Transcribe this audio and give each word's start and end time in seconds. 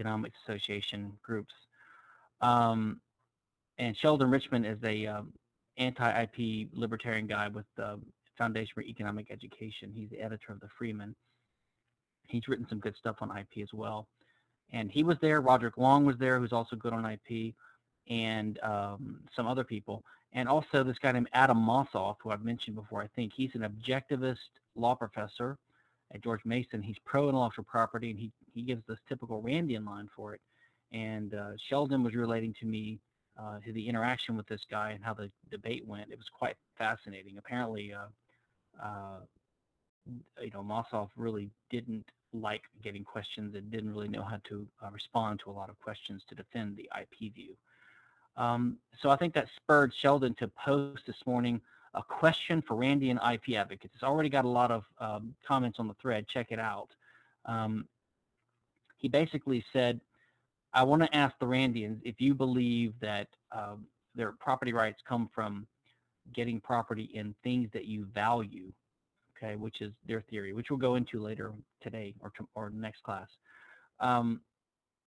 Economics 0.00 0.38
Association 0.46 1.12
groups. 1.22 1.54
Um, 2.40 3.00
and 3.78 3.96
Sheldon 3.96 4.30
Richman 4.30 4.64
is 4.64 4.78
a 4.82 5.06
um, 5.06 5.32
anti-IP 5.76 6.68
libertarian 6.72 7.26
guy 7.26 7.48
with 7.48 7.66
the 7.76 8.00
Foundation 8.36 8.72
for 8.74 8.82
Economic 8.82 9.30
Education. 9.30 9.92
He's 9.94 10.08
the 10.10 10.20
editor 10.20 10.52
of 10.52 10.60
the 10.60 10.68
Freeman. 10.78 11.14
He's 12.26 12.48
written 12.48 12.66
some 12.68 12.78
good 12.78 12.96
stuff 12.96 13.16
on 13.20 13.36
IP 13.36 13.62
as 13.62 13.72
well. 13.74 14.08
And 14.72 14.90
he 14.90 15.02
was 15.02 15.18
there. 15.20 15.40
Roderick 15.40 15.76
Long 15.76 16.06
was 16.06 16.16
there, 16.18 16.38
who's 16.38 16.52
also 16.52 16.76
good 16.76 16.92
on 16.92 17.04
IP, 17.04 17.54
and 18.08 18.58
um, 18.62 19.20
some 19.34 19.46
other 19.46 19.64
people. 19.64 20.02
And 20.32 20.48
also 20.48 20.82
this 20.82 20.98
guy 20.98 21.12
named 21.12 21.28
Adam 21.32 21.58
Mossoff, 21.58 22.16
who 22.22 22.30
I've 22.30 22.44
mentioned 22.44 22.76
before. 22.76 23.02
I 23.02 23.08
think 23.16 23.32
he's 23.34 23.50
an 23.54 23.62
objectivist 23.62 24.36
law 24.76 24.94
professor 24.94 25.58
at 26.14 26.22
George 26.22 26.44
Mason. 26.44 26.82
He's 26.82 26.96
pro 27.04 27.28
intellectual 27.28 27.64
property, 27.64 28.10
and 28.10 28.18
he 28.18 28.30
he 28.54 28.62
gives 28.62 28.82
this 28.88 28.98
typical 29.08 29.42
Randian 29.42 29.86
line 29.86 30.08
for 30.14 30.34
it. 30.34 30.40
And 30.92 31.34
uh, 31.34 31.52
Sheldon 31.68 32.02
was 32.02 32.14
relating 32.14 32.54
to 32.60 32.66
me 32.66 32.98
uh, 33.40 33.58
to 33.64 33.72
the 33.72 33.88
interaction 33.88 34.36
with 34.36 34.46
this 34.48 34.62
guy 34.70 34.90
and 34.90 35.04
how 35.04 35.14
the 35.14 35.30
debate 35.50 35.86
went. 35.86 36.10
It 36.10 36.18
was 36.18 36.28
quite 36.36 36.56
fascinating. 36.76 37.38
Apparently, 37.38 37.92
uh, 37.92 38.84
uh, 38.84 39.20
you 40.40 40.50
know, 40.52 40.62
Mossoff 40.62 41.08
really 41.16 41.50
didn't 41.70 42.04
like 42.32 42.62
getting 42.82 43.04
questions 43.04 43.54
and 43.54 43.70
didn't 43.70 43.92
really 43.92 44.08
know 44.08 44.22
how 44.22 44.40
to 44.48 44.66
uh, 44.84 44.90
respond 44.90 45.40
to 45.44 45.50
a 45.50 45.52
lot 45.52 45.68
of 45.68 45.78
questions 45.78 46.22
to 46.28 46.34
defend 46.34 46.76
the 46.76 46.88
IP 47.00 47.32
view. 47.34 47.56
Um, 48.36 48.78
so 49.02 49.10
I 49.10 49.16
think 49.16 49.34
that 49.34 49.46
spurred 49.56 49.92
Sheldon 50.00 50.34
to 50.38 50.48
post 50.48 51.02
this 51.06 51.16
morning 51.26 51.60
a 51.94 52.02
question 52.02 52.62
for 52.66 52.76
Randian 52.76 53.18
IP 53.34 53.56
advocates. 53.56 53.94
It's 53.94 54.04
already 54.04 54.28
got 54.28 54.44
a 54.44 54.48
lot 54.48 54.70
of 54.70 54.84
um, 55.00 55.34
comments 55.46 55.78
on 55.80 55.88
the 55.88 55.94
thread. 56.00 56.26
Check 56.28 56.48
it 56.50 56.60
out. 56.60 56.88
Um, 57.46 57.86
he 59.00 59.08
basically 59.08 59.64
said, 59.72 60.00
I 60.72 60.84
want 60.84 61.02
to 61.02 61.16
ask 61.16 61.34
the 61.40 61.46
Randians 61.46 61.98
if 62.04 62.20
you 62.20 62.34
believe 62.34 62.92
that 63.00 63.28
um, 63.50 63.86
their 64.14 64.32
property 64.32 64.72
rights 64.72 65.00
come 65.08 65.28
from 65.34 65.66
getting 66.32 66.60
property 66.60 67.10
in 67.14 67.34
things 67.42 67.68
that 67.72 67.86
you 67.86 68.06
value, 68.14 68.70
okay, 69.36 69.56
which 69.56 69.80
is 69.80 69.92
their 70.06 70.20
theory, 70.20 70.52
which 70.52 70.66
we'll 70.70 70.78
go 70.78 70.94
into 70.94 71.20
later 71.20 71.52
today 71.82 72.14
or, 72.20 72.30
or 72.54 72.70
next 72.70 73.02
class. 73.02 73.26
Um, 73.98 74.42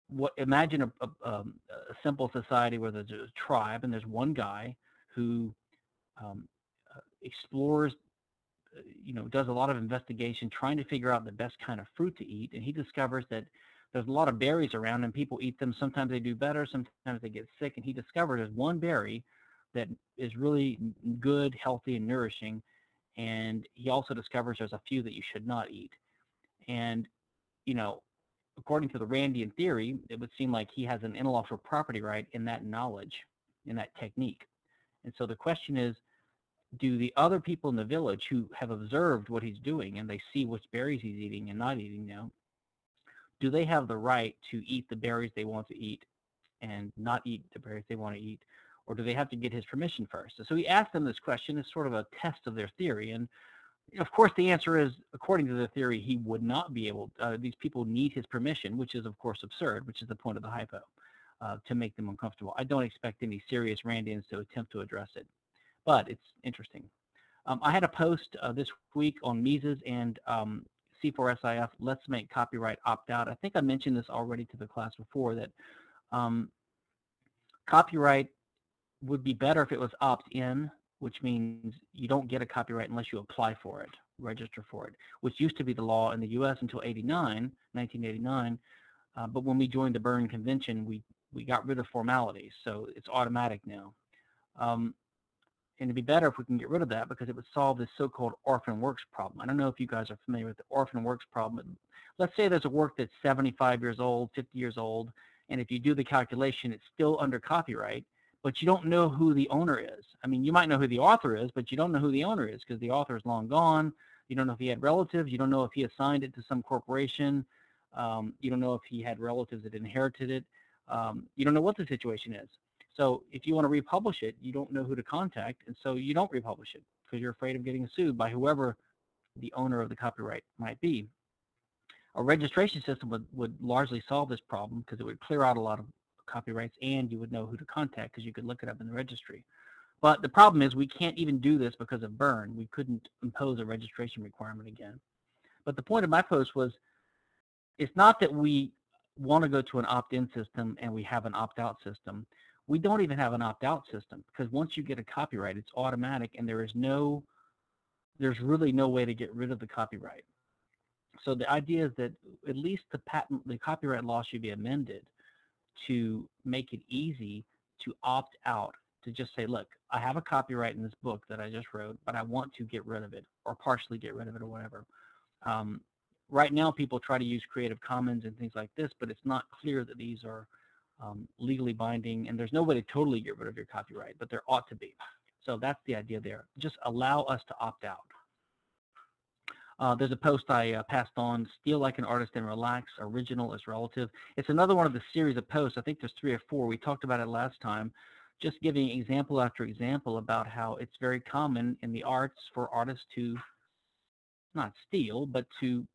what 0.09 0.33
imagine 0.37 0.83
a, 0.83 0.91
a, 1.01 1.29
um, 1.29 1.55
a, 1.69 1.93
simple 2.03 2.29
society 2.31 2.77
where 2.77 2.91
there's 2.91 3.11
a 3.11 3.27
tribe 3.35 3.83
and 3.83 3.91
there's 3.91 4.05
one 4.05 4.33
guy 4.33 4.75
who 5.13 5.53
um, 6.23 6.47
uh, 6.95 6.99
explores 7.23 7.93
uh, 8.77 8.81
you 9.03 9.13
know 9.13 9.23
does 9.23 9.49
a 9.49 9.51
lot 9.51 9.69
of 9.69 9.75
investigation 9.75 10.49
trying 10.49 10.77
to 10.77 10.85
figure 10.85 11.11
out 11.11 11.25
the 11.25 11.31
best 11.31 11.55
kind 11.65 11.81
of 11.81 11.87
fruit 11.97 12.17
to 12.17 12.25
eat 12.25 12.51
and 12.53 12.63
he 12.63 12.71
discovers 12.71 13.25
that 13.29 13.43
there's 13.93 14.07
a 14.07 14.11
lot 14.11 14.27
of 14.27 14.39
berries 14.39 14.73
around 14.73 15.03
and 15.03 15.13
people 15.13 15.39
eat 15.41 15.57
them. 15.59 15.75
Sometimes 15.79 16.11
they 16.11 16.19
do 16.19 16.35
better, 16.35 16.65
sometimes 16.65 17.21
they 17.21 17.29
get 17.29 17.47
sick. 17.59 17.73
And 17.75 17.85
he 17.85 17.93
discovered 17.93 18.39
there's 18.39 18.51
one 18.51 18.79
berry 18.79 19.23
that 19.73 19.87
is 20.17 20.35
really 20.35 20.79
good, 21.19 21.55
healthy, 21.61 21.95
and 21.95 22.07
nourishing. 22.07 22.61
And 23.17 23.67
he 23.73 23.89
also 23.89 24.13
discovers 24.13 24.57
there's 24.59 24.73
a 24.73 24.81
few 24.87 25.01
that 25.03 25.13
you 25.13 25.21
should 25.31 25.47
not 25.47 25.71
eat. 25.71 25.91
And, 26.67 27.07
you 27.65 27.73
know, 27.73 28.01
according 28.57 28.89
to 28.89 28.99
the 28.99 29.05
Randian 29.05 29.53
theory, 29.55 29.97
it 30.09 30.19
would 30.19 30.29
seem 30.37 30.51
like 30.51 30.69
he 30.73 30.83
has 30.85 31.03
an 31.03 31.15
intellectual 31.15 31.57
property 31.57 32.01
right 32.01 32.27
in 32.33 32.45
that 32.45 32.65
knowledge, 32.65 33.13
in 33.65 33.75
that 33.77 33.95
technique. 33.99 34.47
And 35.03 35.13
so 35.17 35.25
the 35.25 35.35
question 35.35 35.77
is, 35.77 35.95
do 36.79 36.97
the 36.97 37.13
other 37.15 37.39
people 37.39 37.69
in 37.69 37.75
the 37.75 37.83
village 37.83 38.23
who 38.29 38.49
have 38.53 38.71
observed 38.71 39.29
what 39.29 39.41
he's 39.41 39.59
doing 39.59 39.99
and 39.99 40.09
they 40.09 40.19
see 40.33 40.45
which 40.45 40.63
berries 40.73 41.01
he's 41.01 41.17
eating 41.17 41.49
and 41.49 41.57
not 41.57 41.79
eating 41.79 42.05
now, 42.05 42.29
do 43.39 43.49
they 43.49 43.65
have 43.65 43.87
the 43.87 43.97
right 43.97 44.35
to 44.51 44.61
eat 44.67 44.87
the 44.89 44.95
berries 44.95 45.31
they 45.35 45.45
want 45.45 45.67
to 45.67 45.77
eat 45.77 46.03
and 46.61 46.91
not 46.97 47.21
eat 47.25 47.43
the 47.53 47.59
berries 47.59 47.85
they 47.87 47.95
want 47.95 48.15
to 48.15 48.21
eat? 48.21 48.39
Or 48.87 48.95
do 48.95 49.03
they 49.03 49.13
have 49.13 49.29
to 49.31 49.35
get 49.35 49.51
his 49.51 49.65
permission 49.65 50.07
first? 50.09 50.35
So 50.47 50.55
he 50.55 50.67
asked 50.67 50.93
them 50.93 51.03
this 51.03 51.19
question 51.19 51.57
as 51.57 51.65
sort 51.73 51.87
of 51.87 51.93
a 51.93 52.05
test 52.21 52.39
of 52.47 52.55
their 52.55 52.71
theory. 52.77 53.11
And 53.11 53.27
of 53.99 54.09
course, 54.11 54.31
the 54.37 54.49
answer 54.49 54.79
is, 54.79 54.91
according 55.13 55.47
to 55.47 55.53
the 55.53 55.67
theory, 55.69 55.99
he 55.99 56.17
would 56.17 56.41
not 56.41 56.73
be 56.73 56.87
able, 56.87 57.11
uh, 57.19 57.37
these 57.39 57.55
people 57.59 57.85
need 57.85 58.13
his 58.13 58.25
permission, 58.27 58.77
which 58.77 58.95
is, 58.95 59.05
of 59.05 59.17
course, 59.19 59.39
absurd, 59.43 59.85
which 59.85 60.01
is 60.01 60.07
the 60.07 60.15
point 60.15 60.37
of 60.37 60.43
the 60.43 60.49
hypo, 60.49 60.79
uh, 61.41 61.57
to 61.67 61.75
make 61.75 61.95
them 61.95 62.09
uncomfortable. 62.09 62.53
I 62.57 62.63
don't 62.63 62.83
expect 62.83 63.23
any 63.23 63.41
serious 63.49 63.79
Randians 63.85 64.27
to 64.29 64.39
attempt 64.39 64.71
to 64.71 64.81
address 64.81 65.09
it, 65.15 65.27
but 65.85 66.09
it's 66.09 66.21
interesting. 66.43 66.83
Um, 67.45 67.59
I 67.63 67.71
had 67.71 67.83
a 67.83 67.89
post 67.89 68.35
uh, 68.41 68.51
this 68.51 68.67
week 68.93 69.15
on 69.23 69.41
Mises 69.41 69.79
and 69.85 70.19
um, 70.27 70.65
C4SIF, 71.03 71.69
let's 71.79 72.07
make 72.07 72.29
copyright 72.29 72.79
opt 72.85 73.09
out. 73.09 73.27
I 73.27 73.35
think 73.35 73.55
I 73.55 73.61
mentioned 73.61 73.95
this 73.95 74.09
already 74.09 74.45
to 74.45 74.57
the 74.57 74.67
class 74.67 74.91
before 74.95 75.35
that 75.35 75.49
um, 76.11 76.49
copyright 77.69 78.27
would 79.03 79.23
be 79.23 79.33
better 79.33 79.61
if 79.61 79.71
it 79.71 79.79
was 79.79 79.91
opt 80.01 80.31
in, 80.31 80.71
which 80.99 81.17
means 81.21 81.75
you 81.93 82.07
don't 82.07 82.27
get 82.27 82.41
a 82.41 82.45
copyright 82.45 82.89
unless 82.89 83.07
you 83.11 83.19
apply 83.19 83.55
for 83.61 83.81
it, 83.81 83.89
register 84.19 84.65
for 84.69 84.87
it, 84.87 84.93
which 85.21 85.39
used 85.39 85.57
to 85.57 85.63
be 85.63 85.73
the 85.73 85.81
law 85.81 86.11
in 86.11 86.19
the 86.19 86.27
US 86.29 86.57
until 86.61 86.81
89, 86.83 87.51
1989. 87.73 88.59
Uh, 89.15 89.27
but 89.27 89.43
when 89.43 89.57
we 89.57 89.67
joined 89.67 89.95
the 89.95 89.99
Berne 89.99 90.27
Convention, 90.27 90.85
we, 90.85 91.03
we 91.33 91.43
got 91.43 91.65
rid 91.65 91.79
of 91.79 91.87
formalities, 91.91 92.51
so 92.63 92.87
it's 92.95 93.09
automatic 93.09 93.61
now. 93.65 93.93
Um, 94.59 94.93
and 95.79 95.87
it'd 95.87 95.95
be 95.95 96.01
better 96.01 96.27
if 96.27 96.37
we 96.37 96.45
can 96.45 96.57
get 96.57 96.69
rid 96.69 96.81
of 96.81 96.89
that 96.89 97.07
because 97.09 97.29
it 97.29 97.35
would 97.35 97.45
solve 97.53 97.77
this 97.77 97.89
so-called 97.97 98.33
orphan 98.43 98.79
works 98.81 99.03
problem. 99.11 99.41
I 99.41 99.45
don't 99.45 99.57
know 99.57 99.67
if 99.67 99.79
you 99.79 99.87
guys 99.87 100.09
are 100.09 100.17
familiar 100.25 100.47
with 100.47 100.57
the 100.57 100.63
orphan 100.69 101.03
works 101.03 101.25
problem. 101.31 101.77
Let's 102.17 102.35
say 102.35 102.47
there's 102.47 102.65
a 102.65 102.69
work 102.69 102.93
that's 102.97 103.11
75 103.21 103.81
years 103.81 103.99
old, 103.99 104.29
50 104.35 104.57
years 104.57 104.77
old, 104.77 105.11
and 105.49 105.61
if 105.61 105.69
you 105.71 105.79
do 105.79 105.93
the 105.93 106.03
calculation, 106.03 106.71
it's 106.71 106.83
still 106.93 107.17
under 107.19 107.39
copyright, 107.39 108.05
but 108.43 108.61
you 108.61 108.65
don't 108.65 108.85
know 108.85 109.07
who 109.07 109.33
the 109.33 109.47
owner 109.49 109.79
is. 109.79 110.03
I 110.23 110.27
mean, 110.27 110.43
you 110.43 110.51
might 110.51 110.69
know 110.69 110.79
who 110.79 110.87
the 110.87 110.99
author 110.99 111.35
is, 111.35 111.51
but 111.53 111.71
you 111.71 111.77
don't 111.77 111.91
know 111.91 111.99
who 111.99 112.11
the 112.11 112.23
owner 112.23 112.47
is 112.47 112.61
because 112.65 112.79
the 112.81 112.91
author 112.91 113.15
is 113.15 113.25
long 113.25 113.47
gone. 113.47 113.93
You 114.29 114.35
don't 114.35 114.47
know 114.47 114.53
if 114.53 114.59
he 114.59 114.67
had 114.67 114.81
relatives. 114.81 115.31
You 115.31 115.37
don't 115.37 115.49
know 115.49 115.63
if 115.63 115.71
he 115.73 115.83
assigned 115.83 116.23
it 116.23 116.33
to 116.35 116.43
some 116.47 116.61
corporation. 116.63 117.45
Um, 117.95 118.33
you 118.39 118.49
don't 118.49 118.59
know 118.59 118.73
if 118.73 118.81
he 118.89 119.01
had 119.01 119.19
relatives 119.19 119.63
that 119.63 119.73
inherited 119.73 120.29
it. 120.29 120.43
Um, 120.89 121.27
you 121.35 121.45
don't 121.45 121.53
know 121.53 121.61
what 121.61 121.77
the 121.77 121.85
situation 121.85 122.33
is. 122.33 122.47
So 122.97 123.23
if 123.31 123.45
you 123.45 123.53
want 123.53 123.65
to 123.65 123.69
republish 123.69 124.23
it, 124.23 124.35
you 124.41 124.51
don't 124.51 124.71
know 124.71 124.83
who 124.83 124.95
to 124.95 125.03
contact, 125.03 125.61
and 125.67 125.75
so 125.81 125.93
you 125.93 126.13
don't 126.15 126.31
republish 126.31 126.69
it 126.73 126.81
because 127.05 127.21
you're 127.21 127.31
afraid 127.31 127.55
of 127.55 127.63
getting 127.63 127.87
sued 127.95 128.17
by 128.17 128.29
whoever 128.29 128.75
the 129.39 129.53
owner 129.55 129.81
of 129.81 129.89
the 129.89 129.95
copyright 129.95 130.43
might 130.57 130.81
be. 130.81 131.07
A 132.15 132.23
registration 132.23 132.81
system 132.83 133.09
would, 133.11 133.25
would 133.33 133.55
largely 133.61 134.03
solve 134.09 134.29
this 134.29 134.39
problem 134.49 134.81
because 134.81 134.99
it 134.99 135.05
would 135.05 135.19
clear 135.19 135.43
out 135.43 135.57
a 135.57 135.61
lot 135.61 135.77
of 135.77 135.85
copyrights 136.25 136.75
and 136.81 137.11
you 137.11 137.19
would 137.19 137.31
know 137.31 137.45
who 137.45 137.55
to 137.55 137.65
contact 137.65 138.13
because 138.13 138.25
you 138.25 138.33
could 138.33 138.45
look 138.45 138.63
it 138.63 138.69
up 138.69 138.81
in 138.81 138.87
the 138.87 138.93
registry. 138.93 139.43
But 140.01 140.23
the 140.23 140.29
problem 140.29 140.63
is 140.63 140.75
we 140.75 140.87
can't 140.87 141.17
even 141.17 141.39
do 141.39 141.59
this 141.59 141.75
because 141.77 142.01
of 142.01 142.17
Berne. 142.17 142.55
We 142.55 142.67
couldn't 142.71 143.07
impose 143.23 143.59
a 143.59 143.65
registration 143.65 144.23
requirement 144.23 144.67
again. 144.67 144.99
But 145.63 145.75
the 145.75 145.83
point 145.83 146.03
of 146.03 146.09
my 146.09 146.23
post 146.23 146.55
was 146.55 146.73
it's 147.77 147.95
not 147.95 148.19
that 148.19 148.33
we 148.33 148.71
want 149.19 149.43
to 149.43 149.49
go 149.49 149.61
to 149.61 149.79
an 149.79 149.85
opt-in 149.87 150.29
system 150.33 150.75
and 150.79 150.91
we 150.91 151.03
have 151.03 151.25
an 151.25 151.35
opt-out 151.35 151.77
system 151.83 152.25
we 152.67 152.77
don't 152.77 153.01
even 153.01 153.17
have 153.17 153.33
an 153.33 153.41
opt-out 153.41 153.83
system 153.91 154.23
because 154.31 154.51
once 154.51 154.71
you 154.75 154.83
get 154.83 154.99
a 154.99 155.03
copyright, 155.03 155.57
it's 155.57 155.69
automatic 155.75 156.31
and 156.37 156.47
there 156.47 156.63
is 156.63 156.71
no, 156.75 157.23
there's 158.19 158.39
really 158.41 158.71
no 158.71 158.89
way 158.89 159.05
to 159.05 159.13
get 159.13 159.33
rid 159.33 159.51
of 159.51 159.59
the 159.59 159.67
copyright. 159.67 160.25
So 161.23 161.33
the 161.33 161.49
idea 161.49 161.85
is 161.85 161.91
that 161.97 162.11
at 162.47 162.57
least 162.57 162.83
the 162.91 162.99
patent, 162.99 163.47
the 163.47 163.57
copyright 163.57 164.03
law 164.03 164.21
should 164.21 164.41
be 164.41 164.51
amended 164.51 165.03
to 165.87 166.27
make 166.45 166.73
it 166.73 166.81
easy 166.89 167.43
to 167.85 167.93
opt 168.03 168.35
out, 168.45 168.73
to 169.03 169.11
just 169.11 169.33
say, 169.35 169.45
look, 169.45 169.67
I 169.91 169.99
have 169.99 170.17
a 170.17 170.21
copyright 170.21 170.75
in 170.75 170.83
this 170.83 170.93
book 171.03 171.21
that 171.29 171.39
I 171.39 171.49
just 171.49 171.67
wrote, 171.73 171.97
but 172.05 172.15
I 172.15 172.21
want 172.21 172.53
to 172.55 172.63
get 172.65 172.85
rid 172.85 173.03
of 173.03 173.13
it 173.13 173.25
or 173.45 173.55
partially 173.55 173.97
get 173.97 174.13
rid 174.13 174.27
of 174.27 174.35
it 174.35 174.41
or 174.41 174.47
whatever. 174.47 174.85
Um, 175.45 175.81
right 176.29 176.51
now, 176.51 176.71
people 176.71 176.99
try 176.99 177.17
to 177.17 177.23
use 177.23 177.43
Creative 177.51 177.79
Commons 177.79 178.25
and 178.25 178.37
things 178.37 178.53
like 178.55 178.69
this, 178.75 178.91
but 178.99 179.09
it's 179.09 179.25
not 179.25 179.45
clear 179.61 179.85
that 179.85 179.97
these 179.97 180.19
are 180.25 180.47
um, 181.01 181.27
legally 181.39 181.73
binding, 181.73 182.27
and 182.27 182.39
there's 182.39 182.53
no 182.53 182.63
way 182.63 182.75
to 182.75 182.81
totally 182.93 183.19
get 183.19 183.37
rid 183.37 183.47
of 183.47 183.55
your 183.55 183.65
copyright, 183.65 184.15
but 184.19 184.29
there 184.29 184.43
ought 184.47 184.67
to 184.69 184.75
be. 184.75 184.95
So 185.45 185.57
that's 185.57 185.79
the 185.85 185.95
idea 185.95 186.19
there. 186.19 186.45
Just 186.57 186.75
allow 186.85 187.23
us 187.23 187.41
to 187.47 187.55
opt 187.59 187.85
out. 187.85 187.97
Uh, 189.79 189.93
there's 189.93 190.11
a 190.11 190.17
post 190.17 190.45
I 190.49 190.73
uh, 190.73 190.83
passed 190.89 191.11
on, 191.17 191.47
Steal 191.61 191.77
Like 191.77 191.99
an 191.99 192.03
Artist 192.03 192.31
and 192.35 192.45
Relax, 192.45 192.87
Original 192.99 193.53
is 193.53 193.67
Relative. 193.67 194.09
It's 194.35 194.49
another 194.49 194.73
one 194.73 194.87
of 194.87 194.93
the 194.93 195.01
series 195.13 195.37
of 195.37 195.47
posts. 195.49 195.77
I 195.77 195.81
think 195.81 195.99
there's 195.99 196.13
three 196.19 196.33
or 196.33 196.41
four. 196.49 196.65
We 196.65 196.77
talked 196.77 197.03
about 197.03 197.19
it 197.19 197.27
last 197.27 197.61
time, 197.61 197.91
just 198.41 198.59
giving 198.61 198.89
example 198.89 199.39
after 199.39 199.63
example 199.63 200.17
about 200.17 200.47
how 200.47 200.75
it's 200.77 200.95
very 200.99 201.19
common 201.19 201.77
in 201.83 201.91
the 201.91 202.03
arts 202.03 202.39
for 202.55 202.69
artists 202.73 203.05
to 203.15 203.37
not 204.55 204.73
steal, 204.87 205.27
but 205.27 205.45
to 205.59 205.85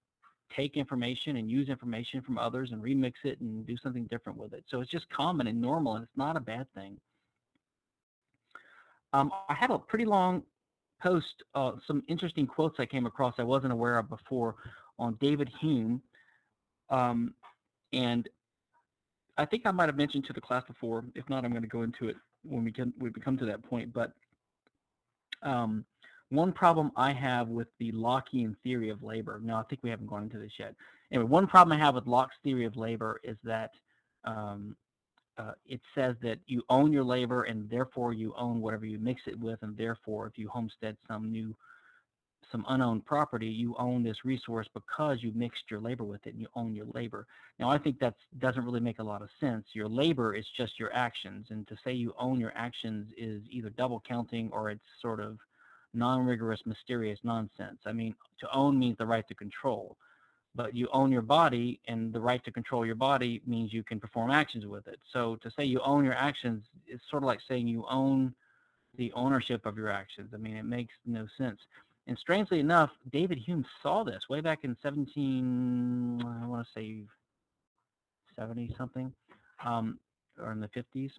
take 0.56 0.76
information 0.76 1.36
and 1.36 1.50
use 1.50 1.68
information 1.68 2.22
from 2.22 2.38
others 2.38 2.72
and 2.72 2.82
remix 2.82 3.12
it 3.24 3.40
and 3.40 3.66
do 3.66 3.76
something 3.76 4.04
different 4.04 4.38
with 4.38 4.52
it. 4.52 4.64
So 4.68 4.80
it's 4.80 4.90
just 4.90 5.08
common 5.10 5.46
and 5.46 5.60
normal 5.60 5.96
and 5.96 6.04
it's 6.04 6.16
not 6.16 6.36
a 6.36 6.40
bad 6.40 6.66
thing. 6.74 6.98
Um, 9.12 9.30
I 9.48 9.54
have 9.54 9.70
a 9.70 9.78
pretty 9.78 10.04
long 10.04 10.42
post, 11.02 11.42
uh, 11.54 11.72
some 11.86 12.02
interesting 12.08 12.46
quotes 12.46 12.78
I 12.78 12.86
came 12.86 13.06
across 13.06 13.34
I 13.38 13.42
wasn't 13.42 13.72
aware 13.72 13.98
of 13.98 14.08
before 14.08 14.56
on 14.98 15.16
David 15.20 15.50
Hume. 15.60 16.02
Um, 16.90 17.34
and 17.92 18.28
I 19.36 19.44
think 19.44 19.66
I 19.66 19.70
might 19.70 19.88
have 19.88 19.96
mentioned 19.96 20.24
to 20.26 20.32
the 20.32 20.40
class 20.40 20.64
before. 20.66 21.04
If 21.14 21.28
not, 21.28 21.44
I'm 21.44 21.50
going 21.50 21.62
to 21.62 21.68
go 21.68 21.82
into 21.82 22.08
it 22.08 22.16
when 22.42 22.64
we 22.64 22.72
can 22.72 22.92
we 22.98 23.10
come 23.10 23.38
to 23.38 23.46
that 23.46 23.62
point. 23.62 23.92
But 23.92 24.12
um, 25.42 25.84
one 26.32 26.52
problem 26.52 26.90
I 26.96 27.12
have 27.12 27.48
with 27.48 27.68
the 27.78 27.92
Lockean 27.92 28.56
theory 28.62 28.88
of 28.88 29.02
labor. 29.02 29.40
No, 29.44 29.56
I 29.56 29.62
think 29.64 29.82
we 29.82 29.90
haven't 29.90 30.06
gone 30.06 30.22
into 30.22 30.38
this 30.38 30.52
yet. 30.58 30.74
Anyway, 31.12 31.28
one 31.28 31.46
problem 31.46 31.78
I 31.78 31.84
have 31.84 31.94
with 31.94 32.06
Locke's 32.06 32.36
theory 32.42 32.64
of 32.64 32.76
labor 32.76 33.20
is 33.22 33.36
that 33.44 33.70
um, 34.24 34.74
uh, 35.36 35.52
it 35.66 35.80
says 35.94 36.16
that 36.22 36.38
you 36.46 36.62
own 36.70 36.92
your 36.92 37.04
labor 37.04 37.42
and 37.42 37.68
therefore 37.68 38.14
you 38.14 38.32
own 38.36 38.60
whatever 38.60 38.86
you 38.86 38.98
mix 38.98 39.22
it 39.26 39.38
with, 39.38 39.58
and 39.62 39.76
therefore 39.76 40.26
if 40.26 40.38
you 40.38 40.48
homestead 40.48 40.96
some 41.06 41.30
new 41.30 41.54
some 42.50 42.64
unowned 42.68 43.06
property, 43.06 43.46
you 43.46 43.74
own 43.78 44.02
this 44.02 44.24
resource 44.24 44.68
because 44.74 45.22
you 45.22 45.32
mixed 45.34 45.70
your 45.70 45.80
labor 45.80 46.04
with 46.04 46.26
it 46.26 46.34
and 46.34 46.40
you 46.40 46.48
own 46.54 46.74
your 46.74 46.84
labor. 46.92 47.26
Now, 47.58 47.70
I 47.70 47.78
think 47.78 47.98
that 48.00 48.14
doesn't 48.40 48.64
really 48.64 48.80
make 48.80 48.98
a 48.98 49.02
lot 49.02 49.22
of 49.22 49.30
sense. 49.40 49.64
Your 49.72 49.88
labor 49.88 50.34
is 50.34 50.44
just 50.54 50.78
your 50.78 50.92
actions, 50.92 51.46
and 51.48 51.66
to 51.68 51.76
say 51.82 51.92
you 51.92 52.12
own 52.18 52.38
your 52.38 52.52
actions 52.54 53.08
is 53.16 53.42
either 53.50 53.70
double 53.70 54.02
counting 54.06 54.50
or 54.52 54.70
it's 54.70 54.84
sort 55.00 55.20
of 55.20 55.38
non-rigorous, 55.94 56.60
mysterious 56.66 57.18
nonsense. 57.22 57.80
I 57.86 57.92
mean, 57.92 58.14
to 58.40 58.54
own 58.54 58.78
means 58.78 58.98
the 58.98 59.06
right 59.06 59.26
to 59.28 59.34
control, 59.34 59.96
but 60.54 60.74
you 60.74 60.88
own 60.92 61.10
your 61.10 61.22
body, 61.22 61.80
and 61.88 62.12
the 62.12 62.20
right 62.20 62.44
to 62.44 62.50
control 62.50 62.84
your 62.84 62.94
body 62.94 63.40
means 63.46 63.72
you 63.72 63.82
can 63.82 64.00
perform 64.00 64.30
actions 64.30 64.66
with 64.66 64.86
it. 64.86 64.98
So 65.12 65.36
to 65.36 65.50
say 65.50 65.64
you 65.64 65.80
own 65.80 66.04
your 66.04 66.14
actions 66.14 66.64
is 66.86 67.00
sort 67.10 67.22
of 67.22 67.26
like 67.26 67.40
saying 67.48 67.68
you 67.68 67.84
own 67.90 68.34
the 68.96 69.12
ownership 69.14 69.64
of 69.64 69.76
your 69.76 69.88
actions. 69.88 70.30
I 70.34 70.36
mean, 70.36 70.56
it 70.56 70.64
makes 70.64 70.92
no 71.06 71.26
sense. 71.38 71.58
And 72.06 72.18
strangely 72.18 72.58
enough, 72.58 72.90
David 73.12 73.38
Hume 73.38 73.64
saw 73.82 74.02
this 74.02 74.22
way 74.28 74.40
back 74.40 74.64
in 74.64 74.76
17, 74.82 76.22
I 76.42 76.46
want 76.46 76.66
to 76.66 76.72
say 76.74 77.02
70 78.36 78.74
something, 78.76 79.12
um, 79.64 79.98
or 80.38 80.52
in 80.52 80.60
the 80.60 80.68
50s. 80.68 81.10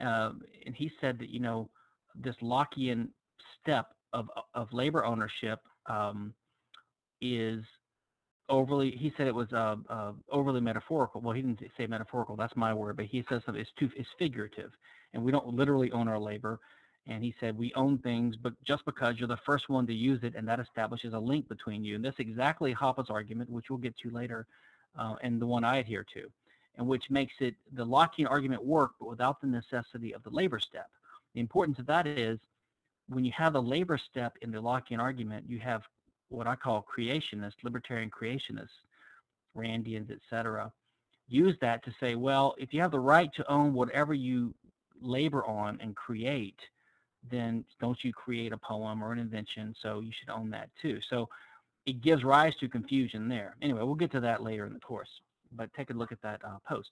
Uh, 0.00 0.32
and 0.66 0.74
he 0.74 0.90
said 1.00 1.18
that, 1.18 1.28
you 1.28 1.38
know, 1.38 1.68
this 2.14 2.34
Lockean 2.42 3.08
step 3.60 3.94
of, 4.12 4.28
of 4.54 4.72
labor 4.72 5.04
ownership 5.04 5.60
um, 5.86 6.34
is 7.20 7.64
overly, 8.48 8.90
he 8.90 9.12
said 9.16 9.26
it 9.26 9.34
was 9.34 9.52
uh, 9.52 9.76
uh, 9.88 10.12
overly 10.30 10.60
metaphorical. 10.60 11.20
Well, 11.20 11.34
he 11.34 11.42
didn't 11.42 11.62
say 11.76 11.86
metaphorical, 11.86 12.36
that's 12.36 12.56
my 12.56 12.74
word, 12.74 12.96
but 12.96 13.06
he 13.06 13.24
says 13.28 13.42
something, 13.44 13.60
it's, 13.60 13.70
too, 13.78 13.90
it's 13.96 14.08
figurative. 14.18 14.72
And 15.14 15.22
we 15.22 15.32
don't 15.32 15.46
literally 15.48 15.90
own 15.92 16.08
our 16.08 16.18
labor. 16.18 16.60
And 17.06 17.22
he 17.24 17.34
said, 17.40 17.58
we 17.58 17.72
own 17.74 17.98
things, 17.98 18.36
but 18.36 18.52
just 18.62 18.84
because 18.84 19.18
you're 19.18 19.28
the 19.28 19.36
first 19.44 19.68
one 19.68 19.86
to 19.88 19.94
use 19.94 20.20
it, 20.22 20.34
and 20.36 20.46
that 20.46 20.60
establishes 20.60 21.14
a 21.14 21.18
link 21.18 21.48
between 21.48 21.84
you. 21.84 21.96
And 21.96 22.04
that's 22.04 22.20
exactly 22.20 22.72
Hoppe's 22.72 23.10
argument, 23.10 23.50
which 23.50 23.70
we'll 23.70 23.78
get 23.78 23.96
to 23.98 24.10
later, 24.10 24.46
uh, 24.96 25.16
and 25.22 25.40
the 25.40 25.46
one 25.46 25.64
I 25.64 25.78
adhere 25.78 26.06
to, 26.14 26.30
and 26.76 26.86
which 26.86 27.10
makes 27.10 27.34
it 27.40 27.54
the 27.72 27.84
Lockean 27.84 28.30
argument 28.30 28.64
work, 28.64 28.92
but 29.00 29.08
without 29.08 29.40
the 29.40 29.48
necessity 29.48 30.14
of 30.14 30.22
the 30.22 30.30
labor 30.30 30.60
step. 30.60 30.88
The 31.34 31.40
importance 31.40 31.78
of 31.80 31.86
that 31.86 32.06
is 32.06 32.38
when 33.12 33.24
you 33.24 33.32
have 33.36 33.52
the 33.52 33.62
labor 33.62 33.98
step 34.10 34.36
in 34.42 34.50
the 34.50 34.58
Lockean 34.58 34.98
argument, 34.98 35.44
you 35.48 35.58
have 35.58 35.82
what 36.28 36.46
I 36.46 36.56
call 36.56 36.84
creationists, 36.96 37.62
libertarian 37.62 38.10
creationists, 38.10 38.68
Randians, 39.56 40.10
etc., 40.10 40.72
use 41.28 41.56
that 41.60 41.84
to 41.84 41.94
say, 42.00 42.14
well, 42.14 42.54
if 42.58 42.72
you 42.72 42.80
have 42.80 42.90
the 42.90 43.00
right 43.00 43.30
to 43.34 43.50
own 43.50 43.74
whatever 43.74 44.14
you 44.14 44.54
labor 45.00 45.44
on 45.44 45.78
and 45.80 45.94
create, 45.94 46.58
then 47.30 47.64
don't 47.80 47.98
you 48.02 48.12
create 48.12 48.52
a 48.52 48.58
poem 48.58 49.02
or 49.02 49.12
an 49.12 49.18
invention, 49.18 49.74
so 49.80 50.00
you 50.00 50.10
should 50.18 50.30
own 50.30 50.50
that 50.50 50.68
too. 50.80 50.98
So 51.08 51.28
it 51.86 52.00
gives 52.00 52.24
rise 52.24 52.54
to 52.60 52.68
confusion 52.68 53.28
there. 53.28 53.56
Anyway, 53.62 53.82
we'll 53.82 53.94
get 53.94 54.12
to 54.12 54.20
that 54.20 54.42
later 54.42 54.66
in 54.66 54.72
the 54.72 54.80
course, 54.80 55.08
but 55.52 55.72
take 55.74 55.90
a 55.90 55.94
look 55.94 56.12
at 56.12 56.22
that 56.22 56.40
uh, 56.44 56.58
post. 56.66 56.90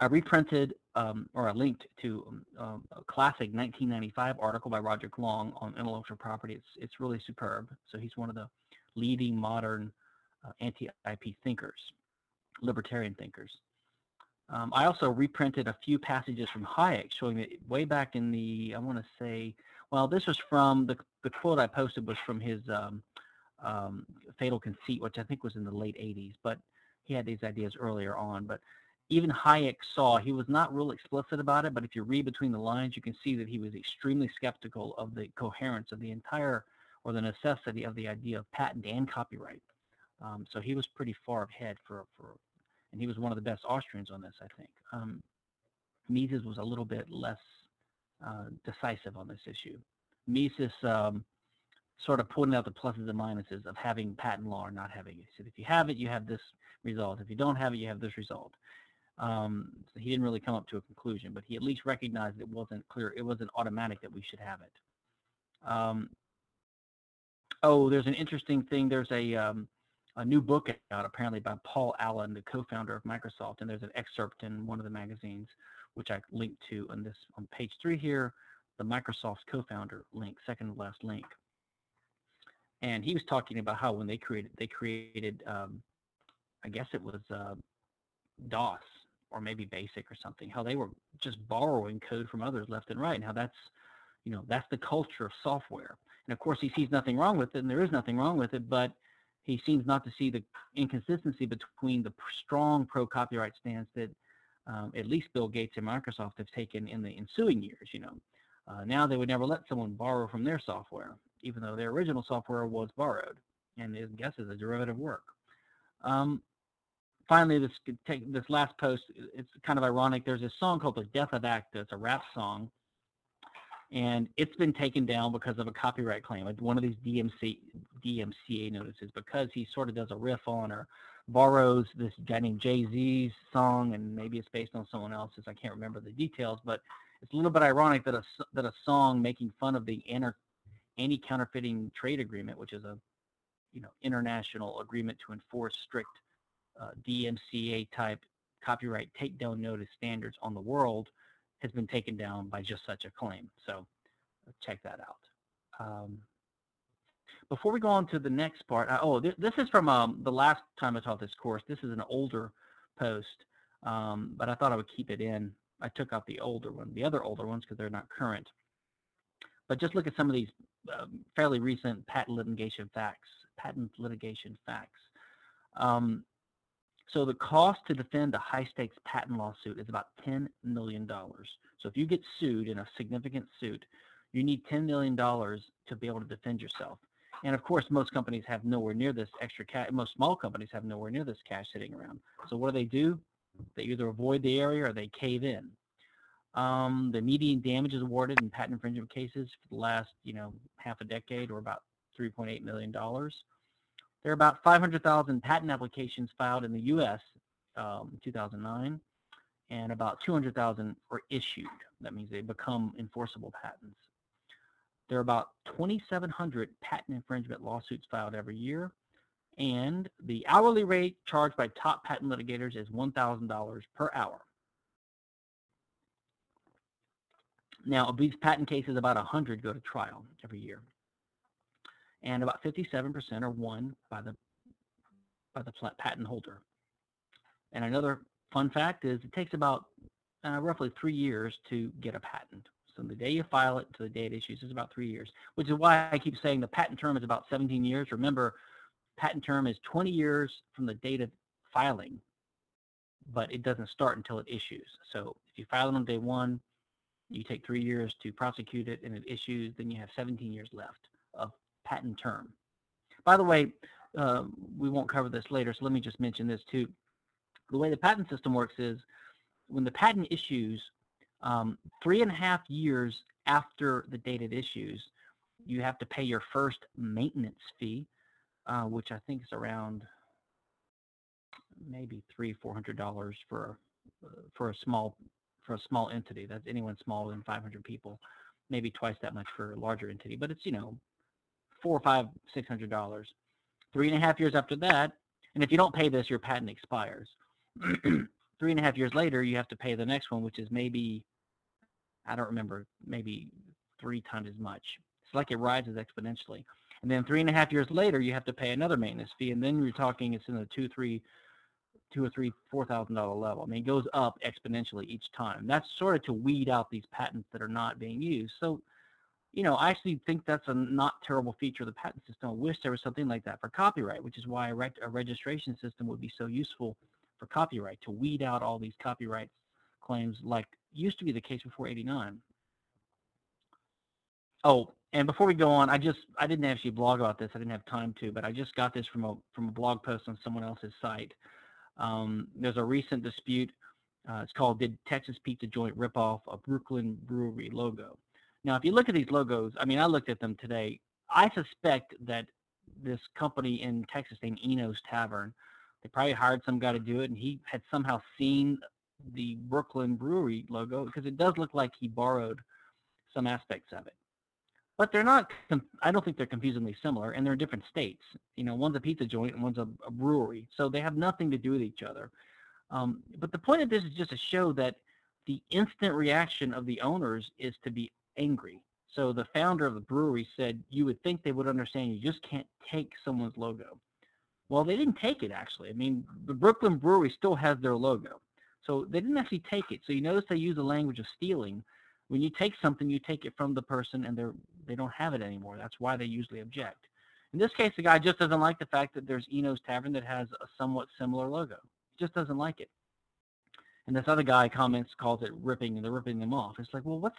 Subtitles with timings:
[0.00, 5.18] I reprinted um, or I linked to um, um a classic 1995 article by Roderick
[5.18, 6.54] Long on intellectual property.
[6.54, 7.68] It's, it's really superb.
[7.90, 8.48] So he's one of the
[8.94, 9.92] leading modern
[10.46, 11.80] uh, anti-IP thinkers,
[12.62, 13.50] libertarian thinkers.
[14.48, 18.74] Um, I also reprinted a few passages from Hayek showing that way back in the,
[18.76, 19.54] I want to say,
[19.90, 23.02] well, this was from, the, the quote I posted was from his um,
[23.64, 24.06] um,
[24.38, 26.58] Fatal Conceit, which I think was in the late 80s, but
[27.04, 28.44] he had these ideas earlier on.
[28.44, 28.60] But
[29.08, 32.52] even Hayek saw, he was not real explicit about it, but if you read between
[32.52, 36.10] the lines, you can see that he was extremely skeptical of the coherence of the
[36.10, 36.64] entire,
[37.04, 39.62] or the necessity of the idea of patent and copyright.
[40.20, 42.34] Um, so he was pretty far ahead for, for
[42.92, 44.70] and he was one of the best Austrians on this, I think.
[44.92, 45.22] Um,
[46.08, 47.38] Mises was a little bit less
[48.26, 49.76] uh, decisive on this issue.
[50.26, 51.24] Mises um,
[51.98, 55.18] sort of pointed out the pluses and minuses of having patent law or not having
[55.18, 55.24] it.
[55.24, 56.40] He said, if you have it, you have this
[56.84, 57.20] result.
[57.20, 58.52] If you don't have it, you have this result.
[59.18, 62.40] Um, so he didn't really come up to a conclusion, but he at least recognized
[62.40, 65.70] it wasn't clear, it wasn't automatic that we should have it.
[65.70, 66.10] Um,
[67.62, 68.88] oh, there's an interesting thing.
[68.88, 69.68] There's a um,
[70.16, 73.90] a new book out apparently by Paul Allen, the co-founder of Microsoft, and there's an
[73.94, 75.48] excerpt in one of the magazines
[75.94, 78.34] which I linked to on this on page three here,
[78.78, 81.24] the Microsoft co-founder link, second last link.
[82.82, 85.80] And he was talking about how when they created, they created, um,
[86.64, 87.54] I guess it was uh,
[88.48, 88.80] DOS
[89.36, 90.88] or maybe BASIC or something, how they were
[91.20, 93.54] just borrowing code from others left and right, and how that's,
[94.24, 95.98] you know, that's the culture of software.
[96.26, 98.54] And of course, he sees nothing wrong with it, and there is nothing wrong with
[98.54, 98.92] it, but
[99.44, 100.42] he seems not to see the
[100.74, 102.12] inconsistency between the
[102.44, 104.10] strong pro-copyright stance that
[104.66, 107.90] um, at least Bill Gates and Microsoft have taken in the ensuing years.
[107.92, 108.14] You know,
[108.66, 112.24] uh, now they would never let someone borrow from their software, even though their original
[112.26, 113.36] software was borrowed,
[113.78, 115.24] and I guess is a derivative work.
[116.02, 116.40] Um,
[117.28, 117.72] finally, this
[118.06, 119.04] take this last post.
[119.34, 120.24] It's kind of ironic.
[120.24, 122.70] There's a song called "The Death of Acta." It's a rap song
[123.92, 126.46] and it's been taken down because of a copyright claim.
[126.58, 127.58] One of these DMC
[128.04, 130.88] DMCA notices because he sort of does a riff on or
[131.28, 135.44] borrows this guy named Jay Z's song, and maybe it's based on someone else's.
[135.46, 136.80] I can't remember the details, but
[137.22, 138.22] it's a little bit ironic that a
[138.54, 140.02] that a song making fun of the
[140.98, 142.98] anti-counterfeiting trade agreement, which is a
[143.72, 146.10] you know international agreement to enforce strict
[146.80, 148.20] uh, DMCA type
[148.64, 151.08] copyright takedown notice standards on the world
[151.60, 153.48] has been taken down by just such a claim.
[153.64, 153.86] So
[154.64, 155.84] check that out.
[155.84, 156.18] Um,
[157.48, 160.20] before we go on to the next part, uh, oh, th this is from um,
[160.22, 161.62] the last time I taught this course.
[161.68, 162.52] This is an older
[162.98, 163.44] post,
[163.84, 165.52] um, but I thought I would keep it in.
[165.80, 168.48] I took out the older one, the other older ones because they're not current.
[169.68, 170.48] But just look at some of these
[170.92, 173.28] um, fairly recent patent litigation facts.
[173.56, 175.00] Patent litigation facts.
[177.12, 181.06] So the cost to defend a high-stakes patent lawsuit is about $10 million.
[181.08, 183.84] So if you get sued in a significant suit,
[184.32, 186.98] you need $10 million to be able to defend yourself.
[187.44, 189.88] And of course, most companies have nowhere near this extra cash.
[189.92, 192.20] Most small companies have nowhere near this cash sitting around.
[192.48, 193.18] So what do they do?
[193.76, 195.70] They either avoid the area or they cave in.
[196.54, 201.00] Um, the median damages awarded in patent infringement cases for the last, you know, half
[201.00, 201.82] a decade or about
[202.18, 202.92] $3.8 million.
[204.26, 207.20] There are about 500,000 patent applications filed in the U.S.
[207.76, 209.00] Um, in 2009,
[209.70, 211.68] and about 200,000 were issued.
[212.00, 214.00] That means they become enforceable patents.
[215.08, 218.90] There are about 2,700 patent infringement lawsuits filed every year,
[219.58, 224.40] and the hourly rate charged by top patent litigators is $1,000 per hour.
[227.84, 230.82] Now, of these patent cases, about 100 go to trial every year,
[232.26, 234.34] and about 57% are won by the
[235.54, 236.60] by the patent holder.
[237.72, 238.20] And another
[238.52, 239.86] fun fact is it takes about
[240.44, 242.68] uh, roughly three years to get a patent.
[242.94, 245.30] So the day you file it to the day it issues is about three years,
[245.54, 248.08] which is why I keep saying the patent term is about 17 years.
[248.10, 248.54] Remember,
[249.16, 251.30] patent term is 20 years from the date of
[251.72, 252.18] filing,
[253.32, 254.88] but it doesn't start until it issues.
[255.12, 256.60] So if you file it on day one,
[257.30, 260.68] you take three years to prosecute it and it issues, then you have 17 years
[260.72, 261.50] left of
[261.86, 262.48] patent term.
[263.24, 263.72] By the way,
[264.18, 264.44] uh,
[264.78, 266.86] we won't cover this later, so let me just mention this too.
[267.70, 268.98] The way the patent system works is
[269.68, 270.82] when the patent issues,
[271.42, 273.14] um, three and a half years
[273.46, 275.02] after the date it issues,
[275.66, 278.06] you have to pay your first maintenance fee,
[278.66, 280.02] uh, which I think is around
[281.88, 283.78] maybe three, four hundred dollars for
[284.24, 285.16] uh, for a small
[285.62, 286.46] for a small entity.
[286.46, 288.20] That's anyone smaller than 500 people,
[288.70, 290.36] maybe twice that much for a larger entity.
[290.36, 290.96] But it's you know
[291.86, 293.28] four, five, six hundred dollars.
[293.92, 295.12] Three and a half years after that,
[295.54, 297.28] and if you don't pay this, your patent expires.
[298.58, 300.68] Three and a half years later, you have to pay the next one, which is
[300.72, 301.22] maybe
[302.26, 303.46] I don't remember, maybe
[304.00, 304.82] three times as much.
[305.24, 306.64] It's like it rises exponentially.
[307.02, 309.52] And then three and a half years later, you have to pay another maintenance fee,
[309.52, 311.22] and then you're talking it's in the two, three,
[312.12, 313.62] two or three, four thousand dollar level.
[313.62, 315.68] I mean, it goes up exponentially each time.
[315.68, 318.54] That's sort of to weed out these patents that are not being used.
[318.58, 318.80] So,
[319.56, 322.50] you know, I actually think that's a not terrible feature of the patent system.
[322.50, 325.78] I wish there was something like that for copyright, which is why a, a registration
[325.80, 326.94] system would be so useful
[327.38, 329.48] for copyright to weed out all these copyright
[330.02, 332.38] claims like used to be the case before 89.
[334.62, 337.50] Oh, and before we go on, I just I didn't actually blog about this.
[337.54, 340.02] I didn't have time to, but I just got this from a from a blog
[340.02, 341.32] post on someone else's site.
[341.96, 343.72] Um, there's a recent dispute.
[344.28, 348.18] Uh, it's called "Did Texas Pizza Joint rip off a Brooklyn Brewery logo?"
[348.66, 350.98] Now, if you look at these logos, I mean, I looked at them today.
[351.30, 352.46] I suspect that
[353.00, 355.54] this company in Texas named Eno's Tavern,
[356.02, 358.76] they probably hired some guy to do it, and he had somehow seen
[359.34, 362.58] the Brooklyn Brewery logo because it does look like he borrowed
[363.32, 364.14] some aspects of it.
[364.98, 365.52] But they're not,
[366.02, 368.22] I don't think they're confusingly similar, and they're in different states.
[368.56, 371.52] You know, one's a pizza joint and one's a, a brewery, so they have nothing
[371.52, 372.32] to do with each other.
[372.90, 374.96] Um, but the point of this is just to show that
[375.46, 378.80] the instant reaction of the owners is to be angry.
[379.14, 382.42] So the founder of the brewery said, you would think they would understand you just
[382.42, 383.98] can't take someone's logo.
[384.68, 385.90] Well, they didn't take it, actually.
[385.90, 388.40] I mean, the Brooklyn Brewery still has their logo.
[388.84, 390.00] So they didn't actually take it.
[390.06, 391.82] So you notice they use the language of stealing.
[392.28, 394.52] When you take something, you take it from the person and they're,
[394.86, 395.76] they don't have it anymore.
[395.78, 397.06] That's why they usually object.
[397.52, 400.24] In this case, the guy just doesn't like the fact that there's Eno's Tavern that
[400.24, 401.76] has a somewhat similar logo.
[402.16, 402.90] He just doesn't like it.
[404.06, 406.76] And this other guy comments, calls it ripping, and they're ripping them off.
[406.78, 407.36] It's like, well, what's,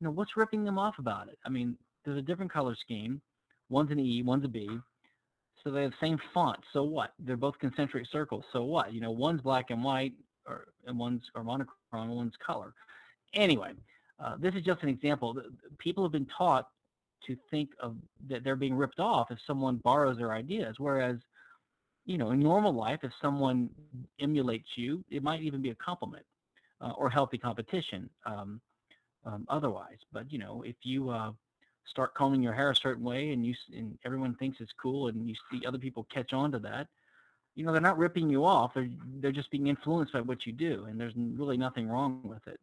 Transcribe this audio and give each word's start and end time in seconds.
you 0.00 0.06
know, 0.06 0.10
what's 0.10 0.36
ripping 0.36 0.64
them 0.64 0.78
off 0.78 0.98
about 0.98 1.28
it? 1.28 1.38
I 1.44 1.48
mean, 1.48 1.76
there's 2.04 2.18
a 2.18 2.22
different 2.22 2.52
color 2.52 2.76
scheme. 2.80 3.20
One's 3.68 3.90
an 3.90 3.98
E, 3.98 4.22
one's 4.22 4.44
a 4.44 4.48
B. 4.48 4.68
So 5.62 5.70
they 5.70 5.82
have 5.82 5.90
the 5.90 6.06
same 6.06 6.18
font. 6.32 6.58
So 6.72 6.84
what? 6.84 7.12
They're 7.18 7.36
both 7.36 7.58
concentric 7.58 8.06
circles. 8.10 8.44
So 8.52 8.62
what? 8.62 8.92
You 8.92 9.00
know, 9.00 9.10
one's 9.10 9.40
black 9.40 9.70
and 9.70 9.82
white, 9.82 10.12
or 10.46 10.68
and 10.86 10.98
one's 10.98 11.22
or 11.34 11.42
monochrome, 11.42 12.08
one's 12.10 12.34
color. 12.44 12.72
Anyway, 13.34 13.72
uh, 14.20 14.36
this 14.38 14.54
is 14.54 14.62
just 14.62 14.82
an 14.82 14.88
example. 14.88 15.36
People 15.78 16.04
have 16.04 16.12
been 16.12 16.28
taught 16.36 16.68
to 17.26 17.36
think 17.50 17.70
of 17.80 17.96
that 18.28 18.44
they're 18.44 18.56
being 18.56 18.74
ripped 18.74 19.00
off 19.00 19.30
if 19.30 19.38
someone 19.46 19.76
borrows 19.78 20.16
their 20.16 20.32
ideas, 20.32 20.76
whereas 20.78 21.16
you 22.06 22.16
know, 22.16 22.30
in 22.30 22.40
normal 22.40 22.72
life, 22.72 23.00
if 23.02 23.12
someone 23.20 23.68
emulates 24.18 24.68
you, 24.76 25.04
it 25.10 25.22
might 25.22 25.42
even 25.42 25.60
be 25.60 25.70
a 25.70 25.74
compliment 25.74 26.24
uh, 26.80 26.92
or 26.96 27.10
healthy 27.10 27.36
competition 27.36 28.08
um, 28.24 28.60
um, 29.24 29.44
otherwise. 29.48 29.98
But, 30.12 30.32
you 30.32 30.38
know, 30.38 30.62
if 30.66 30.76
you 30.82 31.10
uh, 31.10 31.32
start 31.84 32.14
combing 32.14 32.42
your 32.42 32.52
hair 32.52 32.70
a 32.70 32.76
certain 32.76 33.04
way 33.04 33.32
and 33.32 33.44
you 33.44 33.54
and 33.76 33.98
everyone 34.04 34.34
thinks 34.34 34.60
it's 34.60 34.72
cool 34.80 35.08
and 35.08 35.28
you 35.28 35.34
see 35.50 35.64
other 35.66 35.78
people 35.78 36.06
catch 36.12 36.32
on 36.32 36.52
to 36.52 36.58
that, 36.60 36.88
you 37.54 37.64
know, 37.64 37.72
they're 37.72 37.80
not 37.80 37.98
ripping 37.98 38.30
you 38.30 38.44
off. 38.44 38.74
They're, 38.74 38.88
they're 39.20 39.32
just 39.32 39.50
being 39.50 39.66
influenced 39.66 40.12
by 40.12 40.20
what 40.20 40.46
you 40.46 40.52
do, 40.52 40.84
and 40.88 41.00
there's 41.00 41.14
really 41.16 41.56
nothing 41.56 41.88
wrong 41.88 42.20
with 42.22 42.46
it. 42.46 42.60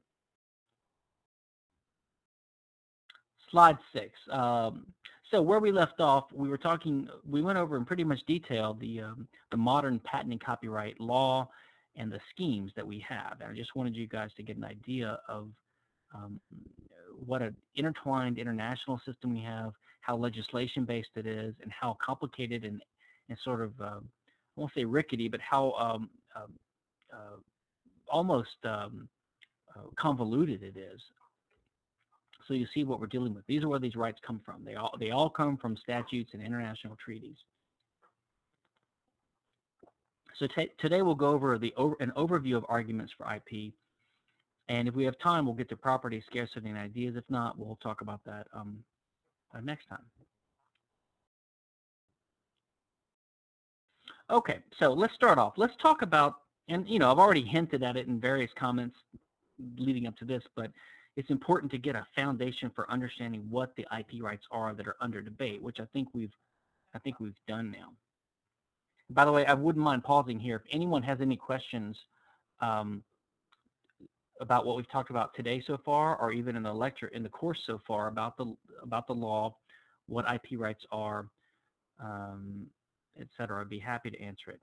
Slide 3.51 3.77
six. 3.93 4.17
Um, 4.29 4.87
so 5.29 5.41
where 5.41 5.59
we 5.59 5.71
left 5.71 5.99
off, 5.99 6.25
we 6.31 6.49
were 6.49 6.57
talking, 6.57 7.09
we 7.29 7.41
went 7.41 7.57
over 7.57 7.75
in 7.77 7.83
pretty 7.83 8.03
much 8.03 8.23
detail 8.25 8.73
the, 8.73 9.01
um, 9.01 9.27
the 9.51 9.57
modern 9.57 9.99
patent 9.99 10.31
and 10.31 10.39
copyright 10.39 10.99
law 10.99 11.49
and 11.95 12.11
the 12.11 12.19
schemes 12.29 12.71
that 12.75 12.85
we 12.85 12.99
have. 12.99 13.37
And 13.41 13.51
I 13.51 13.55
just 13.55 13.75
wanted 13.75 13.95
you 13.95 14.07
guys 14.07 14.31
to 14.35 14.43
get 14.43 14.57
an 14.57 14.63
idea 14.65 15.19
of 15.27 15.49
um, 16.13 16.39
what 17.25 17.41
an 17.41 17.55
intertwined 17.75 18.37
international 18.37 18.99
system 19.05 19.33
we 19.33 19.41
have, 19.41 19.73
how 20.01 20.15
legislation 20.15 20.85
based 20.85 21.09
it 21.15 21.25
is, 21.25 21.53
and 21.61 21.71
how 21.71 21.97
complicated 22.05 22.63
and, 22.63 22.81
and 23.29 23.37
sort 23.43 23.61
of 23.61 23.71
uh, 23.81 23.99
I 24.57 24.61
won't 24.61 24.73
say 24.73 24.85
rickety, 24.85 25.27
but 25.27 25.41
how 25.41 25.71
um, 25.73 26.09
um, 26.35 26.53
uh, 27.13 27.37
almost 28.07 28.55
um, 28.63 29.07
uh, 29.75 29.81
convoluted 29.97 30.63
it 30.63 30.77
is. 30.77 31.01
So 32.47 32.53
you 32.53 32.67
see 32.73 32.83
what 32.83 32.99
we're 32.99 33.07
dealing 33.07 33.33
with. 33.33 33.45
These 33.47 33.63
are 33.63 33.67
where 33.67 33.79
these 33.79 33.95
rights 33.95 34.19
come 34.25 34.39
from. 34.45 34.63
They 34.63 34.75
all 34.75 34.95
they 34.99 35.11
all 35.11 35.29
come 35.29 35.57
from 35.57 35.75
statutes 35.77 36.31
and 36.33 36.43
international 36.43 36.95
treaties. 37.03 37.37
So 40.37 40.47
today 40.79 41.01
we'll 41.01 41.15
go 41.15 41.31
over 41.31 41.57
the 41.57 41.73
over, 41.75 41.95
an 41.99 42.11
overview 42.15 42.55
of 42.55 42.65
arguments 42.67 43.13
for 43.17 43.25
IP. 43.33 43.73
And 44.67 44.87
if 44.87 44.95
we 44.95 45.03
have 45.05 45.17
time, 45.19 45.45
we'll 45.45 45.53
get 45.55 45.69
to 45.69 45.77
property, 45.77 46.23
scarcity, 46.25 46.69
and 46.69 46.77
ideas. 46.77 47.15
If 47.15 47.23
not, 47.29 47.57
we'll 47.57 47.77
talk 47.83 48.01
about 48.01 48.21
that 48.25 48.47
um, 48.53 48.79
uh, 49.53 49.59
next 49.61 49.87
time. 49.87 49.99
Okay, 54.29 54.57
so 54.79 54.91
let's 54.91 55.13
start 55.13 55.37
off. 55.37 55.53
Let's 55.55 55.75
talk 55.79 56.01
about, 56.01 56.35
and 56.67 56.87
you 56.89 56.97
know, 56.97 57.11
I've 57.11 57.19
already 57.19 57.43
hinted 57.43 57.83
at 57.83 57.95
it 57.95 58.07
in 58.07 58.19
various 58.19 58.49
comments 58.57 58.97
leading 59.77 60.07
up 60.07 60.17
to 60.17 60.25
this, 60.25 60.41
but 60.55 60.71
it's 61.15 61.29
important 61.29 61.71
to 61.71 61.77
get 61.77 61.95
a 61.95 62.05
foundation 62.15 62.71
for 62.75 62.89
understanding 62.91 63.45
what 63.49 63.75
the 63.75 63.85
IP 63.97 64.21
rights 64.21 64.43
are 64.51 64.73
that 64.73 64.87
are 64.87 64.97
under 64.99 65.21
debate, 65.21 65.61
which 65.61 65.79
I 65.79 65.85
think 65.93 66.07
we've, 66.13 66.33
I 66.95 66.99
think 66.99 67.19
we've 67.19 67.37
done 67.47 67.69
now. 67.69 67.93
By 69.11 69.25
the 69.25 69.31
way, 69.31 69.45
I 69.45 69.53
wouldn't 69.53 69.83
mind 69.83 70.03
pausing 70.03 70.39
here. 70.39 70.55
If 70.55 70.63
anyone 70.71 71.03
has 71.03 71.21
any 71.21 71.37
questions 71.37 71.95
um, 72.59 73.03
about 74.41 74.65
what 74.65 74.75
we've 74.75 74.89
talked 74.89 75.09
about 75.09 75.33
today 75.35 75.63
so 75.65 75.77
far, 75.85 76.17
or 76.17 76.31
even 76.31 76.55
in 76.55 76.63
the 76.63 76.73
lecture, 76.73 77.07
in 77.07 77.23
the 77.23 77.29
course 77.29 77.59
so 77.65 77.79
far 77.87 78.07
about 78.07 78.37
the 78.37 78.53
about 78.83 79.07
the 79.07 79.13
law, 79.13 79.55
what 80.07 80.25
IP 80.33 80.59
rights 80.59 80.85
are, 80.91 81.27
um, 82.01 82.65
etc., 83.19 83.61
I'd 83.61 83.69
be 83.69 83.79
happy 83.79 84.09
to 84.09 84.21
answer 84.21 84.51
it. 84.51 84.59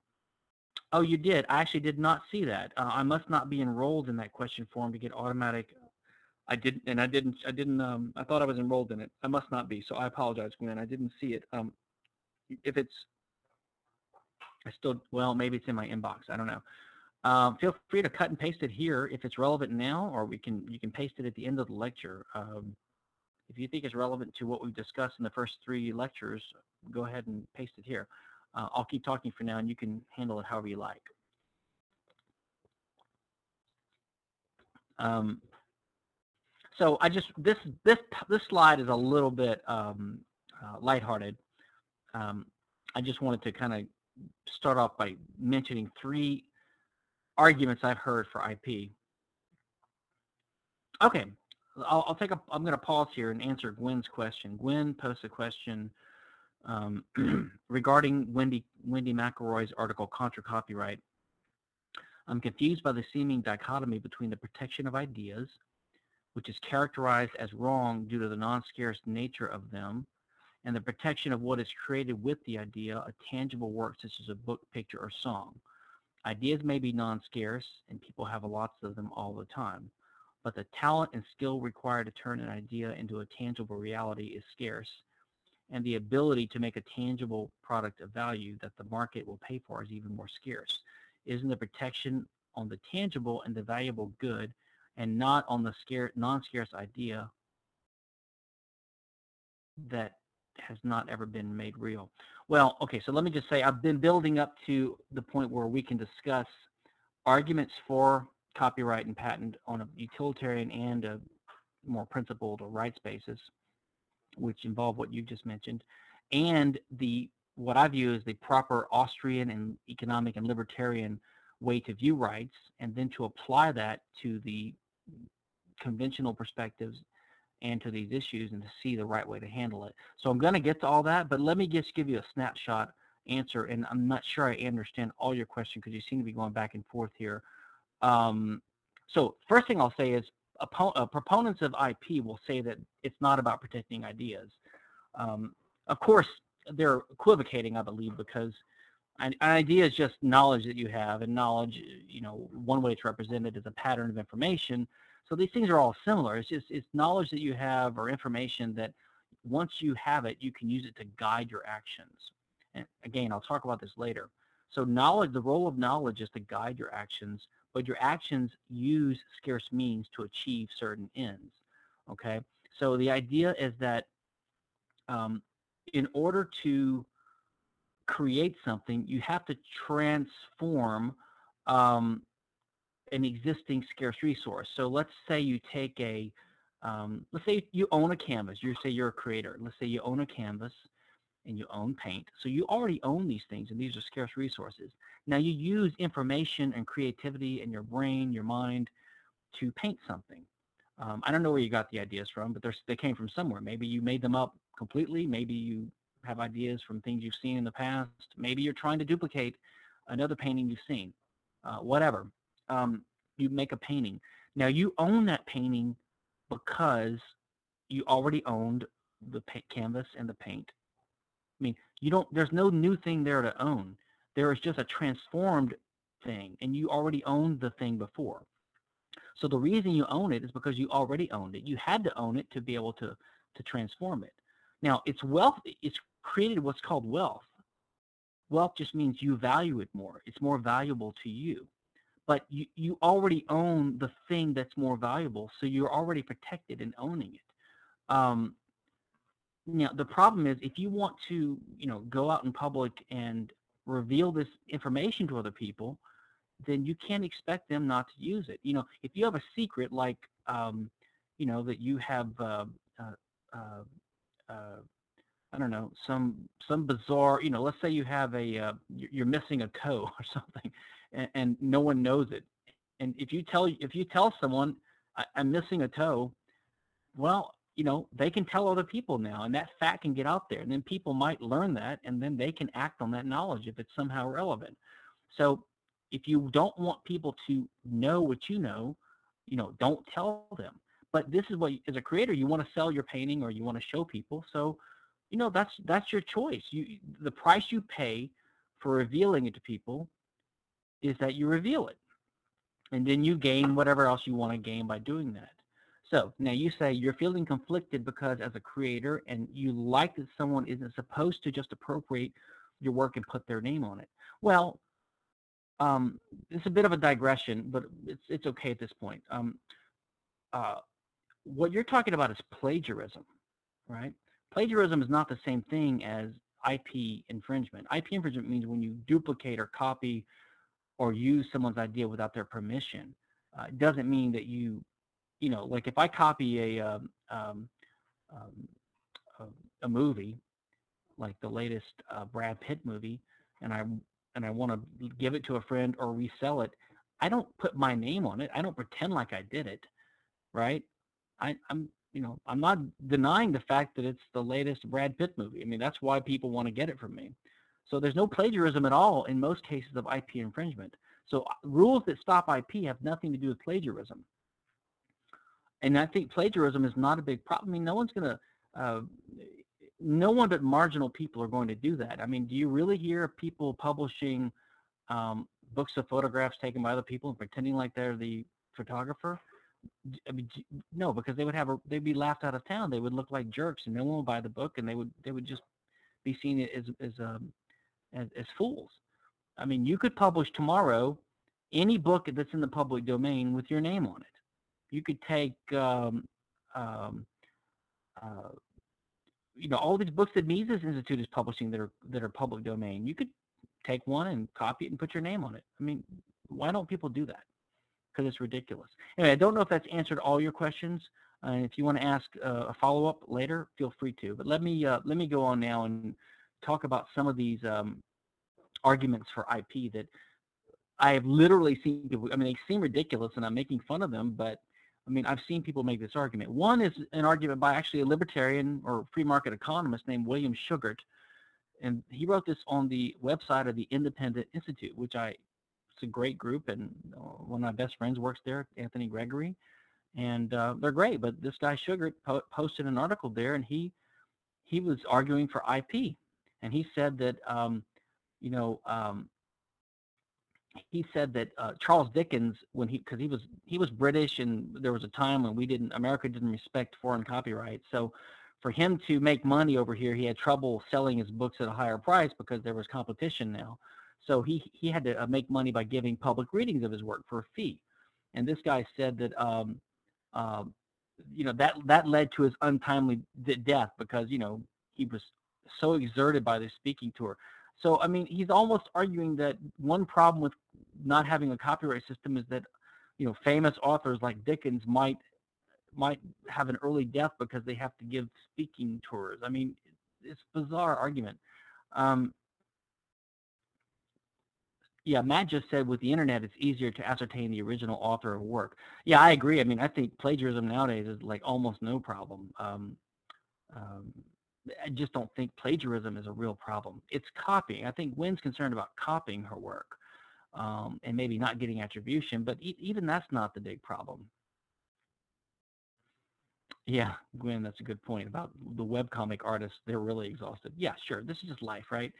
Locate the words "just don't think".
504.89-505.51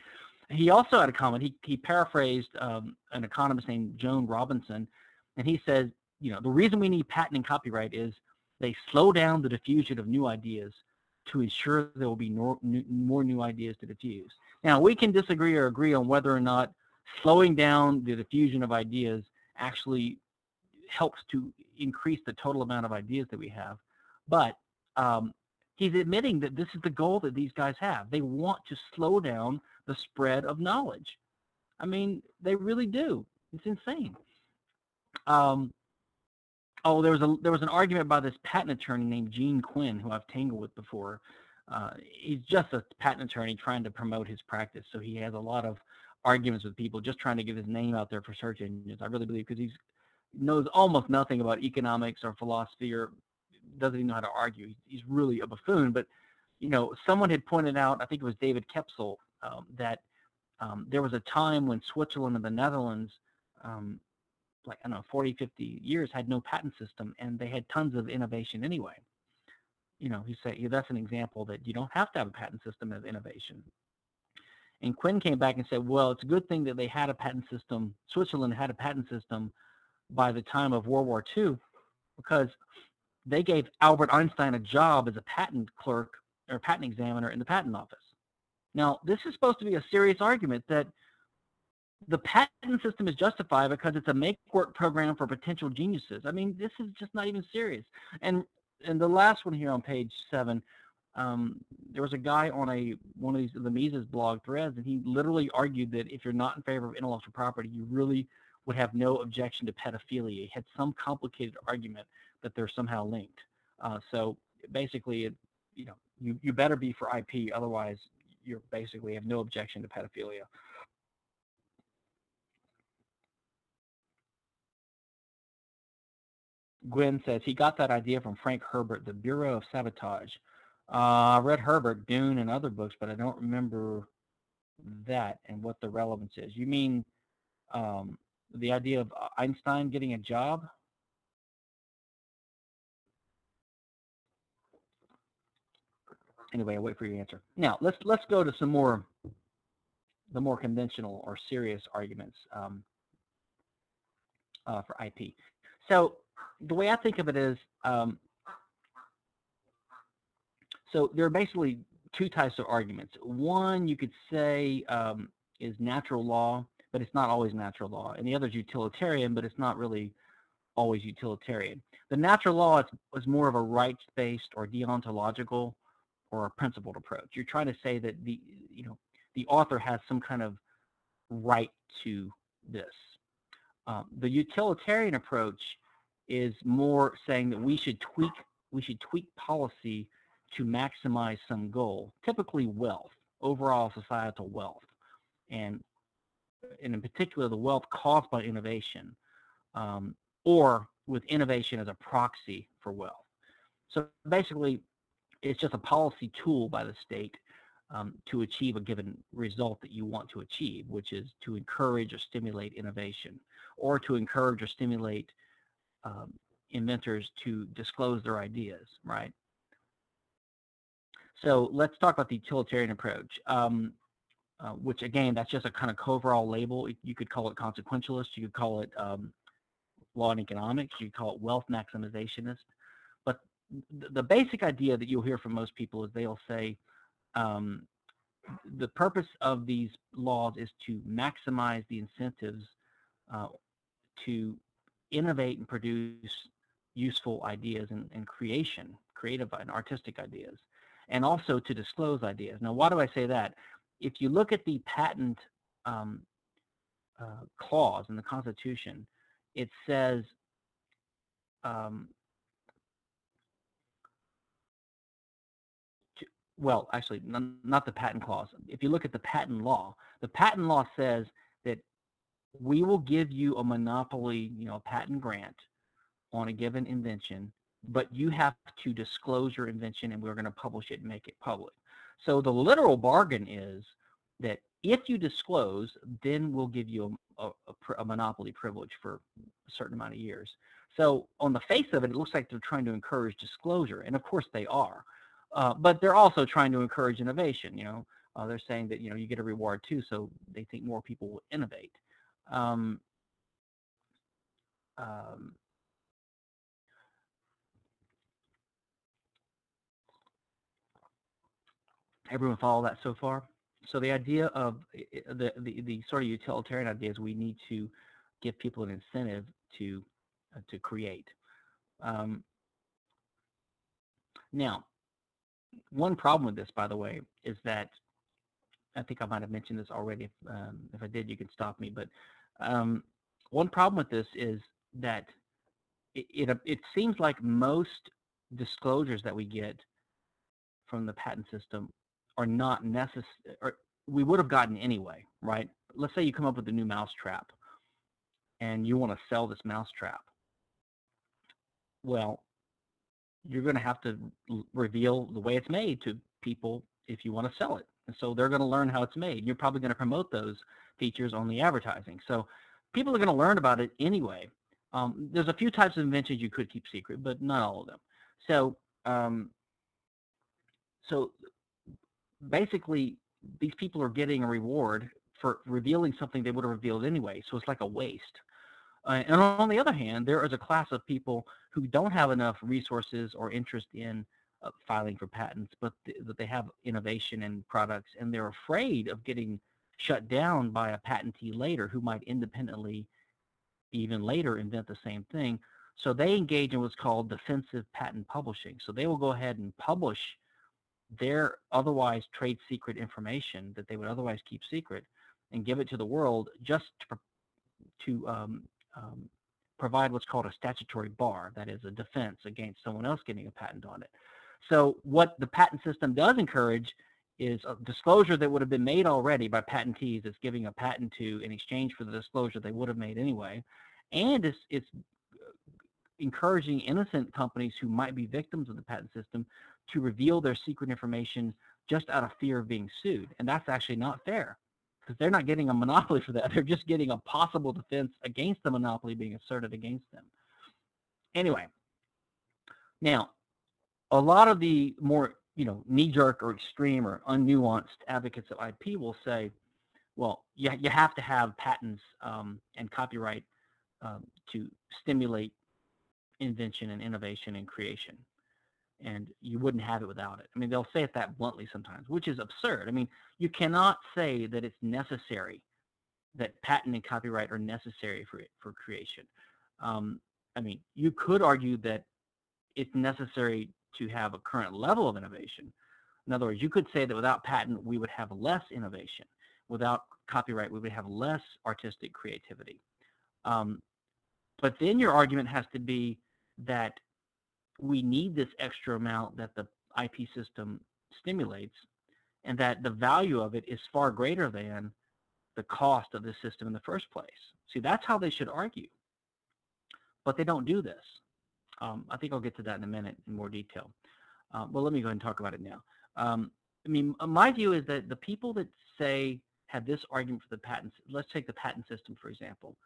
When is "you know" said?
6.21-6.39, 56.59-56.93, 69.99-70.23, 115.75-115.93, 178.73-178.97, 274.57-274.75, 297.77-298.05, 299.01-299.15, 445.55-445.83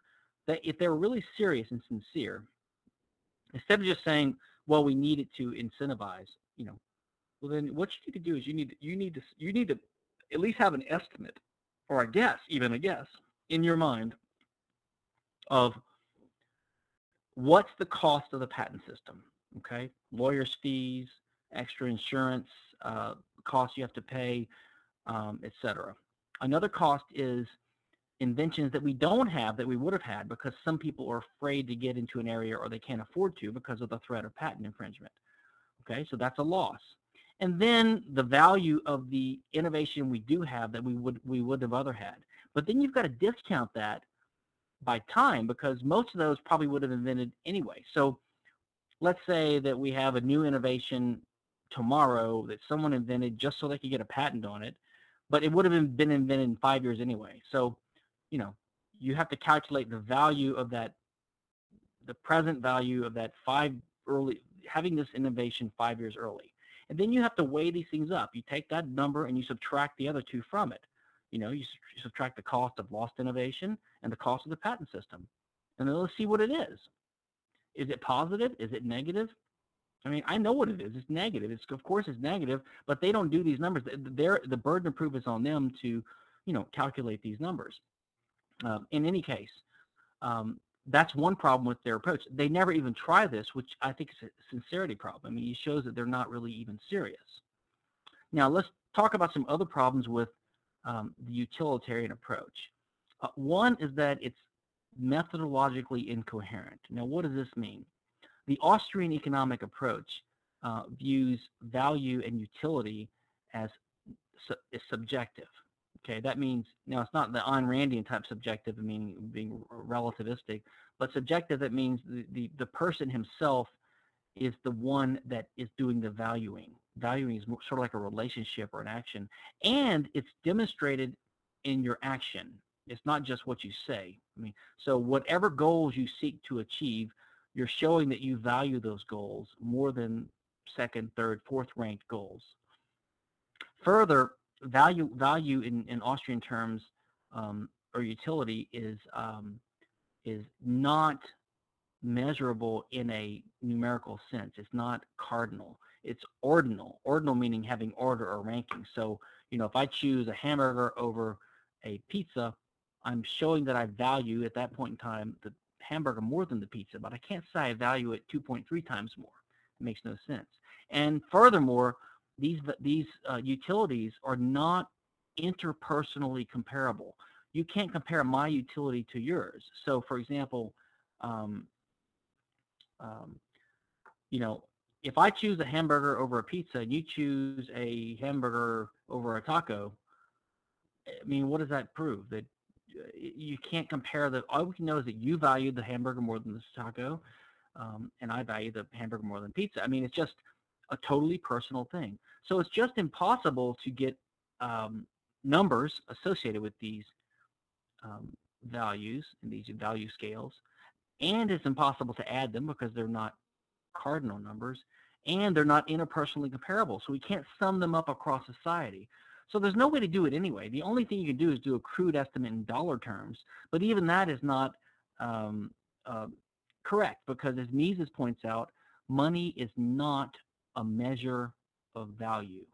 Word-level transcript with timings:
that 0.47 0.59
if 0.63 0.79
they 0.79 0.87
were 0.87 0.95
really 0.95 1.23
serious 1.37 1.67
and 1.71 1.81
sincere, 1.87 2.43
instead 3.53 3.79
of 3.79 3.85
just 3.85 4.03
saying, 4.03 4.35
well, 4.65 4.83
we 4.83 4.95
need 4.95 5.19
it 5.19 5.27
to 5.37 5.51
incentivize, 5.51 6.29
you 6.55 6.65
know, 6.65 6.79
well, 7.41 7.51
then 7.51 7.75
what 7.75 7.89
you 7.89 8.11
need 8.11 8.23
to 8.23 8.31
do 8.31 8.35
is 8.35 8.47
you 8.47 8.53
need, 8.53 8.75
you 8.79 8.95
need 8.95 9.13
to, 9.13 9.21
you 9.37 9.53
need 9.53 9.67
to 9.67 9.77
at 10.33 10.39
least 10.39 10.57
have 10.57 10.73
an 10.73 10.83
estimate 10.89 11.37
or 11.89 12.01
a 12.01 12.11
guess, 12.11 12.39
even 12.49 12.73
a 12.73 12.79
guess 12.79 13.05
in 13.49 13.63
your 13.63 13.77
mind 13.77 14.15
of 15.51 15.73
what's 17.37 17.69
the 17.77 17.85
cost 17.85 18.33
of 18.33 18.39
the 18.39 18.47
patent 18.47 18.81
system? 18.89 19.23
Okay, 19.57 19.89
lawyers' 20.11 20.57
fees, 20.61 21.07
extra 21.53 21.87
insurance 21.87 22.49
uh, 22.81 23.13
costs 23.45 23.77
you 23.77 23.83
have 23.83 23.93
to 23.93 24.01
pay, 24.01 24.47
um, 25.05 25.39
etc. 25.43 25.95
Another 26.41 26.67
cost 26.67 27.05
is 27.13 27.47
inventions 28.19 28.71
that 28.71 28.81
we 28.81 28.93
don't 28.93 29.27
have 29.27 29.55
that 29.55 29.67
we 29.67 29.75
would 29.75 29.93
have 29.93 30.01
had 30.01 30.27
because 30.27 30.53
some 30.65 30.79
people 30.79 31.07
are 31.09 31.23
afraid 31.37 31.67
to 31.67 31.75
get 31.75 31.97
into 31.97 32.19
an 32.19 32.27
area 32.27 32.57
or 32.57 32.67
they 32.69 32.79
can't 32.79 33.01
afford 33.01 33.37
to 33.37 33.51
because 33.51 33.81
of 33.81 33.89
the 33.89 33.99
threat 33.99 34.25
of 34.25 34.35
patent 34.35 34.65
infringement. 34.65 35.13
Okay, 35.83 36.05
so 36.09 36.17
that's 36.17 36.39
a 36.39 36.43
loss. 36.43 36.79
And 37.39 37.59
then 37.59 38.03
the 38.13 38.23
value 38.23 38.81
of 38.87 39.11
the 39.11 39.39
innovation 39.53 40.09
we 40.09 40.19
do 40.19 40.41
have 40.41 40.71
that 40.71 40.83
we 40.83 40.95
would 40.95 41.21
we 41.23 41.43
would 41.43 41.61
have 41.61 41.73
other 41.73 41.93
had. 41.93 42.15
But 42.55 42.65
then 42.65 42.81
you've 42.81 42.95
got 42.95 43.03
to 43.03 43.09
discount 43.09 43.69
that 43.75 44.01
by 44.83 45.01
time 45.11 45.47
because 45.47 45.83
most 45.83 46.13
of 46.13 46.19
those 46.19 46.37
probably 46.45 46.67
would 46.67 46.81
have 46.81 46.91
invented 46.91 47.31
anyway. 47.45 47.83
So 47.93 48.19
let's 49.01 49.19
say 49.25 49.59
that 49.59 49.77
we 49.77 49.91
have 49.91 50.15
a 50.15 50.21
new 50.21 50.45
innovation 50.45 51.21
tomorrow 51.71 52.45
that 52.47 52.59
someone 52.67 52.93
invented 52.93 53.37
just 53.37 53.59
so 53.59 53.67
they 53.67 53.77
could 53.77 53.89
get 53.89 54.01
a 54.01 54.05
patent 54.05 54.45
on 54.45 54.63
it, 54.63 54.75
but 55.29 55.43
it 55.43 55.51
would 55.51 55.65
have 55.65 55.97
been, 55.97 56.11
invented 56.11 56.49
in 56.49 56.55
five 56.57 56.83
years 56.83 56.99
anyway. 57.01 57.41
So, 57.51 57.77
you 58.29 58.37
know, 58.37 58.55
you 58.99 59.15
have 59.15 59.29
to 59.29 59.35
calculate 59.35 59.89
the 59.89 59.97
value 59.97 60.55
of 60.55 60.69
that, 60.71 60.93
the 62.05 62.13
present 62.13 62.61
value 62.61 63.05
of 63.05 63.13
that 63.15 63.33
five 63.45 63.73
early, 64.07 64.41
having 64.65 64.95
this 64.95 65.09
innovation 65.13 65.71
five 65.77 65.99
years 65.99 66.15
early. 66.17 66.53
And 66.89 66.97
then 66.97 67.11
you 67.11 67.21
have 67.21 67.35
to 67.35 67.43
weigh 67.43 67.69
these 67.69 67.87
things 67.91 68.11
up. 68.11 68.31
You 68.33 68.41
take 68.49 68.69
that 68.69 68.87
number 68.87 69.25
and 69.25 69.37
you 69.37 69.43
subtract 69.43 69.97
the 69.97 70.07
other 70.07 70.21
two 70.21 70.41
from 70.49 70.71
it. 70.71 70.79
You 71.31 71.39
know, 71.39 71.51
you 71.51 71.65
subtract 72.01 72.37
the 72.37 72.41
cost 72.41 72.79
of 72.79 72.89
lost 72.91 73.15
innovation 73.19 73.77
and 74.07 74.11
the 74.13 74.15
cost 74.15 74.45
of 74.45 74.51
the 74.51 74.55
patent 74.55 74.89
system. 74.89 75.27
And 75.77 75.87
then 75.87 75.95
let's 75.95 76.13
see 76.15 76.25
what 76.25 76.39
it 76.39 76.49
is. 76.49 76.79
Is 77.75 77.89
it 77.89 77.99
positive? 77.99 78.53
Is 78.57 78.71
it 78.71 78.85
negative? 78.85 79.27
I 80.05 80.09
mean, 80.09 80.23
I 80.25 80.37
know 80.37 80.53
what 80.53 80.69
it 80.69 80.79
is. 80.79 80.93
It's 80.95 81.09
negative. 81.09 81.51
It's 81.51 81.65
of 81.71 81.83
course 81.83 82.05
it's 82.07 82.21
negative, 82.21 82.61
but 82.85 83.01
they 83.01 83.11
don't 83.11 83.29
do 83.29 83.43
these 83.43 83.59
numbers. 83.59 83.83
They're, 83.97 84.39
the 84.47 84.55
burden 84.55 84.87
of 84.87 84.95
proof 84.95 85.13
is 85.13 85.27
on 85.27 85.43
them 85.43 85.73
to, 85.81 86.01
you 86.45 86.53
know, 86.53 86.65
calculate 86.73 87.21
these 87.21 87.37
numbers. 87.41 87.75
Um, 88.63 88.87
in 88.91 89.05
any 89.05 89.21
case, 89.21 89.49
um, 90.21 90.57
that's 90.85 91.13
one 91.13 91.35
problem 91.35 91.67
with 91.67 91.83
their 91.83 91.95
approach. 91.95 92.21
They 92.33 92.47
never 92.47 92.71
even 92.71 92.93
try 92.93 93.27
this, 93.27 93.47
which 93.55 93.69
I 93.81 93.91
think 93.91 94.11
is 94.11 94.29
a 94.29 94.31
sincerity 94.49 94.95
problem. 94.95 95.33
I 95.33 95.35
mean, 95.35 95.51
it 95.51 95.57
shows 95.65 95.83
that 95.83 95.95
they're 95.95 96.05
not 96.05 96.29
really 96.29 96.53
even 96.53 96.79
serious. 96.89 97.19
Now, 98.31 98.47
let's 98.47 98.69
talk 98.95 99.15
about 99.15 99.33
some 99.33 99.45
other 99.49 99.65
problems 99.65 100.07
with 100.07 100.29
um, 100.85 101.13
the 101.27 101.33
utilitarian 101.33 102.13
approach. 102.13 102.57
Uh, 103.21 103.27
one 103.35 103.77
is 103.79 103.89
that 103.95 104.17
it's 104.21 104.37
methodologically 105.01 106.07
incoherent. 106.07 106.79
Now, 106.89 107.05
what 107.05 107.23
does 107.23 107.33
this 107.33 107.49
mean? 107.55 107.85
The 108.47 108.57
Austrian 108.61 109.11
economic 109.11 109.61
approach 109.61 110.09
uh, 110.63 110.83
views 110.97 111.39
value 111.63 112.21
and 112.25 112.39
utility 112.39 113.09
as 113.53 113.69
su 114.47 114.55
is 114.71 114.81
subjective. 114.89 115.47
Okay, 116.05 116.21
that 116.21 116.39
means, 116.39 116.65
now 116.85 117.01
it's 117.01 117.13
not 117.13 117.33
the 117.33 117.39
Ayn 117.39 117.65
Randian 117.65 118.07
type 118.07 118.23
subjective, 118.29 118.77
meaning 118.77 119.15
being 119.31 119.61
relativistic, 119.71 120.61
but 120.99 121.11
subjective, 121.11 121.59
that 121.59 121.73
means 121.73 121.99
the, 122.07 122.25
the, 122.31 122.51
the 122.57 122.65
person 122.67 123.09
himself 123.09 123.67
is 124.35 124.53
the 124.63 124.71
one 124.71 125.19
that 125.25 125.47
is 125.57 125.67
doing 125.77 125.99
the 125.99 126.09
valuing. 126.09 126.71
Valuing 126.97 127.37
is 127.37 127.43
sort 127.45 127.73
of 127.73 127.79
like 127.79 127.93
a 127.93 127.97
relationship 127.97 128.69
or 128.73 128.81
an 128.81 128.87
action, 128.87 129.27
and 129.63 130.07
it's 130.13 130.27
demonstrated 130.45 131.15
in 131.65 131.83
your 131.83 131.97
action. 132.03 132.53
It's 132.87 133.05
not 133.05 133.23
just 133.23 133.47
what 133.47 133.63
you 133.63 133.71
say. 133.85 134.17
I 134.37 134.41
mean, 134.41 134.53
so 134.77 134.97
whatever 134.97 135.49
goals 135.49 135.95
you 135.95 136.07
seek 136.19 136.41
to 136.43 136.59
achieve, 136.59 137.09
you're 137.53 137.67
showing 137.67 138.09
that 138.09 138.21
you 138.21 138.37
value 138.37 138.79
those 138.79 139.03
goals 139.05 139.47
more 139.59 139.91
than 139.91 140.29
second, 140.75 141.11
third, 141.15 141.41
fourth 141.45 141.69
ranked 141.75 142.07
goals. 142.07 142.41
Further, 143.81 144.31
value 144.61 145.09
value 145.15 145.61
in, 145.61 145.85
in 145.87 146.01
Austrian 146.01 146.41
terms 146.41 146.81
um, 147.33 147.69
or 147.93 148.01
utility 148.01 148.67
is 148.73 148.97
um, 149.13 149.59
is 150.25 150.45
not 150.63 151.19
measurable 152.03 152.85
in 152.91 153.09
a 153.09 153.41
numerical 153.61 154.19
sense. 154.29 154.53
It's 154.57 154.73
not 154.73 155.03
cardinal. 155.17 155.79
It's 156.03 156.23
ordinal. 156.41 156.99
Ordinal 157.03 157.35
meaning 157.35 157.63
having 157.63 157.93
order 157.97 158.29
or 158.29 158.41
ranking. 158.41 158.85
So, 158.93 159.19
you 159.49 159.57
know, 159.57 159.65
if 159.65 159.75
I 159.75 159.85
choose 159.85 160.27
a 160.27 160.33
hamburger 160.33 160.93
over 160.97 161.37
a 161.83 161.99
pizza, 162.09 162.53
I'm 163.07 163.23
showing 163.39 163.63
that 163.65 163.77
I 163.77 163.85
value 163.85 164.43
at 164.43 164.53
that 164.55 164.73
point 164.73 164.91
in 164.91 164.97
time 164.97 165.33
the 165.41 165.53
hamburger 165.79 166.19
more 166.19 166.45
than 166.45 166.59
the 166.59 166.67
pizza, 166.67 166.99
but 166.99 167.13
I 167.13 167.17
can't 167.19 167.43
say 167.53 167.61
I 167.61 167.73
value 167.73 168.11
it 168.11 168.23
2.3 168.27 168.85
times 168.85 169.11
more. 169.17 169.29
It 169.79 169.83
makes 169.83 170.01
no 170.03 170.15
sense. 170.27 170.49
And 170.89 171.21
furthermore, 171.31 171.95
these 172.37 172.59
these 172.81 173.05
uh, 173.29 173.37
utilities 173.37 174.11
are 174.25 174.35
not 174.35 174.89
interpersonally 175.39 176.49
comparable. 176.49 177.15
You 177.53 177.63
can't 177.63 177.91
compare 177.91 178.25
my 178.25 178.47
utility 178.47 179.05
to 179.13 179.19
yours. 179.19 179.63
So, 179.85 180.03
for 180.05 180.17
example, 180.17 180.73
um, 181.21 181.65
um, 182.99 183.39
you 184.31 184.41
know, 184.41 184.65
if 185.01 185.17
I 185.17 185.29
choose 185.29 185.59
a 185.61 185.65
hamburger 185.65 186.19
over 186.19 186.39
a 186.39 186.43
pizza 186.43 186.79
and 186.79 186.91
you 186.91 187.03
choose 187.15 187.69
a 187.73 188.17
hamburger 188.19 188.89
over 189.09 189.37
a 189.37 189.41
taco, 189.41 189.93
I 191.07 191.25
mean, 191.25 191.47
what 191.47 191.59
does 191.59 191.69
that 191.69 191.93
prove? 191.93 192.29
That 192.29 192.45
you 193.15 193.57
can't 193.69 193.89
compare 193.89 194.29
the, 194.29 194.43
all 194.49 194.65
we 194.65 194.73
can 194.73 194.85
know 194.85 194.97
is 194.97 195.05
that 195.05 195.15
you 195.15 195.37
value 195.37 195.71
the 195.71 195.83
hamburger 195.83 196.21
more 196.21 196.39
than 196.39 196.53
the 196.53 196.61
taco, 196.75 197.19
um, 197.75 198.11
and 198.21 198.31
I 198.31 198.43
value 198.43 198.71
the 198.71 198.85
hamburger 198.91 199.23
more 199.23 199.39
than 199.39 199.51
pizza. 199.51 199.83
I 199.83 199.87
mean, 199.87 200.03
it's 200.03 200.15
just 200.15 200.33
a 200.89 200.97
totally 201.07 201.37
personal 201.37 201.87
thing. 201.91 202.17
So 202.45 202.59
it's 202.59 202.69
just 202.69 202.93
impossible 202.97 203.77
to 203.83 203.89
get 203.89 204.17
um, 204.61 205.05
numbers 205.43 205.93
associated 206.09 206.61
with 206.61 206.73
these 206.81 207.03
um, 208.03 208.29
values 208.69 209.25
and 209.43 209.51
these 209.51 209.65
value 209.75 210.09
scales. 210.09 210.53
And 211.19 211.51
it's 211.51 211.65
impossible 211.65 212.13
to 212.15 212.31
add 212.31 212.53
them 212.53 212.67
because 212.67 212.91
they're 212.93 213.07
not 213.07 213.33
cardinal 213.95 214.39
numbers 214.39 214.79
and 215.25 215.55
they're 215.55 215.65
not 215.65 215.87
interpersonally 215.87 216.51
comparable. 216.51 217.01
So 217.05 217.11
we 217.11 217.19
can't 217.19 217.45
sum 217.59 217.79
them 217.79 217.95
up 217.95 218.07
across 218.07 218.43
society. 218.45 219.09
So 219.49 219.59
there's 219.59 219.75
no 219.75 219.87
way 219.87 219.99
to 219.99 220.07
do 220.07 220.25
it 220.25 220.33
anyway. 220.33 220.69
The 220.69 220.81
only 220.81 221.05
thing 221.05 221.19
you 221.19 221.27
can 221.27 221.37
do 221.37 221.51
is 221.51 221.59
do 221.59 221.75
a 221.75 221.79
crude 221.79 222.15
estimate 222.15 222.51
in 222.51 222.65
dollar 222.65 222.97
terms, 222.97 223.37
but 223.71 223.81
even 223.81 224.05
that 224.07 224.29
is 224.29 224.39
not 224.43 224.71
um, 225.19 225.71
uh, 226.05 226.27
correct 226.83 227.21
because 227.27 227.57
as 227.57 227.67
Mises 227.71 228.09
points 228.09 228.43
out, 228.45 228.71
money 229.07 229.53
is 229.55 229.69
not 229.77 230.35
a 230.75 230.83
measure 230.83 231.53
of 231.95 232.09
value. 232.19 232.65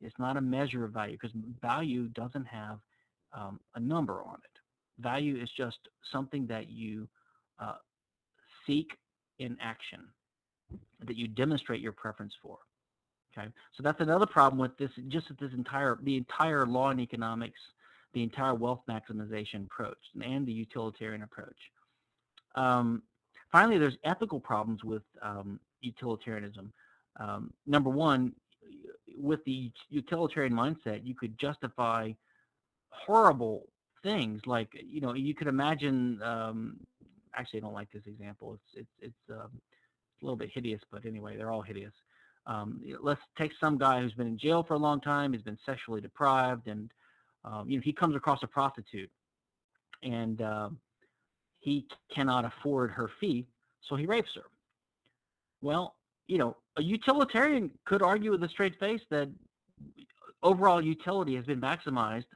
It's 0.00 0.18
not 0.18 0.36
a 0.36 0.40
measure 0.40 0.84
of 0.84 0.92
value 0.92 1.16
because 1.20 1.36
value 1.60 2.08
doesn't 2.08 2.46
have 2.46 2.78
um, 3.32 3.60
a 3.74 3.80
number 3.80 4.22
on 4.22 4.34
it. 4.34 4.60
Value 5.00 5.40
is 5.40 5.50
just 5.56 5.78
something 6.12 6.46
that 6.46 6.68
you 6.68 7.08
uh, 7.60 7.76
seek 8.66 8.90
in 9.38 9.56
action, 9.60 10.00
that 11.04 11.16
you 11.16 11.28
demonstrate 11.28 11.80
your 11.80 11.92
preference 11.92 12.34
for. 12.42 12.58
Okay, 13.36 13.48
so 13.76 13.82
that's 13.82 14.00
another 14.00 14.26
problem 14.26 14.58
with 14.58 14.76
this, 14.76 14.90
just 15.08 15.28
with 15.28 15.38
this 15.38 15.52
entire, 15.54 15.98
the 16.02 16.16
entire 16.16 16.66
law 16.66 16.90
and 16.90 17.00
economics, 17.00 17.58
the 18.12 18.22
entire 18.22 18.54
wealth 18.54 18.82
maximization 18.88 19.64
approach 19.64 19.96
and 20.22 20.46
the 20.46 20.52
utilitarian 20.52 21.22
approach. 21.22 21.56
Um, 22.56 23.02
finally, 23.50 23.78
there's 23.78 23.96
ethical 24.04 24.38
problems 24.38 24.84
with 24.84 25.02
um, 25.22 25.58
utilitarianism. 25.80 26.72
Um, 27.18 27.54
number 27.66 27.88
one, 27.88 28.32
with 29.16 29.42
the 29.44 29.70
utilitarian 29.88 30.52
mindset, 30.52 31.04
you 31.04 31.14
could 31.14 31.38
justify 31.38 32.12
horrible 32.90 33.64
things 34.02 34.42
like, 34.46 34.68
you 34.74 35.00
know, 35.00 35.14
you 35.14 35.34
could 35.34 35.46
imagine, 35.46 36.20
um, 36.22 36.76
actually, 37.34 37.60
I 37.60 37.62
don't 37.62 37.74
like 37.74 37.90
this 37.92 38.06
example. 38.06 38.54
It's, 38.54 38.86
it's, 39.00 39.10
it's 39.10 39.38
um, 39.40 39.50
a 40.20 40.24
little 40.24 40.36
bit 40.36 40.50
hideous, 40.52 40.82
but 40.90 41.06
anyway, 41.06 41.36
they're 41.36 41.50
all 41.52 41.62
hideous. 41.62 41.92
Um, 42.46 42.80
let's 43.00 43.20
take 43.38 43.52
some 43.60 43.78
guy 43.78 44.00
who's 44.00 44.14
been 44.14 44.26
in 44.26 44.38
jail 44.38 44.62
for 44.62 44.74
a 44.74 44.78
long 44.78 45.00
time, 45.00 45.32
he's 45.32 45.42
been 45.42 45.58
sexually 45.64 46.00
deprived, 46.00 46.66
and, 46.66 46.90
um, 47.44 47.70
you 47.70 47.76
know, 47.76 47.82
he 47.82 47.92
comes 47.92 48.16
across 48.16 48.42
a 48.42 48.46
prostitute 48.46 49.10
and 50.02 50.42
uh, 50.42 50.68
he 51.60 51.86
cannot 52.12 52.44
afford 52.44 52.90
her 52.90 53.10
fee, 53.20 53.46
so 53.80 53.94
he 53.94 54.06
rapes 54.06 54.30
her. 54.34 54.42
Well, 55.60 55.94
you 56.26 56.38
know, 56.38 56.56
a 56.76 56.82
utilitarian 56.82 57.70
could 57.84 58.02
argue 58.02 58.32
with 58.32 58.42
a 58.42 58.48
straight 58.48 58.78
face 58.80 59.02
that 59.10 59.28
overall 60.42 60.82
utility 60.82 61.36
has 61.36 61.44
been 61.44 61.60
maximized 61.60 62.26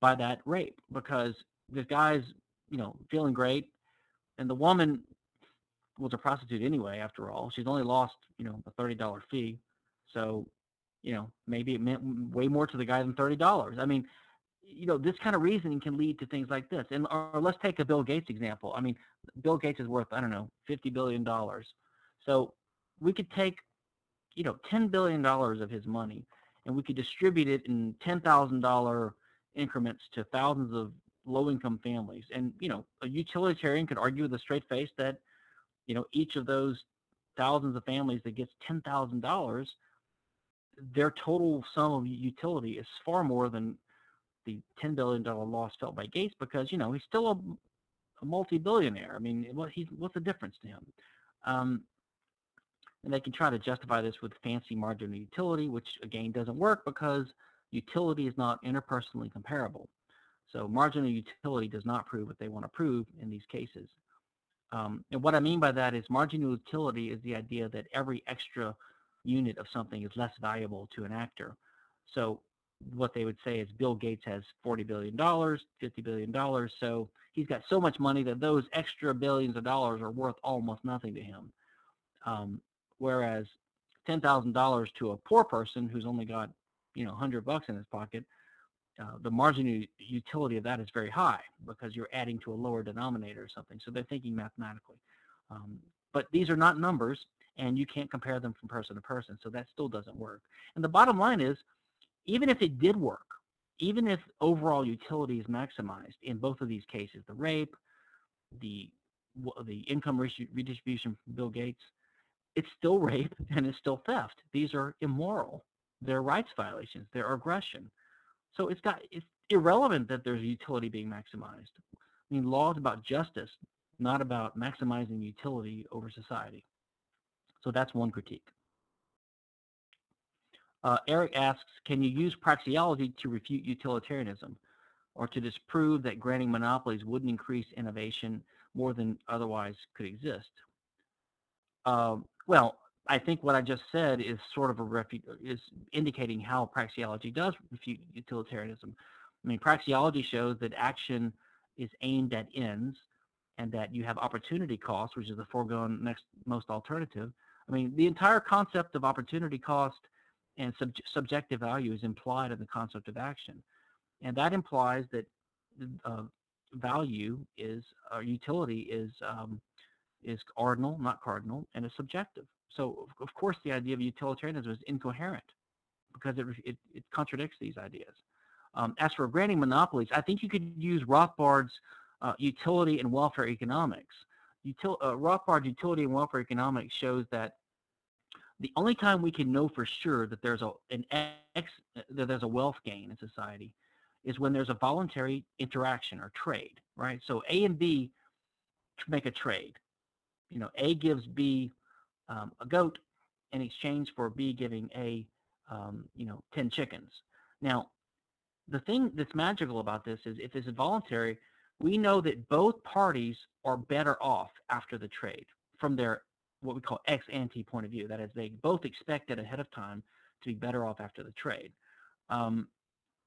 by 0.00 0.16
that 0.16 0.40
rape 0.44 0.80
because 0.92 1.34
this 1.70 1.86
guy's, 1.86 2.24
you 2.70 2.78
know, 2.78 2.96
feeling 3.10 3.32
great, 3.32 3.68
and 4.38 4.50
the 4.50 4.54
woman 4.54 5.02
was 6.02 6.12
a 6.14 6.18
prostitute 6.18 6.62
anyway. 6.62 6.98
After 6.98 7.30
all, 7.30 7.50
she's 7.54 7.66
only 7.66 7.82
lost, 7.82 8.16
you 8.38 8.44
know, 8.44 8.62
a 8.66 8.70
thirty 8.72 8.94
dollar 8.94 9.22
fee, 9.30 9.58
so, 10.12 10.46
you 11.02 11.14
know, 11.14 11.30
maybe 11.46 11.74
it 11.74 11.80
meant 11.80 12.02
way 12.34 12.48
more 12.48 12.66
to 12.66 12.76
the 12.76 12.84
guy 12.84 13.02
than 13.02 13.14
thirty 13.14 13.36
dollars. 13.36 13.78
I 13.78 13.86
mean, 13.86 14.06
you 14.62 14.86
know, 14.86 14.98
this 14.98 15.16
kind 15.22 15.36
of 15.36 15.42
reasoning 15.42 15.80
can 15.80 15.96
lead 15.96 16.18
to 16.20 16.26
things 16.26 16.48
like 16.50 16.68
this. 16.68 16.86
And 16.90 17.06
or 17.10 17.40
let's 17.40 17.58
take 17.62 17.78
a 17.78 17.84
Bill 17.84 18.02
Gates 18.02 18.30
example. 18.30 18.72
I 18.76 18.80
mean, 18.80 18.96
Bill 19.42 19.56
Gates 19.56 19.80
is 19.80 19.88
worth 19.88 20.08
I 20.12 20.20
don't 20.20 20.30
know 20.30 20.50
fifty 20.66 20.90
billion 20.90 21.24
dollars, 21.24 21.66
so 22.24 22.54
we 23.00 23.12
could 23.12 23.30
take 23.32 23.56
you 24.34 24.44
know, 24.44 24.56
$10 24.70 24.90
billion 24.90 25.24
of 25.24 25.70
his 25.70 25.86
money 25.86 26.24
and 26.66 26.74
we 26.74 26.82
could 26.82 26.96
distribute 26.96 27.48
it 27.48 27.62
in 27.66 27.94
$10,000 28.06 29.10
increments 29.54 30.02
to 30.14 30.24
thousands 30.24 30.74
of 30.74 30.92
low-income 31.26 31.80
families. 31.82 32.24
And, 32.34 32.52
you 32.60 32.68
know, 32.68 32.84
a 33.02 33.08
utilitarian 33.08 33.86
could 33.86 33.98
argue 33.98 34.22
with 34.22 34.34
a 34.34 34.38
straight 34.38 34.64
face 34.68 34.90
that, 34.98 35.18
you 35.86 35.94
know, 35.94 36.04
each 36.12 36.36
of 36.36 36.46
those 36.46 36.82
thousands 37.36 37.76
of 37.76 37.84
families 37.84 38.20
that 38.24 38.34
gets 38.34 38.52
$10,000, 38.68 39.66
their 40.94 41.12
total 41.24 41.64
sum 41.74 41.92
of 41.92 42.06
utility 42.06 42.72
is 42.72 42.86
far 43.04 43.24
more 43.24 43.48
than 43.48 43.76
the 44.44 44.60
$10 44.82 44.94
billion 44.94 45.22
loss 45.22 45.72
felt 45.78 45.94
by 45.94 46.06
Gates 46.06 46.34
because, 46.38 46.72
you 46.72 46.78
know, 46.78 46.92
he's 46.92 47.02
still 47.06 47.30
a, 47.30 47.38
a 48.22 48.24
multi-billionaire. 48.24 49.14
I 49.14 49.18
mean, 49.18 49.46
what 49.52 49.70
what's 49.98 50.14
the 50.14 50.20
difference 50.20 50.56
to 50.62 50.68
him? 50.68 50.86
Um, 51.44 51.82
and 53.04 53.12
they 53.12 53.20
can 53.20 53.32
try 53.32 53.50
to 53.50 53.58
justify 53.58 54.00
this 54.00 54.22
with 54.22 54.32
fancy 54.42 54.74
marginal 54.74 55.16
utility, 55.16 55.68
which 55.68 55.88
again 56.02 56.30
doesn't 56.32 56.56
work 56.56 56.84
because 56.84 57.26
utility 57.70 58.26
is 58.28 58.34
not 58.36 58.62
interpersonally 58.64 59.32
comparable. 59.32 59.88
So 60.52 60.68
marginal 60.68 61.08
utility 61.08 61.68
does 61.68 61.84
not 61.84 62.06
prove 62.06 62.28
what 62.28 62.38
they 62.38 62.48
want 62.48 62.64
to 62.64 62.68
prove 62.68 63.06
in 63.20 63.30
these 63.30 63.46
cases. 63.50 63.88
Um, 64.72 65.04
and 65.12 65.22
what 65.22 65.34
I 65.34 65.40
mean 65.40 65.60
by 65.60 65.72
that 65.72 65.94
is 65.94 66.04
marginal 66.08 66.50
utility 66.50 67.10
is 67.10 67.20
the 67.22 67.34
idea 67.34 67.68
that 67.68 67.86
every 67.94 68.22
extra 68.26 68.74
unit 69.24 69.58
of 69.58 69.66
something 69.72 70.02
is 70.02 70.10
less 70.16 70.32
valuable 70.40 70.88
to 70.96 71.04
an 71.04 71.12
actor. 71.12 71.56
So 72.14 72.40
what 72.94 73.14
they 73.14 73.24
would 73.24 73.36
say 73.44 73.60
is 73.60 73.68
Bill 73.78 73.94
Gates 73.94 74.22
has 74.24 74.42
$40 74.64 74.86
billion, 74.86 75.16
$50 75.16 75.58
billion, 76.02 76.68
so 76.80 77.08
he's 77.32 77.46
got 77.46 77.62
so 77.68 77.80
much 77.80 78.00
money 78.00 78.22
that 78.24 78.40
those 78.40 78.64
extra 78.72 79.14
billions 79.14 79.56
of 79.56 79.64
dollars 79.64 80.00
are 80.00 80.10
worth 80.10 80.36
almost 80.42 80.84
nothing 80.84 81.14
to 81.14 81.20
him. 81.20 81.52
Um, 82.26 82.60
Whereas 83.02 83.46
$10,000 84.08 84.86
to 85.00 85.10
a 85.10 85.16
poor 85.16 85.42
person 85.42 85.88
who's 85.88 86.06
only 86.06 86.24
got, 86.24 86.50
you 86.94 87.04
know, 87.04 87.10
100 87.10 87.44
bucks 87.44 87.68
in 87.68 87.74
his 87.74 87.84
pocket, 87.90 88.24
uh, 89.00 89.16
the 89.22 89.30
margin 89.30 89.86
utility 89.98 90.56
of 90.56 90.64
that 90.64 90.80
is 90.80 90.88
very 90.92 91.10
high 91.10 91.40
because 91.66 91.96
you're 91.96 92.08
adding 92.12 92.38
to 92.40 92.52
a 92.52 92.54
lower 92.54 92.82
denominator 92.82 93.42
or 93.42 93.48
something. 93.48 93.80
So 93.84 93.90
they're 93.90 94.04
thinking 94.04 94.34
mathematically. 94.34 94.96
Um, 95.50 95.78
but 96.12 96.26
these 96.30 96.50
are 96.50 96.56
not 96.56 96.78
numbers, 96.78 97.18
and 97.56 97.78
you 97.78 97.86
can't 97.86 98.10
compare 98.10 98.38
them 98.38 98.54
from 98.58 98.68
person 98.68 98.96
to 98.96 99.02
person, 99.02 99.38
so 99.42 99.48
that 99.50 99.66
still 99.72 99.88
doesn't 99.88 100.16
work. 100.16 100.42
And 100.74 100.84
the 100.84 100.88
bottom 100.88 101.18
line 101.18 101.40
is, 101.40 101.56
even 102.26 102.48
if 102.48 102.60
it 102.60 102.78
did 102.78 102.96
work, 102.96 103.20
even 103.78 104.08
if 104.08 104.20
overall 104.40 104.86
utility 104.86 105.40
is 105.40 105.46
maximized 105.46 106.16
in 106.22 106.36
both 106.36 106.60
of 106.60 106.68
these 106.68 106.84
cases, 106.90 107.22
the 107.26 107.34
rape, 107.34 107.74
the 108.60 108.88
the 109.64 109.78
income 109.88 110.18
redistribution 110.18 111.16
from 111.24 111.34
Bill 111.34 111.48
Gates, 111.48 111.80
it's 112.54 112.68
still 112.78 112.98
rape 113.10 113.34
and 113.50 113.66
it's 113.66 113.78
still 113.78 114.02
theft. 114.04 114.36
These 114.52 114.74
are 114.74 114.94
immoral. 115.00 115.64
They're 116.02 116.22
rights 116.22 116.50
violations. 116.56 117.06
They're 117.12 117.32
aggression. 117.32 117.90
So 118.56 118.68
it's 118.68 118.80
got 118.80 119.00
it's 119.10 119.26
irrelevant 119.50 120.08
that 120.08 120.24
there's 120.24 120.42
utility 120.42 120.88
being 120.88 121.08
maximized. 121.08 121.70
I 121.94 122.34
mean, 122.34 122.50
law 122.50 122.72
is 122.72 122.78
about 122.78 123.04
justice, 123.04 123.50
not 123.98 124.20
about 124.20 124.58
maximizing 124.58 125.22
utility 125.22 125.86
over 125.92 126.10
society. 126.10 126.64
So 127.62 127.70
that's 127.70 127.94
one 127.94 128.10
critique. 128.10 128.46
Uh, 130.84 130.98
Eric 131.06 131.36
asks, 131.36 131.70
can 131.84 132.02
you 132.02 132.10
use 132.10 132.34
praxeology 132.34 133.16
to 133.18 133.28
refute 133.28 133.64
utilitarianism 133.64 134.56
or 135.14 135.28
to 135.28 135.40
disprove 135.40 136.02
that 136.02 136.18
granting 136.18 136.50
monopolies 136.50 137.04
wouldn't 137.04 137.30
increase 137.30 137.66
innovation 137.76 138.42
more 138.74 138.92
than 138.92 139.16
otherwise 139.28 139.74
could 139.94 140.06
exist? 140.06 140.50
Um, 141.84 142.24
well, 142.46 142.78
I 143.08 143.18
think 143.18 143.42
what 143.42 143.54
I 143.54 143.60
just 143.60 143.82
said 143.90 144.20
is 144.20 144.38
sort 144.54 144.70
of 144.70 144.78
a 144.78 144.82
refute, 144.84 145.24
is 145.42 145.58
indicating 145.92 146.40
how 146.40 146.70
praxeology 146.76 147.34
does 147.34 147.54
refute 147.70 147.98
utilitarianism. 148.14 148.94
I 149.44 149.48
mean, 149.48 149.58
praxeology 149.58 150.24
shows 150.24 150.56
that 150.60 150.72
action 150.76 151.32
is 151.76 151.90
aimed 152.02 152.32
at 152.32 152.46
ends 152.54 152.96
and 153.58 153.72
that 153.72 153.94
you 153.94 154.04
have 154.04 154.18
opportunity 154.18 154.76
cost, 154.76 155.16
which 155.16 155.28
is 155.30 155.36
the 155.36 155.46
foregone 155.50 156.02
next 156.02 156.24
most 156.46 156.70
alternative. 156.70 157.32
I 157.68 157.72
mean, 157.72 157.92
the 157.96 158.06
entire 158.06 158.40
concept 158.40 158.94
of 158.94 159.04
opportunity 159.04 159.58
cost 159.58 159.98
and 160.58 160.72
sub 160.78 160.92
subjective 161.12 161.60
value 161.60 161.92
is 161.92 162.02
implied 162.02 162.52
in 162.52 162.58
the 162.58 162.66
concept 162.66 163.08
of 163.08 163.16
action. 163.16 163.62
And 164.22 164.36
that 164.36 164.52
implies 164.52 165.04
that 165.12 165.26
uh, 166.04 166.22
value 166.74 167.38
is, 167.58 167.82
or 168.12 168.18
uh, 168.18 168.20
utility 168.20 168.80
is, 168.82 169.10
um, 169.26 169.60
is 170.22 170.38
ordinal, 170.56 170.98
not 171.00 171.20
cardinal, 171.20 171.66
and 171.74 171.84
is 171.84 171.92
subjective. 171.96 172.44
So, 172.76 173.06
of 173.20 173.32
course, 173.34 173.56
the 173.64 173.72
idea 173.72 173.94
of 173.94 174.00
utilitarianism 174.00 174.72
is 174.72 174.78
incoherent 174.86 175.44
because 176.14 176.38
it, 176.38 176.46
it, 176.64 176.76
it 176.94 177.04
contradicts 177.12 177.56
these 177.60 177.76
ideas. 177.78 178.14
Um, 178.74 178.94
as 178.98 179.12
for 179.14 179.26
granting 179.28 179.60
monopolies, 179.60 180.08
I 180.12 180.22
think 180.22 180.42
you 180.42 180.48
could 180.48 180.72
use 180.76 181.02
Rothbard's 181.06 181.72
uh, 182.22 182.32
utility 182.38 183.00
and 183.00 183.10
welfare 183.12 183.48
economics. 183.48 184.14
Util 184.66 184.96
uh, 185.04 185.16
Rothbard's 185.16 185.66
utility 185.66 186.02
and 186.02 186.12
welfare 186.12 186.40
economics 186.40 186.94
shows 186.94 187.26
that 187.30 187.56
the 188.60 188.72
only 188.76 188.94
time 188.94 189.20
we 189.20 189.32
can 189.32 189.50
know 189.50 189.68
for 189.68 189.86
sure 190.02 190.26
that 190.28 190.40
there's 190.40 190.62
a 190.62 190.70
an 190.90 191.04
ex 191.56 191.70
that 192.10 192.28
there's 192.28 192.44
a 192.44 192.48
wealth 192.48 192.76
gain 192.84 193.10
in 193.10 193.28
society 193.28 193.72
is 194.24 194.38
when 194.38 194.52
there's 194.52 194.70
a 194.70 194.74
voluntary 194.74 195.44
interaction 195.58 196.20
or 196.20 196.30
trade, 196.42 196.78
right? 196.96 197.20
So 197.26 197.42
A 197.50 197.64
and 197.64 197.76
B 197.76 198.10
make 199.08 199.26
a 199.26 199.32
trade. 199.32 199.74
You 200.50 200.60
know, 200.60 200.70
A 200.76 200.94
gives 200.94 201.26
B 201.26 201.72
um, 202.28 202.52
a 202.60 202.66
goat 202.66 202.98
in 203.52 203.60
exchange 203.60 204.12
for 204.14 204.30
B 204.30 204.52
giving 204.52 204.88
A, 204.96 205.26
um, 205.70 206.04
you 206.16 206.26
know, 206.26 206.42
10 206.54 206.70
chickens. 206.70 207.10
Now, 207.60 207.88
the 208.68 208.80
thing 208.80 209.10
that's 209.14 209.34
magical 209.34 209.80
about 209.80 210.04
this 210.04 210.20
is 210.24 210.38
if 210.38 210.54
it's 210.56 210.68
voluntary, 210.68 211.38
we 211.80 211.98
know 211.98 212.20
that 212.20 212.48
both 212.48 212.82
parties 212.84 213.36
are 213.64 213.76
better 213.76 214.20
off 214.22 214.50
after 214.70 214.98
the 214.98 215.08
trade 215.08 215.46
from 215.78 215.96
their 215.96 216.22
what 216.60 216.76
we 216.76 216.80
call 216.80 217.00
ex 217.06 217.26
ante 217.32 217.62
point 217.64 217.84
of 217.84 217.90
view. 217.90 218.06
That 218.06 218.20
is, 218.20 218.30
they 218.34 218.50
both 218.62 218.84
expected 218.84 219.38
ahead 219.38 219.58
of 219.58 219.70
time 219.72 220.02
to 220.42 220.48
be 220.48 220.54
better 220.54 220.84
off 220.86 221.00
after 221.00 221.22
the 221.22 221.32
trade. 221.32 221.72
Um, 222.30 222.68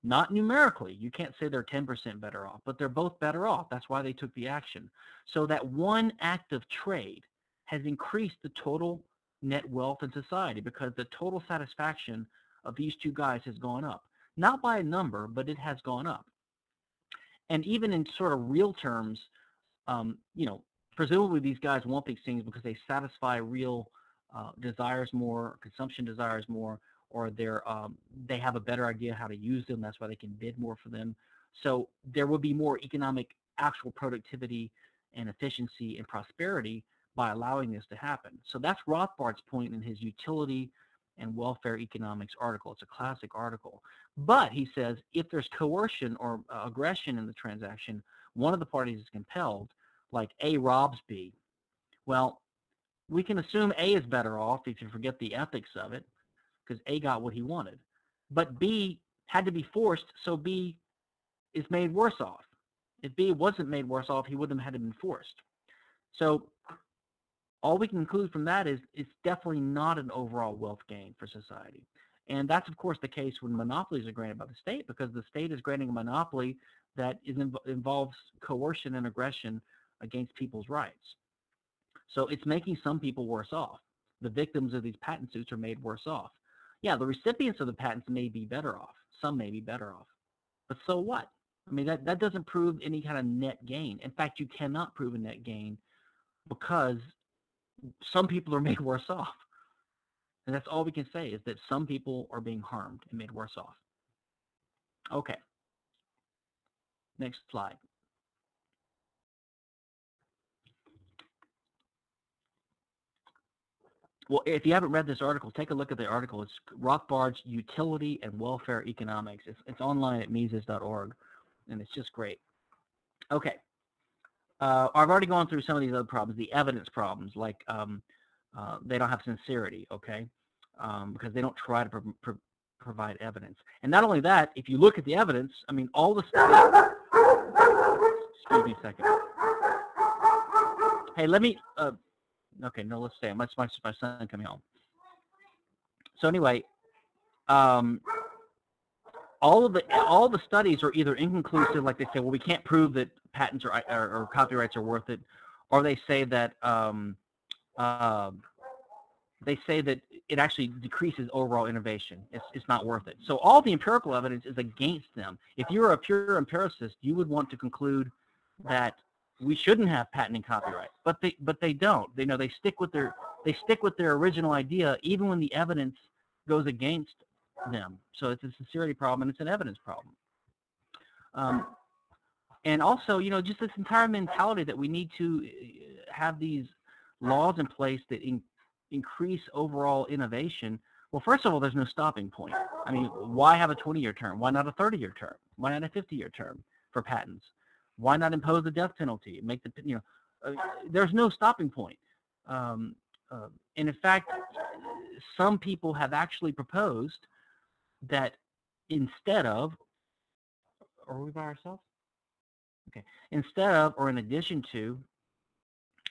not 0.04 0.32
numerically, 0.32 0.93
you 0.93 1.10
can't 1.12 1.34
say 1.39 1.48
they're 1.48 1.64
10% 1.64 2.22
better 2.22 2.48
off, 2.48 2.62
but 2.64 2.78
they're 2.78 2.88
both 2.88 3.20
better 3.20 3.48
off. 3.48 3.70
That's 3.70 3.89
why 3.89 4.02
they 4.02 4.14
took 4.14 4.34
the 4.36 4.48
action. 4.48 4.89
So 5.26 5.46
that 5.48 5.66
one 5.66 6.14
act 6.22 6.54
of 6.54 6.68
trade 6.70 7.24
has 7.66 7.82
increased 7.86 8.38
the 8.43 8.51
total 8.63 9.01
net 9.41 9.68
wealth 9.70 9.99
in 10.01 10.11
society 10.11 10.61
because 10.61 10.91
the 10.95 11.07
total 11.18 11.43
satisfaction 11.47 12.26
of 12.63 12.76
these 12.76 12.93
two 13.01 13.11
guys 13.11 13.41
has 13.45 13.57
gone 13.57 13.84
up. 13.84 14.03
Not 14.38 14.61
by 14.61 14.80
a 14.80 14.84
number, 14.84 15.28
but 15.28 15.49
it 15.49 15.57
has 15.57 15.78
gone 15.84 16.07
up. 16.07 16.26
And 17.49 17.63
even 17.66 17.93
in 17.93 18.05
sort 18.18 18.34
of 18.34 18.49
real 18.49 18.74
terms, 18.74 19.20
um, 19.88 20.18
you 20.36 20.45
know, 20.45 20.61
presumably 20.95 21.39
these 21.39 21.59
guys 21.59 21.86
want 21.86 22.05
these 22.05 22.18
things 22.26 22.43
because 22.43 22.63
they 22.63 22.78
satisfy 22.88 23.38
real 23.38 23.89
uh, 24.36 24.49
desires 24.59 25.09
more, 25.13 25.57
consumption 25.61 26.05
desires 26.05 26.45
more, 26.47 26.80
or 27.09 27.30
they're 27.30 27.68
um, 27.70 27.95
they 28.28 28.39
have 28.39 28.55
a 28.55 28.59
better 28.59 28.88
idea 28.88 29.13
how 29.13 29.28
to 29.28 29.36
use 29.36 29.66
them. 29.68 29.80
That's 29.80 29.99
why 29.99 30.07
they 30.07 30.16
can 30.16 30.36
bid 30.39 30.57
more 30.59 30.76
for 30.84 30.89
them. 30.89 31.16
So 31.63 31.88
there 32.13 32.28
will 32.28 32.39
be 32.39 32.53
more 32.53 32.80
economic 32.80 33.28
actual 33.59 33.91
productivity 33.91 34.72
and 35.13 35.30
efficiency 35.30 35.97
and 35.97 36.07
prosperity 36.07 36.84
by 37.16 37.32
allowing 37.32 37.72
this 37.72 37.86
to 37.89 37.95
happen. 37.95 38.32
So 38.51 38.59
that's 38.59 38.80
Rothbard's 38.88 39.41
point 39.49 39.74
in 39.74 39.82
his 39.82 40.01
utility 40.01 40.70
and 41.18 41.36
welfare 41.36 41.78
economics 41.78 42.34
article. 42.39 42.74
It's 42.74 42.82
a 42.82 42.88
classic 42.88 43.32
article. 43.34 43.82
But 44.18 44.51
he 44.51 44.68
says 44.76 44.97
if 45.13 45.30
there's 45.30 45.47
coercion 45.57 46.18
or 46.20 46.41
uh, 46.49 46.63
aggression 46.66 47.18
in 47.18 47.26
the 47.26 47.34
transaction, 47.34 48.03
one 48.34 48.53
of 48.53 48.59
the 48.59 48.66
parties 48.66 48.99
is 48.99 49.05
compelled, 49.11 49.70
like 50.11 50.30
A 50.41 50.57
robs 50.57 50.97
B. 51.07 51.34
Well, 52.05 52.41
we 53.09 53.24
can 53.24 53.39
assume 53.39 53.74
A 53.78 53.93
is 53.93 54.05
better 54.05 54.39
off 54.39 54.61
if 54.68 54.82
you 54.82 54.89
forget 54.89 55.18
the 55.20 55.36
ethics 55.36 55.70
of 55.76 55.93
it, 55.93 56.05
because 56.68 56.82
A 56.88 56.99
got 56.99 57.22
what 57.22 57.34
he 57.34 57.41
wanted. 57.41 57.80
But 58.32 58.59
B 58.59 58.99
had 59.28 59.45
to 59.45 59.51
be 59.51 59.66
forced, 59.74 60.05
so 60.24 60.36
B 60.36 60.76
is 61.53 61.66
made 61.70 61.93
worse 61.93 62.20
off. 62.20 62.43
If 63.03 63.16
B 63.16 63.32
wasn't 63.32 63.70
made 63.70 63.88
worse 63.88 64.09
off, 64.09 64.26
he 64.26 64.36
wouldn't 64.36 64.59
have 64.59 64.66
had 64.66 64.74
to 64.74 64.80
been 64.80 64.95
forced. 64.99 65.36
So 66.13 66.47
all 67.62 67.78
we 67.78 67.88
can 67.88 67.99
conclude 67.99 68.32
from 68.32 68.45
that 68.45 68.68
is 68.68 68.80
it's 68.93 69.12
definitely 69.24 69.60
not 69.60 69.97
an 69.97 70.12
overall 70.12 70.56
wealth 70.56 70.80
gain 70.88 71.16
for 71.18 71.28
society. 71.28 71.84
And 72.28 72.49
that's, 72.49 72.68
of 72.68 72.78
course, 72.78 72.97
the 73.01 73.08
case 73.08 73.36
when 73.41 73.56
monopolies 73.56 74.08
are 74.08 74.12
granted 74.12 74.38
by 74.38 74.45
the 74.45 74.56
state 74.62 74.88
because 74.88 75.14
the 75.14 75.24
state 75.30 75.51
is 75.51 75.62
granting 75.62 75.89
a 75.89 75.93
monopoly 75.93 76.58
that 76.95 77.20
is 77.26 77.38
involves 77.68 78.16
coercion 78.41 78.95
and 78.95 79.06
aggression 79.06 79.62
against 80.01 80.36
people's 80.36 80.70
rights. 80.70 81.16
So 82.14 82.28
it's 82.28 82.45
making 82.45 82.78
some 82.84 82.99
people 82.99 83.28
worse 83.28 83.51
off. 83.51 83.80
The 84.22 84.30
victims 84.30 84.74
of 84.74 84.84
these 84.84 84.95
patent 85.01 85.32
suits 85.34 85.51
are 85.51 85.58
made 85.58 85.82
worse 85.84 86.08
off. 86.08 86.32
Yeah, 86.82 86.95
the 86.95 87.06
recipients 87.06 87.60
of 87.60 87.68
the 87.68 87.74
patents 87.74 88.08
may 88.10 88.30
be 88.30 88.45
better 88.45 88.76
off. 88.76 88.93
Some 89.22 89.38
may 89.38 89.49
be 89.49 89.60
better 89.60 89.93
off. 89.93 90.08
But 90.68 90.78
so 90.88 90.99
what? 90.99 91.30
I 91.70 91.74
mean, 91.74 91.86
that, 91.88 92.06
that 92.06 92.20
doesn't 92.20 92.45
prove 92.45 92.78
any 92.84 93.01
kind 93.01 93.18
of 93.18 93.26
net 93.26 93.66
gain. 93.66 93.99
In 94.03 94.12
fact, 94.12 94.39
you 94.39 94.47
cannot 94.47 94.93
prove 94.95 95.16
a 95.16 95.18
net 95.18 95.43
gain 95.43 95.78
because 96.47 96.97
some 98.14 98.28
people 98.28 98.56
are 98.56 98.62
made 98.62 98.80
worse 98.92 99.10
off. 99.10 99.28
And 100.48 100.56
that's 100.56 100.68
all 100.70 100.84
we 100.84 100.92
can 100.92 101.08
say 101.12 101.30
is 101.30 101.42
that 101.46 101.56
some 101.68 101.88
people 101.88 102.28
are 102.32 102.42
being 102.42 102.62
harmed 102.62 103.02
and 103.10 103.18
made 103.18 103.32
worse 103.32 103.54
off. 103.58 103.76
Okay. 105.12 105.38
Next 107.18 107.40
slide. 107.52 107.78
Well, 114.28 114.42
if 114.46 114.66
you 114.66 114.74
haven't 114.74 114.92
read 114.92 115.06
this 115.06 115.22
article, 115.22 115.52
take 115.52 115.70
a 115.70 115.74
look 115.74 115.92
at 115.92 115.98
the 115.98 116.06
article. 116.06 116.42
It's 116.42 116.52
Rothbard's 116.80 117.38
Utility 117.44 118.20
and 118.24 118.40
Welfare 118.40 118.84
Economics. 118.88 119.44
It's, 119.46 119.60
it's 119.68 119.82
online 119.82 120.22
at 120.22 120.32
Mises.org, 120.32 121.14
and 121.70 121.80
it's 121.80 121.94
just 121.94 122.12
great. 122.12 122.40
Okay. 123.32 123.56
Uh, 124.62 124.88
I've 124.95 125.10
already 125.10 125.28
gone 125.28 125.47
through 125.47 125.62
some 125.62 125.76
of 125.76 125.82
these 125.82 125.91
other 125.91 126.03
problems, 126.06 126.38
the 126.38 126.51
evidence 126.53 126.88
problems, 126.93 127.34
like 127.36 127.58
um, 127.68 128.01
uh, 128.58 128.78
they 128.86 128.97
don't 128.97 129.10
have 129.10 129.22
sincerity, 129.26 129.86
okay, 129.91 130.28
um, 130.80 131.14
because 131.14 131.34
they 131.34 131.41
don't 131.41 131.56
try 131.58 131.84
to 131.84 131.89
pro 131.89 132.01
pro 132.22 132.36
provide 132.80 133.18
evidence. 133.20 133.58
And 133.82 133.91
not 133.91 134.03
only 134.03 134.20
that, 134.22 134.51
if 134.56 134.70
you 134.70 134.78
look 134.78 134.97
at 134.99 135.06
the 135.06 135.16
evidence, 135.16 135.51
I 135.68 135.72
mean, 135.72 135.89
all 135.93 136.14
the 136.14 136.24
studies, 136.30 136.91
excuse 138.36 138.66
me 138.66 138.76
a 138.78 138.82
second. 138.82 139.06
Hey, 141.16 141.26
let 141.26 141.41
me, 141.41 141.58
uh, 141.78 141.91
okay, 142.64 142.84
no, 142.84 142.99
let's 142.99 143.16
stay. 143.18 143.34
My, 143.34 143.47
my, 143.58 143.68
my 143.84 143.93
son 143.99 144.28
coming 144.30 144.45
home. 144.45 144.62
So 146.20 146.28
anyway, 146.28 146.64
um, 147.47 148.01
all 149.46 149.64
of 149.64 149.74
the 149.74 149.84
all 149.93 150.28
the 150.28 150.39
studies 150.39 150.82
are 150.82 150.91
either 150.93 151.14
inconclusive, 151.14 151.84
like 151.84 152.00
they 152.00 152.06
say, 152.06 152.20
well, 152.20 152.32
we 152.32 152.39
can't 152.39 152.64
prove 152.64 152.93
that 152.93 153.10
patents 153.32 153.64
or, 153.64 153.72
or, 153.88 154.10
or 154.10 154.30
copyrights 154.34 154.76
are 154.76 154.82
worth 154.82 155.08
it, 155.12 155.20
or 155.70 155.84
they 155.84 155.96
say 156.08 156.24
that 156.24 156.54
um, 156.64 157.16
uh, 157.78 158.32
they 159.46 159.56
say 159.68 159.82
that 159.82 160.00
it 160.30 160.39
actually 160.39 160.68
decreases 160.82 161.30
overall 161.32 161.68
innovation. 161.68 162.24
It's, 162.32 162.43
it's 162.56 162.68
not 162.68 162.88
worth 162.88 163.08
it. 163.08 163.18
So 163.24 163.38
all 163.38 163.62
the 163.62 163.72
empirical 163.72 164.16
evidence 164.16 164.48
is 164.48 164.58
against 164.58 165.14
them. 165.16 165.38
If 165.58 165.68
you're 165.70 165.91
a 165.91 165.98
pure 165.98 166.38
empiricist, 166.38 166.96
you 167.02 167.14
would 167.14 167.30
want 167.30 167.52
to 167.52 167.58
conclude 167.58 168.12
that 168.68 168.96
we 169.39 169.56
shouldn't 169.56 169.89
have 169.89 170.12
patent 170.12 170.38
and 170.38 170.46
copyright, 170.46 170.89
but 171.04 171.22
they 171.22 171.36
but 171.41 171.62
they 171.62 171.74
don't. 171.74 172.10
They 172.16 172.26
know 172.26 172.36
they 172.36 172.50
stick 172.50 172.80
with 172.80 172.91
their 172.91 173.14
they 173.46 173.56
stick 173.64 173.84
with 173.84 173.96
their 173.96 174.14
original 174.14 174.54
idea 174.54 174.98
even 175.04 175.28
when 175.28 175.39
the 175.39 175.54
evidence 175.54 175.98
goes 176.48 176.66
against 176.66 177.14
them. 177.72 177.97
So 178.20 178.30
it's 178.30 178.43
a 178.43 178.51
sincerity 178.58 178.93
problem 178.93 179.24
and 179.24 179.32
it's 179.32 179.39
an 179.39 179.47
evidence 179.47 179.78
problem. 179.84 180.16
Um, 181.34 181.66
and 182.64 182.82
also, 182.82 183.20
you 183.20 183.30
know, 183.30 183.41
just 183.41 183.60
this 183.60 183.70
entire 183.78 184.08
mentality 184.08 184.64
that 184.64 184.78
we 184.78 184.88
need 184.88 185.10
to 185.18 185.45
uh, 185.45 186.12
have 186.14 186.39
these 186.39 186.66
laws 187.22 187.60
in 187.60 187.68
place 187.68 188.01
that 188.10 188.22
in, 188.22 188.41
increase 188.91 189.41
overall 189.53 190.06
innovation. 190.08 190.80
Well, 191.12 191.22
first 191.24 191.45
of 191.45 191.53
all, 191.53 191.60
there's 191.60 191.76
no 191.76 191.86
stopping 191.86 192.30
point. 192.30 192.56
I 192.86 192.91
mean, 192.91 193.06
why 193.06 193.58
have 193.58 193.70
a 193.70 193.76
20-year 193.76 194.14
term? 194.14 194.39
Why 194.39 194.51
not 194.51 194.68
a 194.68 194.72
30-year 194.72 195.14
term? 195.20 195.36
Why 195.58 195.78
not 195.78 195.84
a 195.84 195.89
50-year 195.89 196.30
term 196.30 196.64
for 196.91 197.01
patents? 197.01 197.45
Why 197.97 198.18
not 198.18 198.34
impose 198.34 198.64
the 198.64 198.72
death 198.72 198.91
penalty? 198.97 199.39
Make 199.43 199.62
the, 199.64 199.72
you 199.84 199.95
know, 199.95 200.01
uh, 200.45 200.62
there's 200.89 201.14
no 201.14 201.30
stopping 201.30 201.70
point. 201.70 201.97
Um, 202.47 202.95
uh, 203.32 203.47
and 203.78 203.89
in 203.89 203.95
fact, 203.95 204.32
some 205.38 205.58
people 205.58 205.93
have 205.93 206.14
actually 206.14 206.51
proposed 206.51 207.28
that 208.10 208.34
instead 208.89 209.45
of, 209.45 209.74
are 211.08 211.20
we 211.20 211.32
by 211.32 211.41
ourselves? 211.41 211.82
Okay. 212.89 213.03
Instead 213.32 213.72
of, 213.72 213.93
or 213.97 214.10
in 214.10 214.18
addition 214.18 214.64
to, 214.72 214.97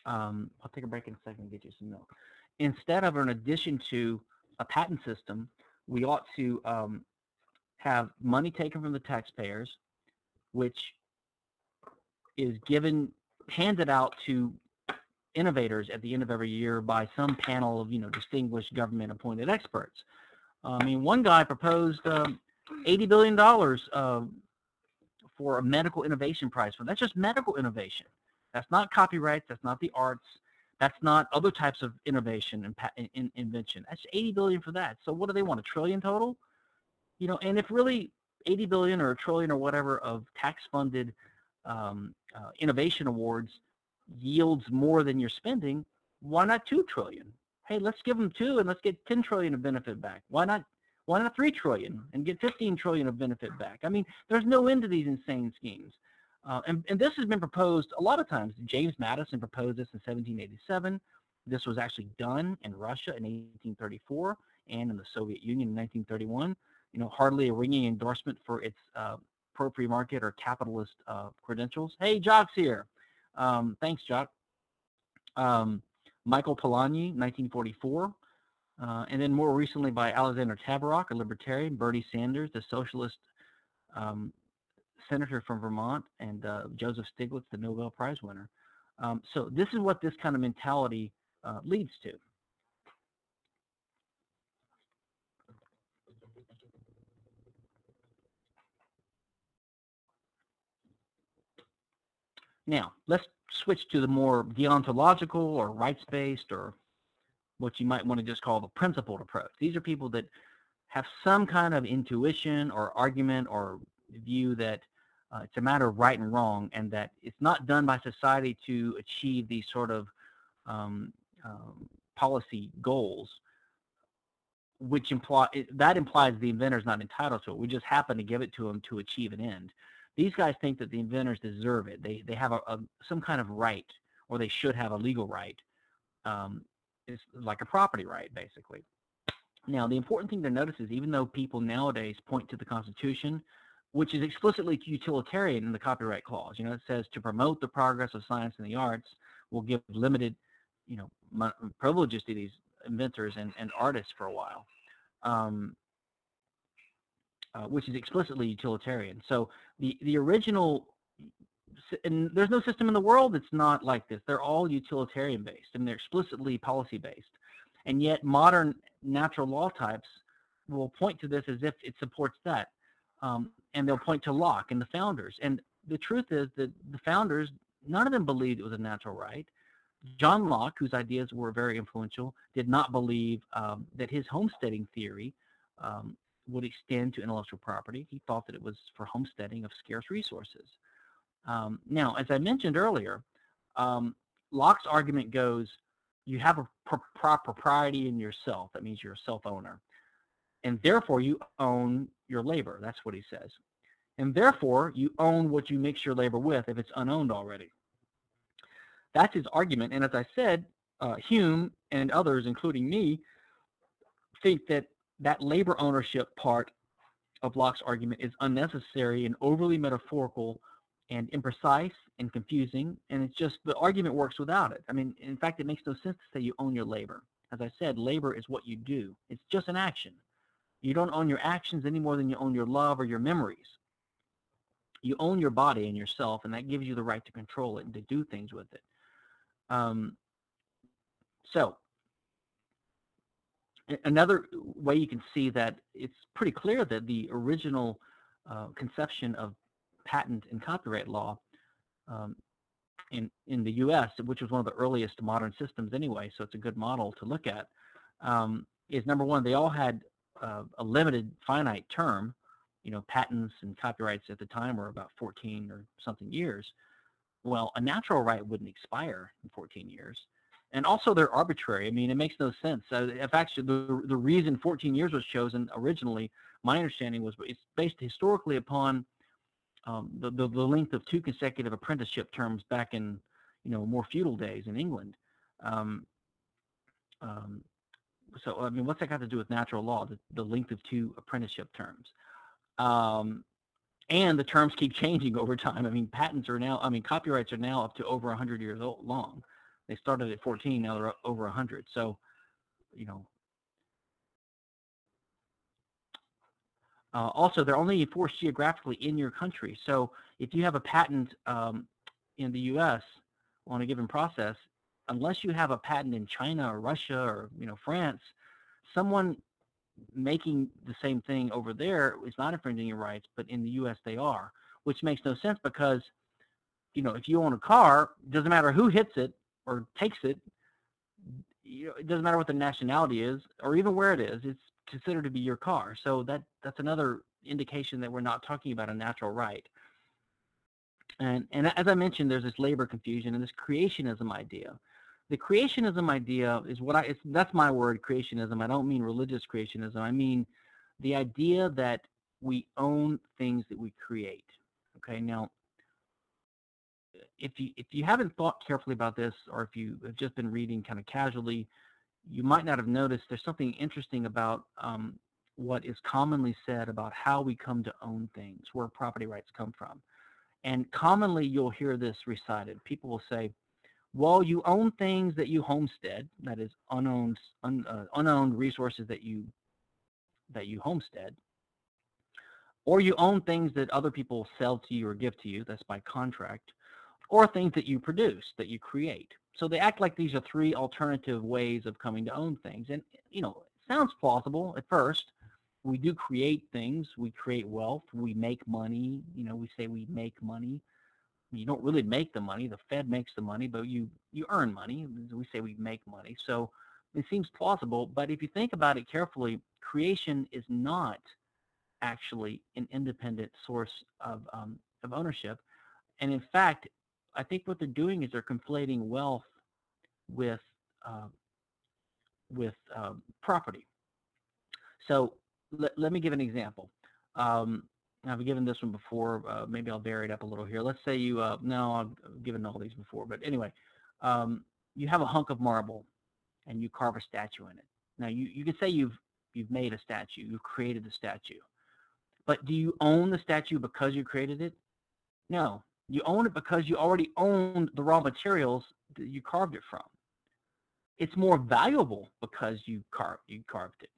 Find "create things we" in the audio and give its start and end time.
396.14-397.30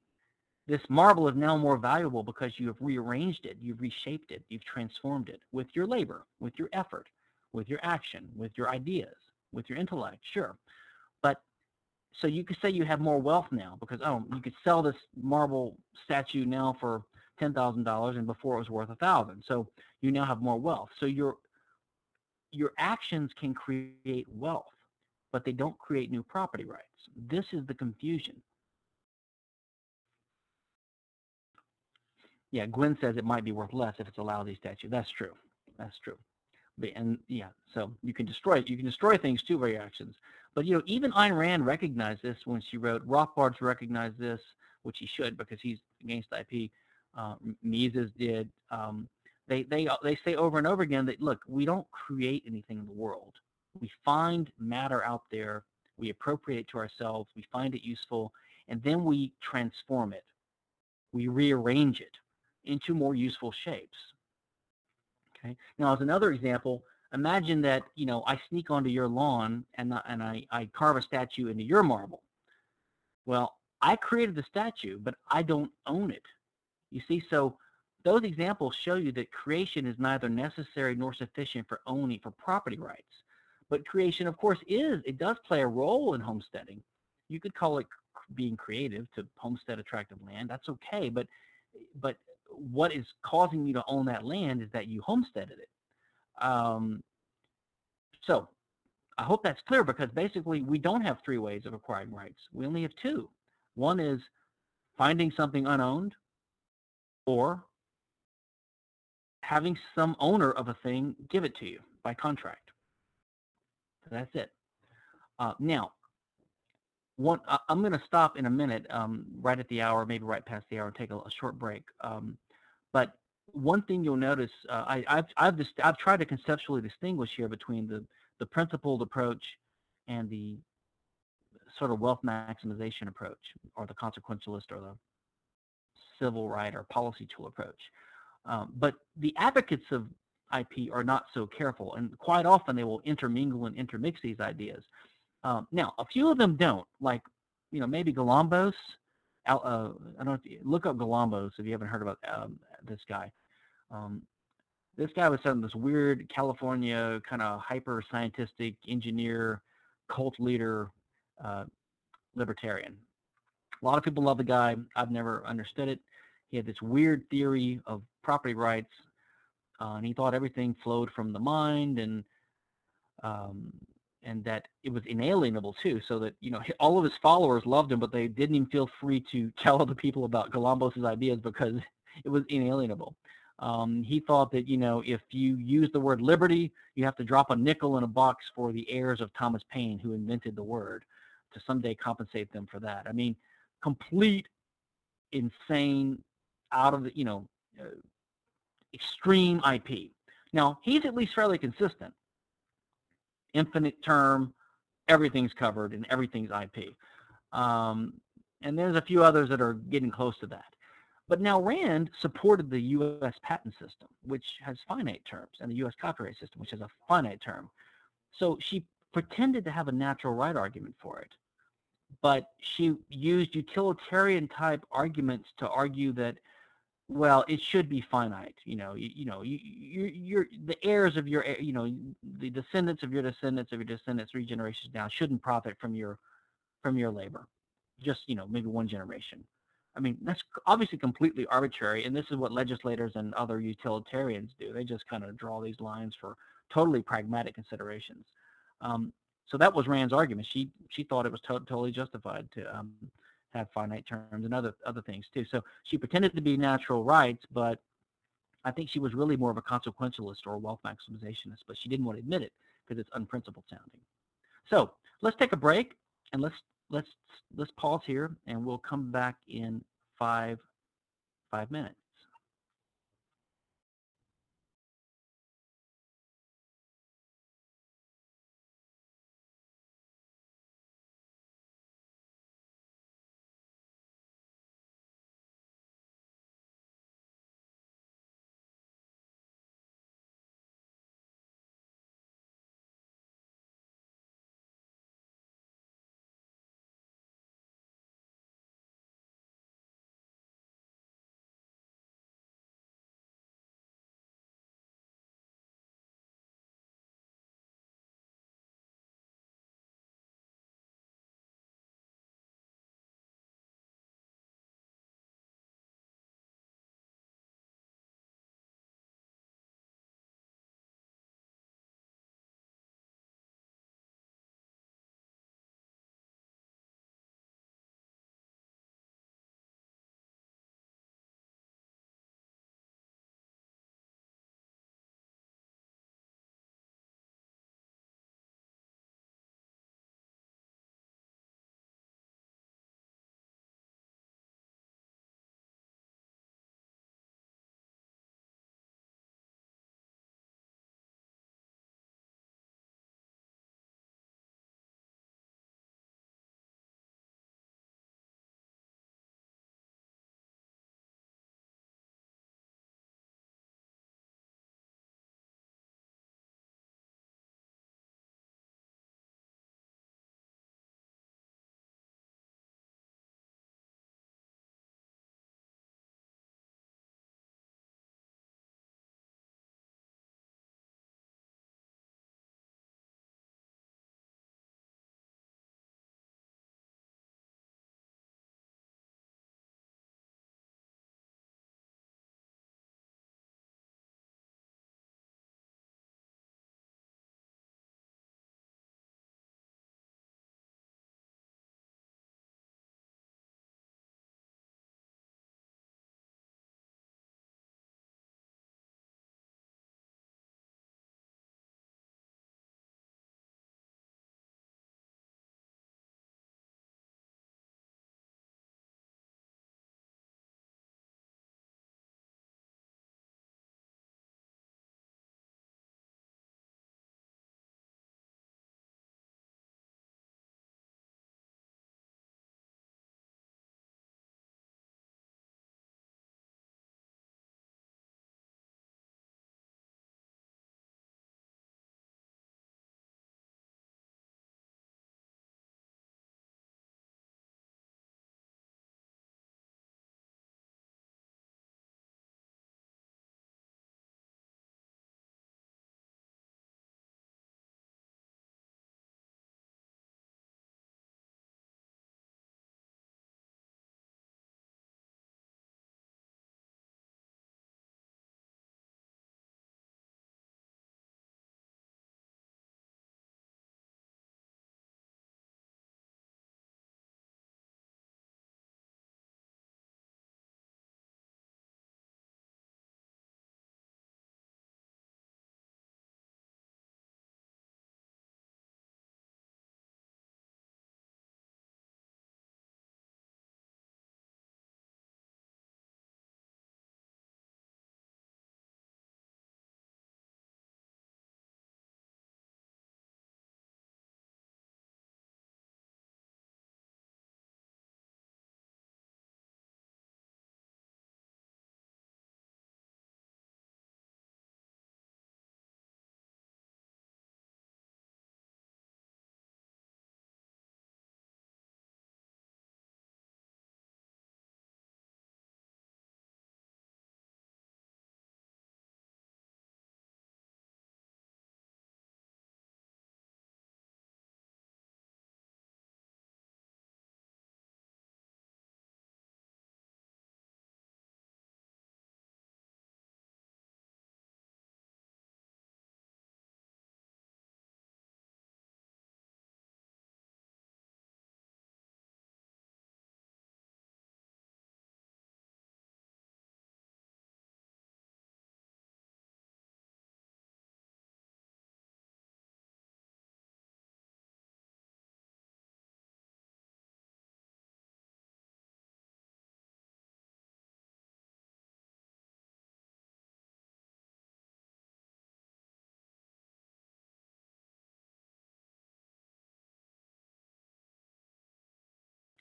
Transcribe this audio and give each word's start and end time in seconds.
This 0.66 0.80
marble 0.88 1.28
is 1.28 1.36
now 1.36 1.56
more 1.56 1.76
valuable 1.76 2.24
because 2.24 2.52
you 2.58 2.66
have 2.66 2.76
rearranged 2.80 3.44
it, 3.44 3.56
you've 3.60 3.80
reshaped 3.80 4.32
it, 4.32 4.42
you've 4.48 4.64
transformed 4.64 5.28
it 5.28 5.40
with 5.52 5.68
your 5.74 5.86
labor, 5.86 6.24
with 6.40 6.54
your 6.58 6.68
effort, 6.72 7.06
with 7.52 7.68
your 7.68 7.78
action, 7.82 8.28
with 8.34 8.50
your 8.56 8.70
ideas, 8.70 9.14
with 9.52 9.68
your 9.68 9.78
intellect, 9.78 10.18
sure. 10.32 10.56
But 11.22 11.40
so 12.20 12.26
you 12.26 12.42
could 12.42 12.56
say 12.60 12.70
you 12.70 12.84
have 12.84 13.00
more 13.00 13.18
wealth 13.18 13.46
now 13.52 13.76
because, 13.78 14.00
oh, 14.04 14.24
you 14.34 14.40
could 14.40 14.54
sell 14.64 14.82
this 14.82 14.96
marble 15.20 15.76
statue 16.04 16.44
now 16.44 16.76
for 16.80 17.02
$10,000 17.40 18.16
and 18.16 18.26
before 18.26 18.56
it 18.56 18.58
was 18.58 18.70
worth 18.70 18.90
a 18.90 18.96
thousand. 18.96 19.44
So 19.46 19.68
you 20.00 20.10
now 20.10 20.24
have 20.24 20.40
more 20.40 20.58
wealth. 20.58 20.88
So 20.98 21.06
your, 21.06 21.36
your 22.56 22.72
actions 22.78 23.30
can 23.38 23.54
create 23.54 24.26
wealth, 24.34 24.64
but 25.32 25.44
they 25.44 25.52
don't 25.52 25.78
create 25.78 26.10
new 26.10 26.22
property 26.22 26.64
rights. 26.64 26.84
This 27.28 27.44
is 27.52 27.66
the 27.66 27.74
confusion. 27.74 28.40
yeah, 32.56 32.64
Gwen 32.66 32.96
says 33.00 33.16
it 33.16 33.24
might 33.24 33.44
be 33.44 33.52
worth 33.52 33.74
less 33.74 33.94
if 33.98 34.08
it's 34.08 34.16
a 34.18 34.22
lousy 34.22 34.54
statue. 34.54 34.88
That's 34.88 35.10
true. 35.10 35.32
That's 35.78 35.98
true. 36.02 36.16
But, 36.78 36.90
and 36.96 37.18
yeah, 37.28 37.48
so 37.74 37.92
you 38.02 38.14
can 38.14 38.24
destroy 38.24 38.58
it. 38.58 38.68
You 38.68 38.76
can 38.76 38.86
destroy 38.86 39.16
things 39.18 39.42
too 39.42 39.58
by 39.58 39.68
your 39.68 39.82
actions. 39.82 40.14
But 40.54 40.64
you 40.64 40.74
know, 40.74 40.82
even 40.86 41.12
Ayn 41.12 41.36
Rand 41.36 41.66
recognized 41.66 42.22
this 42.22 42.38
when 42.46 42.62
she 42.70 42.78
wrote. 42.78 43.02
Rothbard's 43.04 43.60
recognized 43.60 44.18
this, 44.18 44.40
which 44.84 44.96
he 44.98 45.06
should 45.06 45.36
because 45.36 45.58
he's 45.60 45.78
against 46.02 46.28
IP. 46.32 46.70
Uh, 47.16 47.34
Mises 47.62 48.10
did. 48.18 48.48
Um, 48.70 49.08
they 49.48 49.62
they 49.64 49.86
uh, 49.86 49.96
they 50.02 50.18
say 50.24 50.34
over 50.34 50.58
and 50.58 50.66
over 50.66 50.82
again 50.82 51.06
that 51.06 51.20
look, 51.20 51.40
we 51.46 51.64
don't 51.64 51.86
create 51.90 52.42
anything 52.46 52.78
in 52.78 52.86
the 52.86 52.92
world. 52.92 53.34
We 53.80 53.90
find 54.04 54.50
matter 54.58 55.04
out 55.04 55.22
there. 55.30 55.64
We 55.98 56.10
appropriate 56.10 56.60
it 56.60 56.68
to 56.68 56.78
ourselves. 56.78 57.30
We 57.36 57.44
find 57.52 57.74
it 57.74 57.82
useful, 57.82 58.32
and 58.68 58.82
then 58.82 59.04
we 59.04 59.32
transform 59.40 60.12
it. 60.12 60.24
We 61.12 61.28
rearrange 61.28 62.00
it 62.00 62.16
into 62.64 62.94
more 62.94 63.14
useful 63.14 63.52
shapes. 63.64 63.96
Okay. 65.38 65.56
Now, 65.78 65.94
as 65.94 66.00
another 66.00 66.32
example, 66.32 66.82
imagine 67.12 67.62
that 67.62 67.82
you 67.94 68.06
know 68.06 68.24
I 68.26 68.40
sneak 68.48 68.70
onto 68.70 68.90
your 68.90 69.08
lawn 69.08 69.64
and 69.74 69.94
and 70.08 70.22
I, 70.22 70.46
I 70.50 70.68
carve 70.76 70.96
a 70.96 71.02
statue 71.02 71.48
into 71.48 71.62
your 71.62 71.82
marble. 71.82 72.22
Well, 73.26 73.56
I 73.82 73.96
created 73.96 74.34
the 74.34 74.44
statue, 74.44 74.98
but 74.98 75.14
I 75.30 75.42
don't 75.42 75.70
own 75.86 76.10
it. 76.10 76.22
You 76.90 77.00
see, 77.06 77.22
so 77.28 77.56
those 78.06 78.22
examples 78.22 78.76
show 78.76 78.94
you 78.94 79.10
that 79.10 79.32
creation 79.32 79.84
is 79.84 79.96
neither 79.98 80.28
necessary 80.28 80.94
nor 80.94 81.12
sufficient 81.12 81.66
for 81.68 81.80
owning 81.88 82.20
for 82.20 82.30
property 82.30 82.78
rights. 82.78 83.24
But 83.68 83.84
creation, 83.84 84.28
of 84.28 84.36
course, 84.36 84.60
is 84.68 85.02
it 85.04 85.18
does 85.18 85.36
play 85.44 85.60
a 85.60 85.66
role 85.66 86.14
in 86.14 86.20
homesteading. 86.20 86.80
You 87.28 87.40
could 87.40 87.52
call 87.52 87.78
it 87.78 87.86
being 88.36 88.56
creative 88.56 89.08
to 89.16 89.26
homestead 89.34 89.80
a 89.80 89.82
tract 89.82 90.12
of 90.12 90.18
land. 90.24 90.48
That's 90.48 90.68
okay, 90.68 91.08
but 91.08 91.26
but 92.00 92.16
what 92.50 92.94
is 92.94 93.04
causing 93.24 93.66
you 93.66 93.74
to 93.74 93.82
own 93.88 94.06
that 94.06 94.24
land 94.24 94.62
is 94.62 94.68
that 94.72 94.86
you 94.86 95.02
homesteaded 95.02 95.58
it. 95.58 96.44
Um, 96.44 97.02
so 98.22 98.48
I 99.18 99.24
hope 99.24 99.42
that's 99.42 99.60
clear 99.62 99.82
because 99.82 100.10
basically 100.10 100.62
we 100.62 100.78
don't 100.78 101.02
have 101.02 101.18
three 101.24 101.38
ways 101.38 101.66
of 101.66 101.74
acquiring 101.74 102.12
rights. 102.12 102.38
We 102.52 102.66
only 102.66 102.82
have 102.82 102.94
two. 103.02 103.28
One 103.74 103.98
is 103.98 104.20
finding 104.96 105.32
something 105.32 105.66
unowned 105.66 106.14
or 107.26 107.64
having 109.46 109.78
some 109.94 110.16
owner 110.18 110.50
of 110.50 110.66
a 110.68 110.74
thing 110.82 111.14
give 111.30 111.44
it 111.44 111.56
to 111.56 111.66
you 111.66 111.78
by 112.02 112.12
contract. 112.12 112.70
So 114.02 114.10
that's 114.10 114.34
it. 114.34 114.50
Uh, 115.38 115.52
now, 115.60 115.92
one, 117.16 117.40
I, 117.46 117.58
I'm 117.68 117.80
going 117.80 117.92
to 117.92 118.02
stop 118.04 118.36
in 118.36 118.46
a 118.46 118.50
minute, 118.50 118.86
um, 118.90 119.24
right 119.40 119.58
at 119.58 119.68
the 119.68 119.82
hour, 119.82 120.04
maybe 120.04 120.24
right 120.24 120.44
past 120.44 120.66
the 120.68 120.80
hour, 120.80 120.88
and 120.88 120.96
take 120.96 121.10
a, 121.10 121.18
a 121.18 121.30
short 121.30 121.58
break. 121.58 121.84
Um, 122.00 122.36
but 122.92 123.12
one 123.52 123.82
thing 123.82 124.02
you'll 124.02 124.16
notice, 124.16 124.50
uh, 124.68 124.84
I, 124.88 125.04
I've, 125.06 125.26
I've, 125.36 125.60
I've 125.82 125.96
tried 125.96 126.18
to 126.18 126.26
conceptually 126.26 126.80
distinguish 126.80 127.30
here 127.36 127.48
between 127.48 127.86
the, 127.86 128.04
the 128.40 128.46
principled 128.46 129.00
approach 129.00 129.42
and 130.08 130.28
the 130.28 130.58
sort 131.78 131.92
of 131.92 132.00
wealth 132.00 132.20
maximization 132.24 133.06
approach, 133.06 133.38
or 133.76 133.86
the 133.86 133.94
consequentialist, 133.94 134.72
or 134.72 134.80
the 134.80 134.96
civil 136.18 136.48
right 136.48 136.74
or 136.74 136.84
policy 136.90 137.28
tool 137.34 137.46
approach. 137.46 137.80
Um, 138.46 138.72
but 138.76 138.94
the 139.16 139.34
advocates 139.38 139.86
of 139.90 140.06
IP 140.56 140.92
are 140.92 141.04
not 141.04 141.26
so 141.34 141.46
careful, 141.46 141.94
and 141.96 142.16
quite 142.18 142.46
often 142.46 142.76
they 142.76 142.84
will 142.84 143.00
intermingle 143.04 143.66
and 143.66 143.76
intermix 143.76 144.20
these 144.22 144.40
ideas. 144.40 144.82
Um, 145.44 145.66
now, 145.72 145.92
a 145.98 146.04
few 146.04 146.30
of 146.30 146.38
them 146.38 146.56
don't, 146.56 146.86
like, 147.00 147.22
you 147.70 147.80
know, 147.80 147.86
maybe 147.86 148.12
Galambos. 148.12 148.72
Uh, 149.46 149.54
I 149.54 149.90
don't 150.18 150.26
know 150.26 150.32
if 150.32 150.40
you, 150.44 150.60
look 150.64 150.86
up 150.86 150.96
Galambos 150.96 151.52
if 151.58 151.66
you 151.66 151.72
haven't 151.72 151.88
heard 151.88 152.02
about 152.02 152.18
um, 152.32 152.58
this 152.86 153.00
guy. 153.08 153.30
Um, 153.90 154.22
this 154.96 155.10
guy 155.14 155.28
was 155.28 155.40
some 155.42 155.60
this 155.60 155.74
weird 155.74 156.28
California 156.34 157.20
kind 157.28 157.42
of 157.42 157.60
hyper 157.60 158.02
scientific 158.10 158.74
engineer, 158.88 159.62
cult 160.10 160.34
leader, 160.38 160.88
uh, 161.44 161.64
libertarian. 162.34 162.96
A 163.82 163.84
lot 163.84 163.98
of 163.98 164.04
people 164.04 164.24
love 164.24 164.38
the 164.38 164.44
guy. 164.44 164.74
I've 164.96 165.10
never 165.10 165.46
understood 165.46 165.88
it. 165.88 166.00
He 166.50 166.56
had 166.56 166.66
this 166.66 166.80
weird 166.80 167.28
theory 167.30 167.80
of 167.86 168.02
property 168.22 168.54
rights, 168.54 168.92
uh, 169.80 169.94
and 169.94 170.06
he 170.06 170.12
thought 170.12 170.34
everything 170.34 170.74
flowed 170.82 171.10
from 171.14 171.32
the 171.32 171.38
mind, 171.38 171.98
and 171.98 172.24
um, 173.22 173.72
and 174.22 174.44
that 174.44 174.66
it 174.82 174.92
was 174.92 175.02
inalienable 175.06 175.74
too. 175.82 176.00
So 176.06 176.18
that 176.20 176.34
you 176.40 176.50
know 176.50 176.60
all 176.80 176.98
of 176.98 177.04
his 177.04 177.12
followers 177.22 177.64
loved 177.66 177.92
him, 177.92 178.00
but 178.00 178.12
they 178.12 178.28
didn't 178.28 178.56
even 178.56 178.68
feel 178.68 178.88
free 179.00 179.24
to 179.32 179.52
tell 179.62 179.80
other 179.80 179.94
people 179.94 180.24
about 180.24 180.50
Galambos' 180.52 181.04
ideas 181.04 181.38
because 181.42 181.74
it 182.24 182.28
was 182.28 182.44
inalienable. 182.48 183.14
Um, 183.58 184.02
he 184.02 184.20
thought 184.20 184.52
that 184.52 184.68
you 184.68 184.76
know 184.76 185.02
if 185.06 185.20
you 185.30 185.56
use 185.56 185.90
the 185.92 186.00
word 186.00 186.20
liberty, 186.20 186.72
you 186.94 187.04
have 187.04 187.16
to 187.16 187.24
drop 187.24 187.50
a 187.50 187.56
nickel 187.56 187.96
in 187.96 188.04
a 188.04 188.08
box 188.08 188.44
for 188.54 188.72
the 188.72 188.88
heirs 188.90 189.20
of 189.20 189.30
Thomas 189.34 189.62
Paine, 189.70 189.98
who 189.98 190.12
invented 190.12 190.56
the 190.56 190.62
word, 190.62 191.04
to 191.54 191.60
someday 191.66 191.94
compensate 191.94 192.52
them 192.52 192.68
for 192.70 192.80
that. 192.80 193.06
I 193.08 193.12
mean, 193.12 193.34
complete 193.82 194.46
insane 195.32 196.22
out 196.72 196.94
of 196.94 197.04
the, 197.04 197.16
you 197.16 197.24
know, 197.24 197.48
uh, 197.80 197.84
extreme 198.94 199.60
IP. 199.70 200.10
Now, 200.52 200.78
he's 200.82 201.04
at 201.04 201.14
least 201.14 201.34
fairly 201.34 201.58
consistent. 201.58 202.12
Infinite 203.52 204.02
term, 204.02 204.54
everything's 205.08 205.52
covered 205.52 205.92
and 205.92 206.06
everything's 206.10 206.50
IP. 206.50 206.94
Um, 207.52 208.14
and 208.62 208.78
there's 208.78 208.96
a 208.96 209.02
few 209.02 209.22
others 209.22 209.48
that 209.50 209.60
are 209.60 209.74
getting 209.74 210.10
close 210.10 210.38
to 210.38 210.46
that. 210.48 210.64
But 211.28 211.40
now 211.40 211.60
Rand 211.60 212.10
supported 212.20 212.70
the 212.70 212.80
U.S. 212.80 213.34
patent 213.42 213.74
system, 213.74 214.08
which 214.24 214.44
has 214.64 214.78
finite 214.86 215.22
terms, 215.28 215.56
and 215.60 215.70
the 215.70 215.76
U.S. 215.76 215.94
copyright 216.00 216.38
system, 216.38 216.60
which 216.60 216.70
has 216.70 216.80
a 216.80 216.88
finite 217.08 217.40
term. 217.44 217.68
So 218.30 218.56
she 218.60 218.84
pretended 219.12 219.64
to 219.64 219.70
have 219.70 219.88
a 219.88 219.92
natural 219.92 220.34
right 220.34 220.54
argument 220.54 220.94
for 221.00 221.18
it 221.20 221.30
but 222.22 222.50
she 222.60 222.94
used 223.08 223.54
utilitarian 223.54 224.48
type 224.48 224.82
arguments 224.90 225.48
to 225.58 225.68
argue 225.68 226.12
that 226.12 226.36
well 227.08 227.44
it 227.46 227.60
should 227.60 227.88
be 227.88 228.00
finite 228.00 228.56
you 228.64 228.76
know 228.76 228.94
you, 228.94 229.10
you 229.14 229.24
know 229.24 229.42
you, 229.42 229.58
you 229.62 230.04
you're 230.06 230.46
the 230.66 230.76
heirs 230.84 231.16
of 231.16 231.28
your 231.28 231.44
you 231.60 231.72
know 231.72 231.92
the 232.40 232.50
descendants 232.50 233.02
of 233.02 233.12
your 233.12 233.22
descendants 233.22 233.72
of 233.72 233.78
your 233.78 233.84
descendants 233.84 234.32
three 234.32 234.44
generations 234.44 234.92
down 234.92 235.08
shouldn't 235.10 235.42
profit 235.42 235.76
from 235.80 235.94
your 235.94 236.18
from 236.86 236.96
your 236.96 237.10
labor. 237.10 237.48
Just 238.00 238.20
you 238.28 238.36
know 238.36 238.46
maybe 238.46 238.68
one 238.68 238.86
generation. 238.86 239.42
I 239.96 240.00
mean 240.00 240.16
that's 240.22 240.40
obviously 240.66 240.98
completely 240.98 241.46
arbitrary 241.46 242.04
and 242.04 242.14
this 242.14 242.26
is 242.30 242.36
what 242.36 242.52
legislators 242.52 243.10
and 243.16 243.34
other 243.34 243.58
utilitarians 243.58 244.52
do. 244.56 244.72
They 244.72 244.84
just 244.84 245.04
kind 245.08 245.24
of 245.24 245.36
draw 245.36 245.60
these 245.60 245.80
lines 245.80 246.14
for 246.20 246.36
totally 246.72 247.02
pragmatic 247.02 247.56
considerations. 247.56 248.24
Um, 248.80 249.12
so 249.48 249.58
that 249.58 249.74
was 249.74 249.88
Rand's 249.88 250.12
argument. 250.12 250.46
She 250.52 250.70
she 250.90 251.02
thought 251.02 251.26
it 251.26 251.32
was 251.32 251.40
to 251.42 251.58
totally 251.66 251.90
justified 251.90 252.46
to 252.54 252.78
um, 252.78 252.92
have 253.56 253.68
finite 253.72 254.06
terms 254.06 254.44
and 254.44 254.54
other 254.54 254.74
other 254.86 255.02
things 255.02 255.26
too. 255.32 255.44
So 255.50 255.62
she 255.84 255.98
pretended 255.98 256.34
to 256.34 256.40
be 256.40 256.56
natural 256.56 257.04
rights, 257.04 257.44
but 257.52 257.78
I 258.64 258.70
think 258.70 258.90
she 258.90 258.98
was 258.98 259.14
really 259.14 259.36
more 259.36 259.50
of 259.50 259.56
a 259.56 259.62
consequentialist 259.62 260.46
or 260.46 260.54
a 260.54 260.58
wealth 260.58 260.80
maximizationist, 260.84 261.62
but 261.68 261.76
she 261.80 261.88
didn't 261.88 262.04
want 262.04 262.18
to 262.18 262.20
admit 262.20 262.42
it 262.42 262.52
because 262.84 263.00
it's 263.00 263.10
unprincipled 263.14 263.64
sounding. 263.70 264.00
So 264.68 264.92
let's 265.22 265.36
take 265.36 265.52
a 265.52 265.56
break 265.56 265.94
and 266.32 266.42
let's 266.42 266.56
let's 266.90 267.08
let's 267.56 267.70
pause 267.72 268.02
here 268.04 268.36
and 268.46 268.64
we'll 268.64 268.78
come 268.78 269.10
back 269.12 269.36
in 269.48 269.82
five 270.18 270.58
five 271.50 271.70
minutes. 271.70 271.96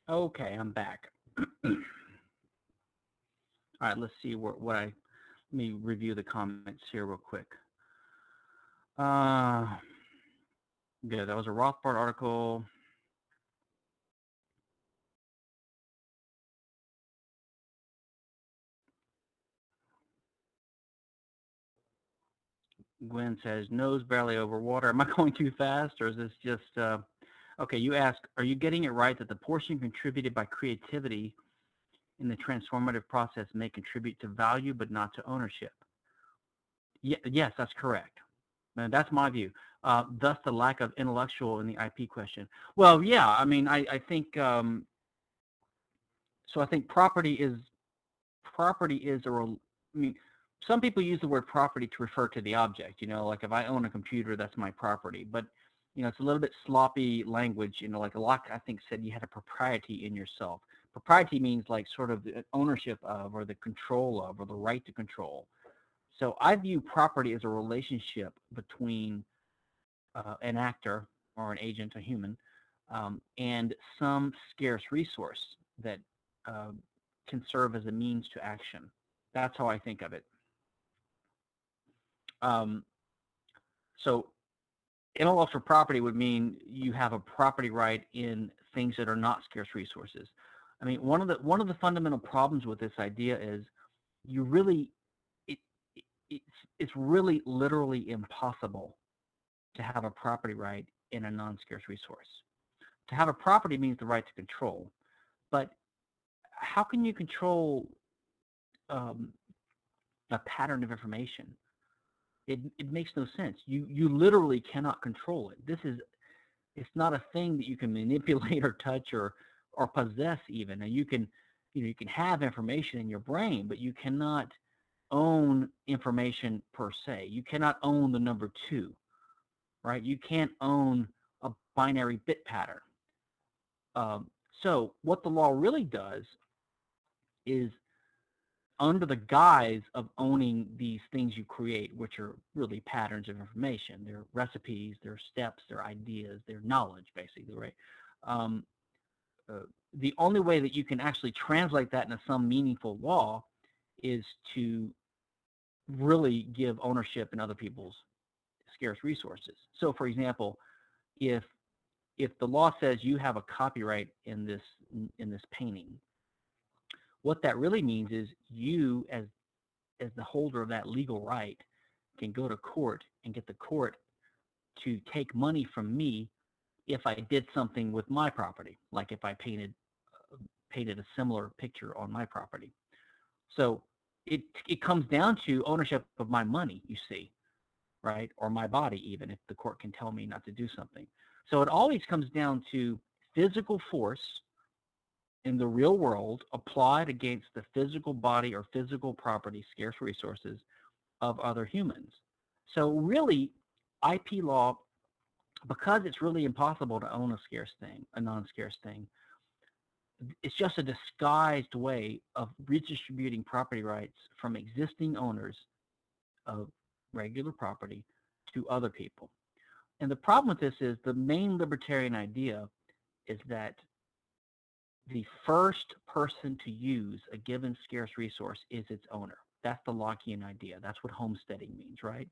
Okay, 0.07 0.55
I'm 0.59 0.71
back. 0.71 1.07
All 1.65 1.73
right, 3.81 3.97
let's 3.97 4.13
see 4.21 4.35
what, 4.35 4.61
what 4.61 4.75
I, 4.75 4.83
let 4.83 4.93
me 5.51 5.73
review 5.81 6.13
the 6.13 6.21
comments 6.21 6.83
here 6.91 7.05
real 7.05 7.17
quick. 7.17 7.47
Uh, 8.99 9.65
good, 11.09 11.27
that 11.27 11.35
was 11.35 11.47
a 11.47 11.49
Rothbard 11.49 11.95
article. 11.95 12.63
Gwen 23.09 23.37
says, 23.43 23.65
nose 23.71 24.03
barely 24.03 24.37
over 24.37 24.59
water. 24.59 24.89
Am 24.89 25.01
I 25.01 25.07
going 25.15 25.33
too 25.33 25.51
fast 25.57 25.99
or 25.99 26.07
is 26.07 26.15
this 26.15 26.31
just, 26.43 26.77
uh, 26.77 26.99
okay, 27.59 27.77
you 27.77 27.95
ask, 27.95 28.17
are 28.37 28.43
you 28.43 28.55
getting 28.55 28.83
it 28.83 28.89
right 28.89 29.17
that 29.17 29.29
the 29.29 29.35
portion 29.35 29.79
contributed 29.79 30.33
by 30.33 30.45
creativity 30.45 31.33
in 32.19 32.27
the 32.27 32.37
transformative 32.37 33.07
process 33.07 33.45
may 33.53 33.69
contribute 33.69 34.19
to 34.19 34.27
value 34.27 34.73
but 34.73 34.91
not 34.91 35.13
to 35.15 35.23
ownership? 35.25 35.73
Yeah, 37.01 37.17
yes, 37.25 37.51
that's 37.57 37.73
correct. 37.73 38.19
And 38.77 38.91
that's 38.91 39.11
my 39.11 39.29
view. 39.29 39.51
Uh, 39.83 40.05
thus 40.19 40.37
the 40.43 40.51
lack 40.51 40.81
of 40.81 40.91
intellectual 40.97 41.59
in 41.59 41.67
the 41.67 41.77
IP 41.83 42.09
question. 42.09 42.47
Well, 42.75 43.03
yeah, 43.03 43.29
I 43.29 43.45
mean, 43.45 43.67
I, 43.67 43.85
I 43.91 43.99
think, 43.99 44.35
um, 44.37 44.85
so 46.47 46.59
I 46.59 46.65
think 46.65 46.87
property 46.87 47.35
is, 47.35 47.53
property 48.43 48.95
is 48.95 49.25
a, 49.27 49.29
I 49.29 49.55
mean, 49.97 50.15
some 50.67 50.81
people 50.81 51.03
use 51.03 51.21
the 51.21 51.27
word 51.27 51.45
property 51.45 51.85
to 51.87 51.93
refer 51.99 52.27
to 52.29 52.41
the 52.41 52.55
object, 52.55 53.01
you 53.01 53.07
know, 53.07 53.27
like 53.27 53.43
if 53.43 53.51
I 53.51 53.65
own 53.65 53.85
a 53.85 53.89
computer, 53.89 54.35
that's 54.35 54.57
my 54.57 54.71
property. 54.71 55.27
But, 55.29 55.45
you 55.95 56.01
know, 56.01 56.09
it's 56.09 56.19
a 56.19 56.23
little 56.23 56.41
bit 56.41 56.51
sloppy 56.65 57.23
language, 57.25 57.77
you 57.79 57.87
know, 57.87 57.99
like 57.99 58.15
Locke, 58.15 58.47
I 58.53 58.59
think, 58.59 58.79
said 58.89 59.03
you 59.03 59.11
had 59.11 59.23
a 59.23 59.27
propriety 59.27 60.05
in 60.05 60.15
yourself. 60.15 60.61
Propriety 60.91 61.39
means 61.39 61.65
like 61.69 61.85
sort 61.95 62.11
of 62.11 62.23
the 62.23 62.43
ownership 62.53 62.99
of 63.03 63.33
or 63.33 63.45
the 63.45 63.55
control 63.55 64.23
of 64.23 64.39
or 64.39 64.45
the 64.45 64.53
right 64.53 64.85
to 64.85 64.91
control. 64.91 65.47
So 66.19 66.35
I 66.39 66.55
view 66.55 66.81
property 66.81 67.33
as 67.33 67.43
a 67.43 67.49
relationship 67.49 68.33
between 68.53 69.23
uh, 70.15 70.35
an 70.41 70.57
actor 70.57 71.07
or 71.37 71.51
an 71.51 71.59
agent, 71.61 71.93
a 71.95 71.99
human, 71.99 72.37
um, 72.89 73.21
and 73.37 73.73
some 73.99 74.31
scarce 74.51 74.83
resource 74.91 75.39
that 75.83 75.99
uh, 76.47 76.71
can 77.27 77.43
serve 77.51 77.75
as 77.75 77.85
a 77.85 77.91
means 77.91 78.25
to 78.33 78.43
action. 78.43 78.89
That's 79.33 79.57
how 79.57 79.67
I 79.67 79.79
think 79.79 80.01
of 80.01 80.13
it. 80.13 80.23
Um, 82.41 82.83
so 84.03 84.27
intellectual 85.16 85.61
property 85.61 86.01
would 86.01 86.16
mean 86.16 86.57
you 86.70 86.91
have 86.91 87.13
a 87.13 87.20
property 87.20 87.70
right 87.70 88.03
in 88.13 88.51
things 88.74 88.95
that 88.97 89.07
are 89.07 89.16
not 89.16 89.39
scarce 89.49 89.70
resources. 89.74 90.28
I 90.82 90.86
mean, 90.86 91.01
one 91.01 91.22
of 91.22 91.28
the 91.28 91.36
one 91.36 91.61
of 91.61 91.68
the 91.68 91.74
fundamental 91.76 92.20
problems 92.20 92.66
with 92.66 92.80
this 92.80 92.91
idea 92.99 93.39
is 93.39 93.63
you 94.26 94.43
really 94.43 94.89
it, 95.47 95.57
it 95.95 96.03
it's 96.30 96.43
it's 96.80 96.91
really 96.95 97.41
literally 97.45 98.09
impossible 98.09 98.97
to 99.76 99.84
have 99.84 100.03
a 100.03 100.11
property 100.11 100.53
right 100.53 100.86
in 101.11 101.26
a 101.26 101.32
non-scarce 101.32 101.84
resource. 101.88 102.28
To 103.09 103.16
have 103.16 103.28
a 103.28 103.34
property 103.34 103.78
means 103.78 103.99
the 103.99 104.05
right 104.05 104.26
to 104.26 104.34
control, 104.34 104.91
but 105.51 105.70
how 106.51 106.84
can 106.84 107.05
you 107.05 107.13
control 107.13 107.88
um, 108.89 109.30
a 110.32 110.39
pattern 110.39 110.84
of 110.84 110.91
information? 110.91 111.55
It, 112.47 112.59
it 112.77 112.91
makes 112.91 113.11
no 113.15 113.25
sense. 113.35 113.57
You 113.65 113.87
you 113.89 114.09
literally 114.09 114.61
cannot 114.61 115.01
control 115.01 115.49
it. 115.49 115.57
This 115.65 115.79
is 115.83 115.99
it's 116.75 116.89
not 116.95 117.13
a 117.13 117.23
thing 117.33 117.57
that 117.57 117.67
you 117.67 117.77
can 117.77 117.91
manipulate 118.01 118.63
or 118.63 118.77
touch 118.83 119.13
or 119.13 119.33
or 119.73 119.87
possess 119.87 120.39
even. 120.49 120.81
And 120.81 120.93
you 120.93 121.05
can 121.05 121.27
you 121.73 121.81
know 121.81 121.87
you 121.87 121.95
can 121.95 122.07
have 122.07 122.43
information 122.43 122.99
in 122.99 123.09
your 123.09 123.19
brain, 123.19 123.67
but 123.67 123.79
you 123.79 123.93
cannot 123.93 124.51
own 125.11 125.69
information 125.87 126.61
per 126.73 126.89
se. 127.05 127.27
You 127.29 127.43
cannot 127.43 127.77
own 127.83 128.11
the 128.11 128.19
number 128.19 128.51
two, 128.69 128.93
right? 129.83 130.01
You 130.01 130.17
can't 130.17 130.51
own 130.61 131.07
a 131.43 131.51
binary 131.75 132.19
bit 132.25 132.43
pattern. 132.45 132.79
Um, 133.95 134.29
so 134.61 134.93
what 135.03 135.23
the 135.23 135.29
law 135.29 135.49
really 135.49 135.83
does 135.83 136.23
is 137.45 137.71
under 138.80 139.05
the 139.05 139.15
guise 139.15 139.82
of 139.93 140.09
owning 140.17 140.67
these 140.78 140.99
things 141.11 141.38
you 141.38 141.45
create, 141.45 141.93
which 141.95 142.19
are 142.19 142.36
really 142.55 142.82
patterns 142.82 143.30
of 143.30 143.39
information. 143.39 144.01
They're 144.05 144.26
recipes, 144.34 144.95
they're 145.03 145.19
steps, 145.32 145.63
they're 145.69 145.84
ideas, 145.84 146.41
they're 146.47 146.61
knowledge, 146.63 147.05
basically, 147.15 147.55
right? 147.55 147.73
Um, 148.23 148.63
uh, 149.49 149.59
the 149.93 150.13
only 150.17 150.39
way 150.41 150.59
that 150.59 150.73
you 150.73 150.84
can 150.84 150.99
actually 150.99 151.32
translate 151.32 151.91
that 151.91 152.05
into 152.05 152.19
some 152.28 152.49
meaningful 152.49 152.97
law 153.01 153.45
is 154.03 154.26
to 154.55 154.89
really 155.88 156.47
give 156.53 156.78
ownership 156.82 157.30
in 157.32 157.39
other 157.39 157.55
people's 157.55 157.95
scarce 158.73 158.97
resources. 159.03 159.55
So, 159.80 159.93
for 159.93 160.07
example, 160.07 160.59
if 161.19 161.43
if 162.17 162.38
the 162.39 162.47
law 162.47 162.73
says 162.80 163.03
you 163.03 163.17
have 163.17 163.36
a 163.36 163.41
copyright 163.41 164.09
in 164.26 164.45
this 164.45 164.61
in 165.19 165.30
this 165.30 165.41
painting, 165.51 165.99
what 167.26 167.41
that 167.41 167.57
really 167.57 167.82
means 167.82 168.11
is 168.11 168.28
you, 168.51 169.03
as 169.11 169.26
as 169.99 170.11
the 170.15 170.23
holder 170.23 170.61
of 170.61 170.69
that 170.69 170.88
legal 170.88 171.26
right, 171.26 171.57
can 172.19 172.32
go 172.32 172.47
to 172.47 172.55
court 172.55 173.03
and 173.23 173.34
get 173.34 173.47
the 173.47 173.53
court 173.55 173.95
to 174.84 174.99
take 175.11 175.34
money 175.34 175.67
from 175.73 175.97
me 175.97 176.30
if 176.88 177.01
I 177.07 177.15
did 177.15 177.47
something 177.51 177.91
with 177.91 178.07
my 178.11 178.30
property, 178.30 178.78
like 178.91 179.11
if 179.11 179.26
I 179.26 179.34
painted 179.34 179.73
uh, 180.32 180.38
painted 180.69 180.99
a 180.99 181.05
similar 181.15 181.49
picture 181.57 181.97
on 181.97 182.11
my 182.11 182.26
property. 182.26 182.71
So 183.57 183.82
it 184.28 184.43
it 184.67 184.80
comes 184.84 185.07
down 185.07 185.36
to 185.47 185.63
ownership 185.65 186.05
of 186.19 186.30
my 186.30 186.43
money, 186.43 186.84
you 186.86 186.95
see, 187.09 187.32
right, 188.03 188.32
or 188.38 188.51
my 188.51 188.67
body, 188.67 189.01
even 189.03 189.32
if 189.32 189.39
the 189.49 189.55
court 189.55 189.80
can 189.80 189.91
tell 189.93 190.11
me 190.11 190.28
not 190.28 190.45
to 190.45 190.51
do 190.51 190.67
something. 190.76 191.07
So 191.49 191.63
it 191.63 191.69
always 191.69 192.01
comes 192.07 192.30
down 192.36 192.63
to 192.71 192.99
physical 193.34 193.82
force 193.89 194.21
in 195.45 195.57
the 195.57 195.67
real 195.67 195.97
world 195.97 196.43
applied 196.53 197.07
against 197.07 197.45
the 197.53 197.63
physical 197.73 198.13
body 198.13 198.53
or 198.53 198.65
physical 198.73 199.13
property, 199.13 199.63
scarce 199.71 199.95
resources 200.01 200.59
of 201.21 201.39
other 201.39 201.65
humans. 201.65 202.11
So 202.73 202.89
really, 202.89 203.51
IP 204.11 204.43
law, 204.43 204.77
because 205.67 206.01
it's 206.05 206.21
really 206.21 206.45
impossible 206.45 206.99
to 206.99 207.13
own 207.13 207.31
a 207.31 207.37
scarce 207.45 207.69
thing, 207.79 208.05
a 208.15 208.21
non-scarce 208.21 208.75
thing, 208.83 209.07
it's 210.43 210.55
just 210.55 210.77
a 210.77 210.83
disguised 210.83 211.75
way 211.75 212.21
of 212.35 212.49
redistributing 212.67 213.43
property 213.43 213.83
rights 213.83 214.17
from 214.41 214.55
existing 214.55 215.15
owners 215.15 215.55
of 216.47 216.69
regular 217.13 217.51
property 217.51 218.03
to 218.53 218.67
other 218.69 218.89
people. 218.89 219.29
And 219.99 220.09
the 220.09 220.15
problem 220.15 220.49
with 220.49 220.59
this 220.59 220.81
is 220.81 220.97
the 221.03 221.13
main 221.13 221.57
libertarian 221.57 222.15
idea 222.15 222.67
is 223.27 223.39
that 223.47 223.75
the 225.07 225.25
first 225.45 225.95
person 226.07 226.57
to 226.63 226.71
use 226.71 227.21
a 227.31 227.37
given 227.37 227.77
scarce 227.83 228.11
resource 228.17 228.59
is 228.69 228.85
its 228.89 229.05
owner. 229.11 229.37
That's 229.63 229.83
the 229.85 229.93
Lockean 229.93 230.43
idea. 230.43 230.77
That's 230.81 231.03
what 231.03 231.13
homesteading 231.13 231.75
means, 231.77 232.03
right? 232.03 232.27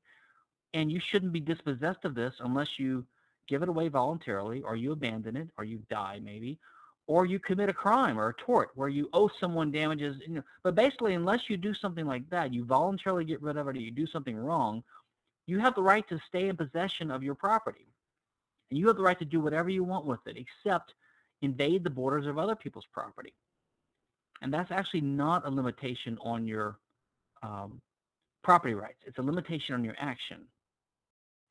And 0.72 0.90
you 0.90 1.00
shouldn't 1.00 1.32
be 1.32 1.40
dispossessed 1.40 2.04
of 2.04 2.14
this 2.14 2.34
unless 2.40 2.78
you 2.78 3.06
give 3.48 3.62
it 3.62 3.68
away 3.68 3.88
voluntarily 3.88 4.62
or 4.62 4.76
you 4.76 4.92
abandon 4.92 5.36
it 5.36 5.48
or 5.56 5.64
you 5.64 5.80
die 5.90 6.20
maybe 6.22 6.58
or 7.06 7.26
you 7.26 7.38
commit 7.38 7.68
a 7.68 7.74
crime 7.74 8.18
or 8.18 8.28
a 8.28 8.34
tort 8.34 8.70
where 8.74 8.88
you 8.88 9.08
owe 9.12 9.30
someone 9.40 9.70
damages. 9.70 10.16
You 10.26 10.36
know, 10.36 10.42
but 10.62 10.74
basically, 10.74 11.14
unless 11.14 11.50
you 11.50 11.56
do 11.56 11.74
something 11.74 12.06
like 12.06 12.28
that, 12.30 12.52
you 12.52 12.64
voluntarily 12.64 13.24
get 13.24 13.42
rid 13.42 13.56
of 13.56 13.68
it 13.68 13.76
or 13.76 13.80
you 13.80 13.90
do 13.90 14.06
something 14.06 14.36
wrong, 14.36 14.82
you 15.46 15.58
have 15.58 15.74
the 15.74 15.82
right 15.82 16.08
to 16.08 16.18
stay 16.26 16.48
in 16.48 16.56
possession 16.56 17.10
of 17.10 17.22
your 17.22 17.34
property. 17.34 17.86
And 18.70 18.78
you 18.78 18.86
have 18.86 18.96
the 18.96 19.02
right 19.02 19.18
to 19.18 19.24
do 19.26 19.40
whatever 19.40 19.68
you 19.68 19.84
want 19.84 20.06
with 20.06 20.20
it, 20.26 20.36
except 20.38 20.94
invade 21.44 21.84
the 21.84 21.90
borders 21.90 22.26
of 22.26 22.38
other 22.38 22.56
people's 22.56 22.86
property. 22.92 23.34
And 24.42 24.52
that's 24.52 24.70
actually 24.70 25.02
not 25.02 25.46
a 25.46 25.50
limitation 25.50 26.18
on 26.20 26.46
your 26.46 26.78
um, 27.42 27.80
property 28.42 28.74
rights. 28.74 29.00
It's 29.06 29.18
a 29.18 29.22
limitation 29.22 29.74
on 29.74 29.84
your 29.84 29.94
action. 29.98 30.42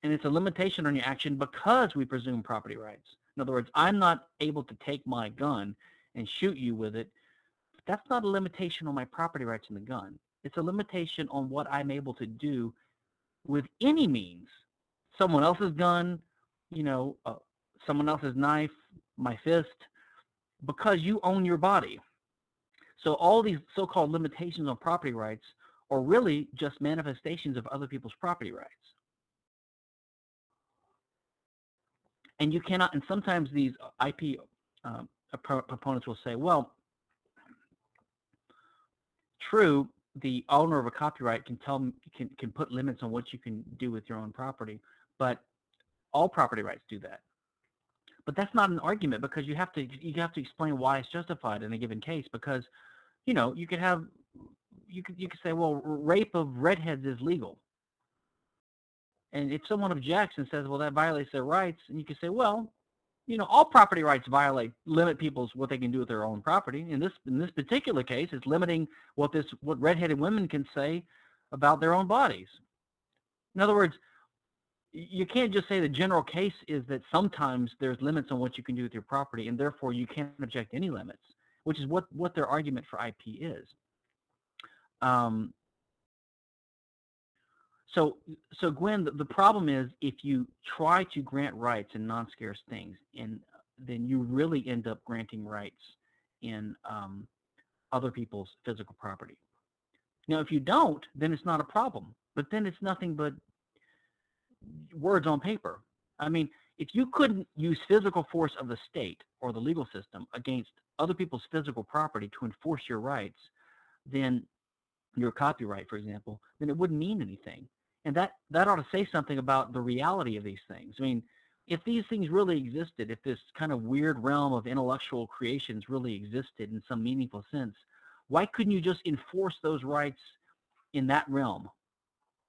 And 0.04 0.12
it's 0.12 0.26
a 0.26 0.30
limitation 0.30 0.86
on 0.86 0.96
your 0.96 1.06
action 1.06 1.38
because 1.38 1.96
we 1.96 2.06
presume 2.06 2.44
property 2.44 2.76
rights. 2.76 3.16
In 3.36 3.42
other 3.42 3.54
words, 3.54 3.70
I'm 3.74 3.98
not 3.98 4.28
able 4.42 4.64
to 4.64 4.76
take 4.86 5.06
my 5.08 5.30
gun 5.30 5.76
and 6.16 6.28
shoot 6.28 6.58
you 6.58 6.76
with 6.76 6.96
it. 6.96 7.10
That's 7.88 8.08
not 8.10 8.24
a 8.24 8.28
limitation 8.28 8.88
on 8.88 8.96
my 8.96 9.06
property 9.06 9.46
rights 9.46 9.68
in 9.70 9.76
the 9.76 9.82
gun. 9.82 10.20
It's 10.44 10.58
a 10.58 10.62
limitation 10.62 11.28
on 11.32 11.50
what 11.50 11.68
I'm 11.72 11.90
able 11.90 12.14
to 12.16 12.26
do 12.26 12.74
with 13.48 13.66
any 13.82 14.08
means. 14.08 14.48
Someone 15.18 15.44
else's 15.44 15.72
gun, 15.72 16.20
you 16.72 16.84
know, 16.84 17.18
uh, 17.26 17.36
someone 17.86 18.10
else's 18.10 18.36
knife, 18.36 18.72
my 19.18 19.38
fist, 19.44 19.68
because 20.66 21.00
you 21.00 21.20
own 21.24 21.46
your 21.46 21.58
body. 21.58 22.00
So 23.04 23.14
all 23.16 23.44
these 23.44 23.60
so-called 23.76 24.12
limitations 24.12 24.68
on 24.68 24.78
property 24.78 25.14
rights 25.14 25.44
are 25.92 26.02
really 26.02 26.48
just 26.56 26.80
manifestations 26.80 27.58
of 27.58 27.68
other 27.68 27.88
people's 27.88 28.14
property 28.20 28.52
rights. 28.52 28.70
And 32.40 32.54
you 32.54 32.62
cannot, 32.62 32.94
and 32.94 33.04
sometimes 33.08 33.50
these 33.54 33.74
IP 34.06 34.40
um, 34.84 35.08
proponents 35.44 36.08
will 36.08 36.18
say, 36.24 36.36
well, 36.36 36.74
true, 39.50 39.88
the 40.22 40.46
owner 40.50 40.80
of 40.80 40.86
a 40.86 40.92
copyright 40.92 41.46
can 41.46 41.58
tell 41.66 41.80
can 42.16 42.30
can 42.38 42.52
put 42.52 42.72
limits 42.72 43.02
on 43.02 43.12
what 43.12 43.34
you 43.34 43.40
can 43.40 43.64
do 43.78 43.92
with 43.92 44.04
your 44.08 44.18
own 44.20 44.32
property, 44.32 44.80
but 45.18 45.40
all 46.14 46.30
property 46.30 46.62
rights 46.62 46.84
do 46.90 47.00
that. 47.00 47.22
But 48.26 48.36
that's 48.36 48.54
not 48.54 48.70
an 48.70 48.80
argument 48.80 49.22
because 49.22 49.46
you 49.46 49.56
have 49.56 49.74
to 49.74 49.88
you 50.02 50.22
have 50.22 50.34
to 50.34 50.42
explain 50.42 50.78
why 50.78 51.00
it's 51.00 51.10
justified 51.12 51.64
in 51.64 51.74
a 51.74 51.78
given 51.78 52.00
case 52.00 52.26
because 52.32 52.64
you 53.26 53.34
know 53.34 53.54
you 53.54 53.68
could 53.68 53.80
have 53.80 54.06
you 54.88 55.04
could 55.04 55.16
you 55.18 55.28
could 55.28 55.40
say 55.44 55.54
well 55.54 55.82
rape 55.84 56.34
of 56.36 56.48
redheads 56.56 57.06
is 57.06 57.20
legal. 57.20 57.58
And 59.34 59.52
if 59.52 59.62
someone 59.68 59.92
objects 59.92 60.38
and 60.38 60.48
says 60.50 60.68
well 60.68 60.80
that 60.80 60.94
violates 60.94 61.32
their 61.32 61.44
rights 61.44 61.82
and 61.90 62.00
you 62.00 62.06
can 62.06 62.18
say 62.22 62.30
well 62.30 62.72
you 63.26 63.38
know, 63.38 63.46
all 63.46 63.66
property 63.66 64.04
rights 64.04 64.28
violate 64.28 64.72
limit 64.86 65.18
people's 65.18 65.52
what 65.56 65.70
they 65.70 65.78
can 65.78 65.92
do 65.92 66.00
with 66.00 66.08
their 66.08 66.26
own 66.26 66.42
property. 66.42 66.86
In 66.90 67.00
this 67.00 67.14
in 67.26 67.40
this 67.40 67.52
particular 67.52 68.04
case, 68.04 68.30
it's 68.32 68.46
limiting 68.46 68.88
what 69.16 69.32
this 69.32 69.46
what 69.62 69.80
redheaded 69.80 70.20
women 70.20 70.48
can 70.48 70.66
say 70.76 71.04
about 71.52 71.80
their 71.80 71.94
own 71.94 72.08
bodies. 72.08 72.48
In 73.56 73.62
other 73.62 73.76
words, 73.76 73.96
you 74.94 75.26
can't 75.26 75.52
just 75.52 75.68
say 75.68 75.80
the 75.80 75.90
general 75.90 76.22
case 76.24 76.54
is 76.68 76.84
that 76.88 77.02
sometimes 77.12 77.72
there's 77.80 77.98
limits 78.00 78.30
on 78.32 78.40
what 78.40 78.58
you 78.58 78.64
can 78.64 78.76
do 78.76 78.84
with 78.84 78.94
your 78.94 79.02
property, 79.02 79.48
and 79.48 79.58
therefore 79.58 79.92
you 79.92 80.06
can't 80.06 80.32
object 80.42 80.74
any 80.74 80.90
limits, 80.90 81.24
which 81.64 81.80
is 81.80 81.88
what 81.88 82.06
what 82.14 82.36
their 82.36 82.48
argument 82.48 82.86
for 82.90 83.04
IP 83.06 83.42
is. 83.42 83.68
Um, 85.02 85.54
so, 87.94 88.18
so 88.60 88.72
Gwen, 88.72 89.04
the, 89.04 89.12
the, 89.12 89.26
problem 89.26 89.70
is 89.70 89.90
if 90.02 90.16
you 90.24 90.48
try 90.78 91.04
to 91.14 91.22
grant 91.22 91.54
rights 91.56 91.92
in 91.94 92.08
non-scarce 92.08 92.58
things, 92.70 92.98
and 93.20 93.40
then 93.78 94.08
you 94.08 94.20
really 94.24 94.64
end 94.68 94.88
up 94.88 95.04
granting 95.06 95.46
rights 95.46 95.76
in 96.42 96.76
um, 96.90 97.28
other 97.92 98.10
people's 98.10 98.50
physical 98.66 98.96
property. 99.00 99.38
Now, 100.28 100.40
if 100.40 100.52
you 100.52 100.60
don't, 100.60 101.04
then 101.16 101.34
it's 101.34 101.46
not 101.46 101.60
a 101.60 101.66
problem. 101.66 102.16
But 102.36 102.46
then 102.50 102.66
it's 102.66 102.82
nothing 102.82 103.14
but 103.14 103.34
words 105.00 105.28
on 105.28 105.40
paper. 105.40 105.80
I 106.20 106.30
mean, 106.30 106.50
if 106.78 106.90
you 106.94 107.08
couldn't 107.14 107.48
use 107.56 107.80
physical 107.88 108.28
force 108.32 108.54
of 108.60 108.68
the 108.68 108.78
state 108.90 109.22
or 109.42 109.54
the 109.54 109.60
legal 109.60 109.88
system 109.94 110.26
against 110.34 110.72
other 111.00 111.14
people's 111.14 111.44
physical 111.52 111.84
property 111.84 112.30
to 112.40 112.46
enforce 112.46 112.84
your 112.88 113.00
rights, 113.00 113.40
then 114.12 114.44
your 115.16 115.32
copyright, 115.32 115.88
for 115.90 115.98
example, 115.98 116.42
then 116.60 116.70
it 116.70 116.78
wouldn't 116.78 117.00
mean 117.00 117.22
anything. 117.22 117.68
And 118.06 118.16
that, 118.16 118.34
that 118.52 118.68
ought 118.68 118.76
to 118.78 118.86
say 118.92 119.08
something 119.12 119.38
about 119.38 119.74
the 119.74 119.80
reality 119.80 120.36
of 120.38 120.44
these 120.44 120.60
things. 120.68 120.96
I 121.00 121.04
mean, 121.04 121.24
if 121.68 121.80
these 121.86 122.04
things 122.10 122.30
really 122.30 122.58
existed, 122.58 123.10
if 123.10 123.22
this 123.24 123.40
kind 123.58 123.72
of 123.72 123.84
weird 123.84 124.22
realm 124.22 124.54
of 124.54 124.68
intellectual 124.68 125.28
creations 125.28 125.88
really 125.88 126.14
existed 126.14 126.72
in 126.72 126.84
some 126.88 127.02
meaningful 127.02 127.46
sense, 127.52 127.76
why 128.28 128.46
couldn't 128.46 128.72
you 128.72 128.82
just 128.82 129.00
enforce 129.06 129.56
those 129.62 129.84
rights 129.84 130.20
in 130.94 131.08
that 131.08 131.26
realm? 131.30 131.70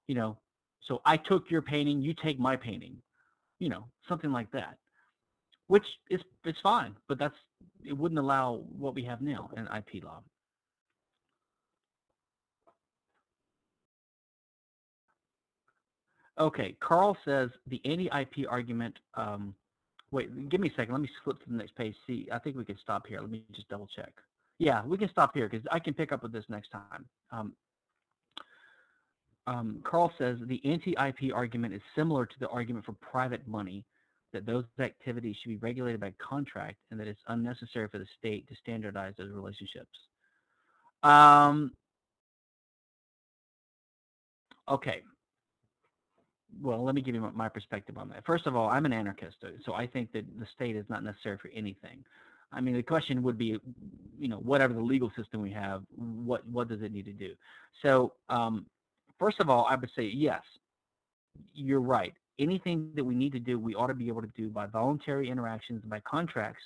You 0.07 0.15
know, 0.15 0.37
so 0.85 1.01
I 1.05 1.17
took 1.17 1.49
your 1.49 1.61
painting, 1.61 2.01
you 2.01 2.13
take 2.13 2.39
my 2.39 2.55
painting, 2.55 2.97
you 3.59 3.69
know, 3.69 3.85
something 4.07 4.31
like 4.31 4.51
that, 4.51 4.77
which 5.67 5.85
is 6.09 6.21
it's 6.43 6.59
fine, 6.61 6.95
but 7.07 7.17
that's 7.17 7.35
it 7.83 7.93
wouldn't 7.93 8.19
allow 8.19 8.63
what 8.77 8.95
we 8.95 9.03
have 9.03 9.21
now 9.21 9.49
in 9.57 9.67
IP 9.67 10.03
law. 10.03 10.21
Okay, 16.37 16.75
Carl 16.81 17.17
says 17.23 17.49
the 17.67 17.81
anti-IP 17.85 18.45
argument. 18.49 18.97
Um, 19.13 19.55
wait, 20.11 20.49
give 20.49 20.59
me 20.59 20.69
a 20.69 20.75
second. 20.75 20.93
Let 20.93 21.01
me 21.01 21.09
flip 21.23 21.39
to 21.39 21.49
the 21.49 21.55
next 21.55 21.75
page. 21.75 21.95
See, 22.05 22.27
I 22.31 22.39
think 22.39 22.57
we 22.57 22.65
can 22.65 22.77
stop 22.77 23.07
here. 23.07 23.21
Let 23.21 23.29
me 23.29 23.43
just 23.53 23.69
double 23.69 23.87
check. 23.95 24.11
Yeah, 24.59 24.85
we 24.85 24.97
can 24.97 25.09
stop 25.09 25.33
here 25.33 25.47
because 25.47 25.65
I 25.71 25.79
can 25.79 25.93
pick 25.93 26.11
up 26.11 26.23
with 26.23 26.33
this 26.33 26.45
next 26.49 26.69
time. 26.69 27.05
Um, 27.31 27.53
um, 29.47 29.79
Carl 29.83 30.11
says 30.17 30.37
the 30.41 30.61
anti-IP 30.65 31.33
argument 31.33 31.73
is 31.73 31.81
similar 31.95 32.25
to 32.25 32.35
the 32.39 32.47
argument 32.49 32.85
for 32.85 32.93
private 32.93 33.47
money, 33.47 33.85
that 34.33 34.45
those 34.45 34.65
activities 34.79 35.35
should 35.41 35.49
be 35.49 35.57
regulated 35.57 35.99
by 36.01 36.13
contract 36.17 36.77
and 36.91 36.99
that 36.99 37.07
it's 37.07 37.21
unnecessary 37.27 37.87
for 37.87 37.99
the 37.99 38.07
state 38.17 38.47
to 38.49 38.55
standardize 38.55 39.13
those 39.17 39.31
relationships. 39.31 39.97
Um, 41.03 41.71
okay, 44.67 45.03
well, 46.61 46.83
let 46.83 46.95
me 46.95 47.01
give 47.01 47.15
you 47.15 47.31
my 47.33 47.49
perspective 47.49 47.97
on 47.97 48.09
that. 48.09 48.25
First 48.25 48.47
of 48.47 48.55
all, 48.55 48.69
I'm 48.69 48.85
an 48.85 48.93
anarchist, 48.93 49.37
uh, 49.43 49.49
so 49.65 49.73
I 49.73 49.87
think 49.87 50.11
that 50.13 50.25
the 50.39 50.47
state 50.55 50.75
is 50.75 50.85
not 50.89 51.03
necessary 51.03 51.37
for 51.37 51.49
anything. 51.53 52.03
I 52.51 52.61
mean, 52.61 52.75
the 52.75 52.83
question 52.83 53.21
would 53.23 53.37
be, 53.37 53.59
you 54.17 54.27
know, 54.27 54.37
whatever 54.37 54.73
the 54.73 54.81
legal 54.81 55.11
system 55.17 55.41
we 55.41 55.51
have, 55.51 55.83
what 55.95 56.47
what 56.47 56.69
does 56.69 56.81
it 56.81 56.91
need 56.91 57.05
to 57.05 57.13
do? 57.13 57.33
So, 57.81 58.13
um, 58.29 58.65
first 59.19 59.39
of 59.39 59.49
all, 59.49 59.65
I 59.69 59.75
would 59.75 59.91
say 59.95 60.03
yes, 60.03 60.41
you're 61.53 61.81
right. 61.81 62.13
Anything 62.39 62.91
that 62.95 63.03
we 63.03 63.15
need 63.15 63.31
to 63.33 63.39
do, 63.39 63.57
we 63.57 63.75
ought 63.75 63.87
to 63.87 63.93
be 63.93 64.07
able 64.07 64.21
to 64.21 64.31
do 64.35 64.49
by 64.49 64.65
voluntary 64.65 65.29
interactions, 65.29 65.83
by 65.85 66.01
contracts. 66.01 66.63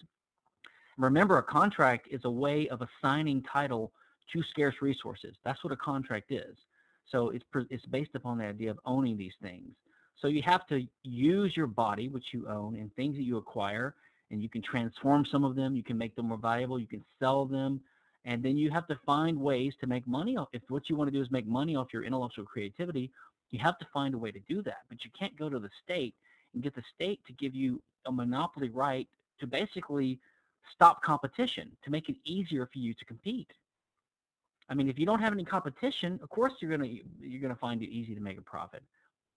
Remember, 0.97 1.37
a 1.37 1.43
contract 1.43 2.07
is 2.11 2.21
a 2.25 2.31
way 2.31 2.67
of 2.69 2.81
assigning 2.81 3.43
title 3.43 3.91
to 4.33 4.43
scarce 4.43 4.75
resources. 4.81 5.35
That's 5.45 5.63
what 5.63 5.71
a 5.73 5.77
contract 5.77 6.31
is. 6.31 6.55
So 7.11 7.29
it's, 7.29 7.45
it's 7.69 7.85
based 7.85 8.11
upon 8.15 8.37
the 8.37 8.45
idea 8.45 8.71
of 8.71 8.79
owning 8.85 9.17
these 9.17 9.33
things. 9.41 9.69
So 10.21 10.27
you 10.27 10.41
have 10.43 10.67
to 10.67 10.85
use 11.03 11.55
your 11.55 11.67
body, 11.67 12.09
which 12.09 12.25
you 12.33 12.47
own, 12.47 12.75
and 12.75 12.93
things 12.95 13.15
that 13.15 13.23
you 13.23 13.37
acquire, 13.37 13.95
and 14.31 14.41
you 14.41 14.49
can 14.49 14.61
transform 14.61 15.25
some 15.31 15.43
of 15.43 15.55
them. 15.55 15.75
You 15.75 15.83
can 15.83 15.97
make 15.97 16.15
them 16.15 16.27
more 16.27 16.37
valuable. 16.37 16.79
You 16.79 16.87
can 16.87 17.03
sell 17.19 17.45
them. 17.45 17.81
And 18.29 18.43
then 18.43 18.59
you 18.59 18.69
have 18.69 18.85
to 18.89 18.99
find 19.07 19.39
ways 19.39 19.73
to 19.81 19.87
make 19.87 20.05
money. 20.07 20.37
Off. 20.37 20.49
If 20.53 20.61
what 20.69 20.87
you 20.87 20.95
want 20.95 21.07
to 21.07 21.11
do 21.11 21.19
is 21.19 21.31
make 21.31 21.47
money 21.47 21.75
off 21.75 21.91
your 21.91 22.03
intellectual 22.03 22.45
creativity, 22.45 23.11
you 23.49 23.57
have 23.57 23.79
to 23.79 23.87
find 23.91 24.13
a 24.13 24.19
way 24.19 24.31
to 24.31 24.39
do 24.47 24.61
that. 24.61 24.81
But 24.87 25.03
you 25.03 25.09
can't 25.17 25.35
go 25.35 25.49
to 25.49 25.57
the 25.57 25.71
state 25.83 26.13
and 26.53 26.61
get 26.61 26.75
the 26.75 26.83
state 26.93 27.19
to 27.25 27.33
give 27.33 27.55
you 27.55 27.81
a 28.05 28.11
monopoly 28.11 28.69
right 28.69 29.07
to 29.39 29.47
basically 29.47 30.19
stop 30.71 31.01
competition, 31.01 31.71
to 31.83 31.89
make 31.89 32.07
it 32.07 32.17
easier 32.23 32.69
for 32.71 32.77
you 32.77 32.93
to 32.93 33.03
compete. 33.03 33.51
I 34.69 34.75
mean, 34.75 34.87
if 34.87 34.99
you 34.99 35.07
don't 35.07 35.21
have 35.21 35.33
any 35.33 35.43
competition, 35.43 36.19
of 36.21 36.29
course 36.29 36.53
you're 36.59 36.69
gonna 36.69 36.89
you're 37.19 37.41
gonna 37.41 37.55
find 37.55 37.81
it 37.81 37.89
easy 37.89 38.13
to 38.13 38.21
make 38.21 38.37
a 38.37 38.43
profit. 38.43 38.83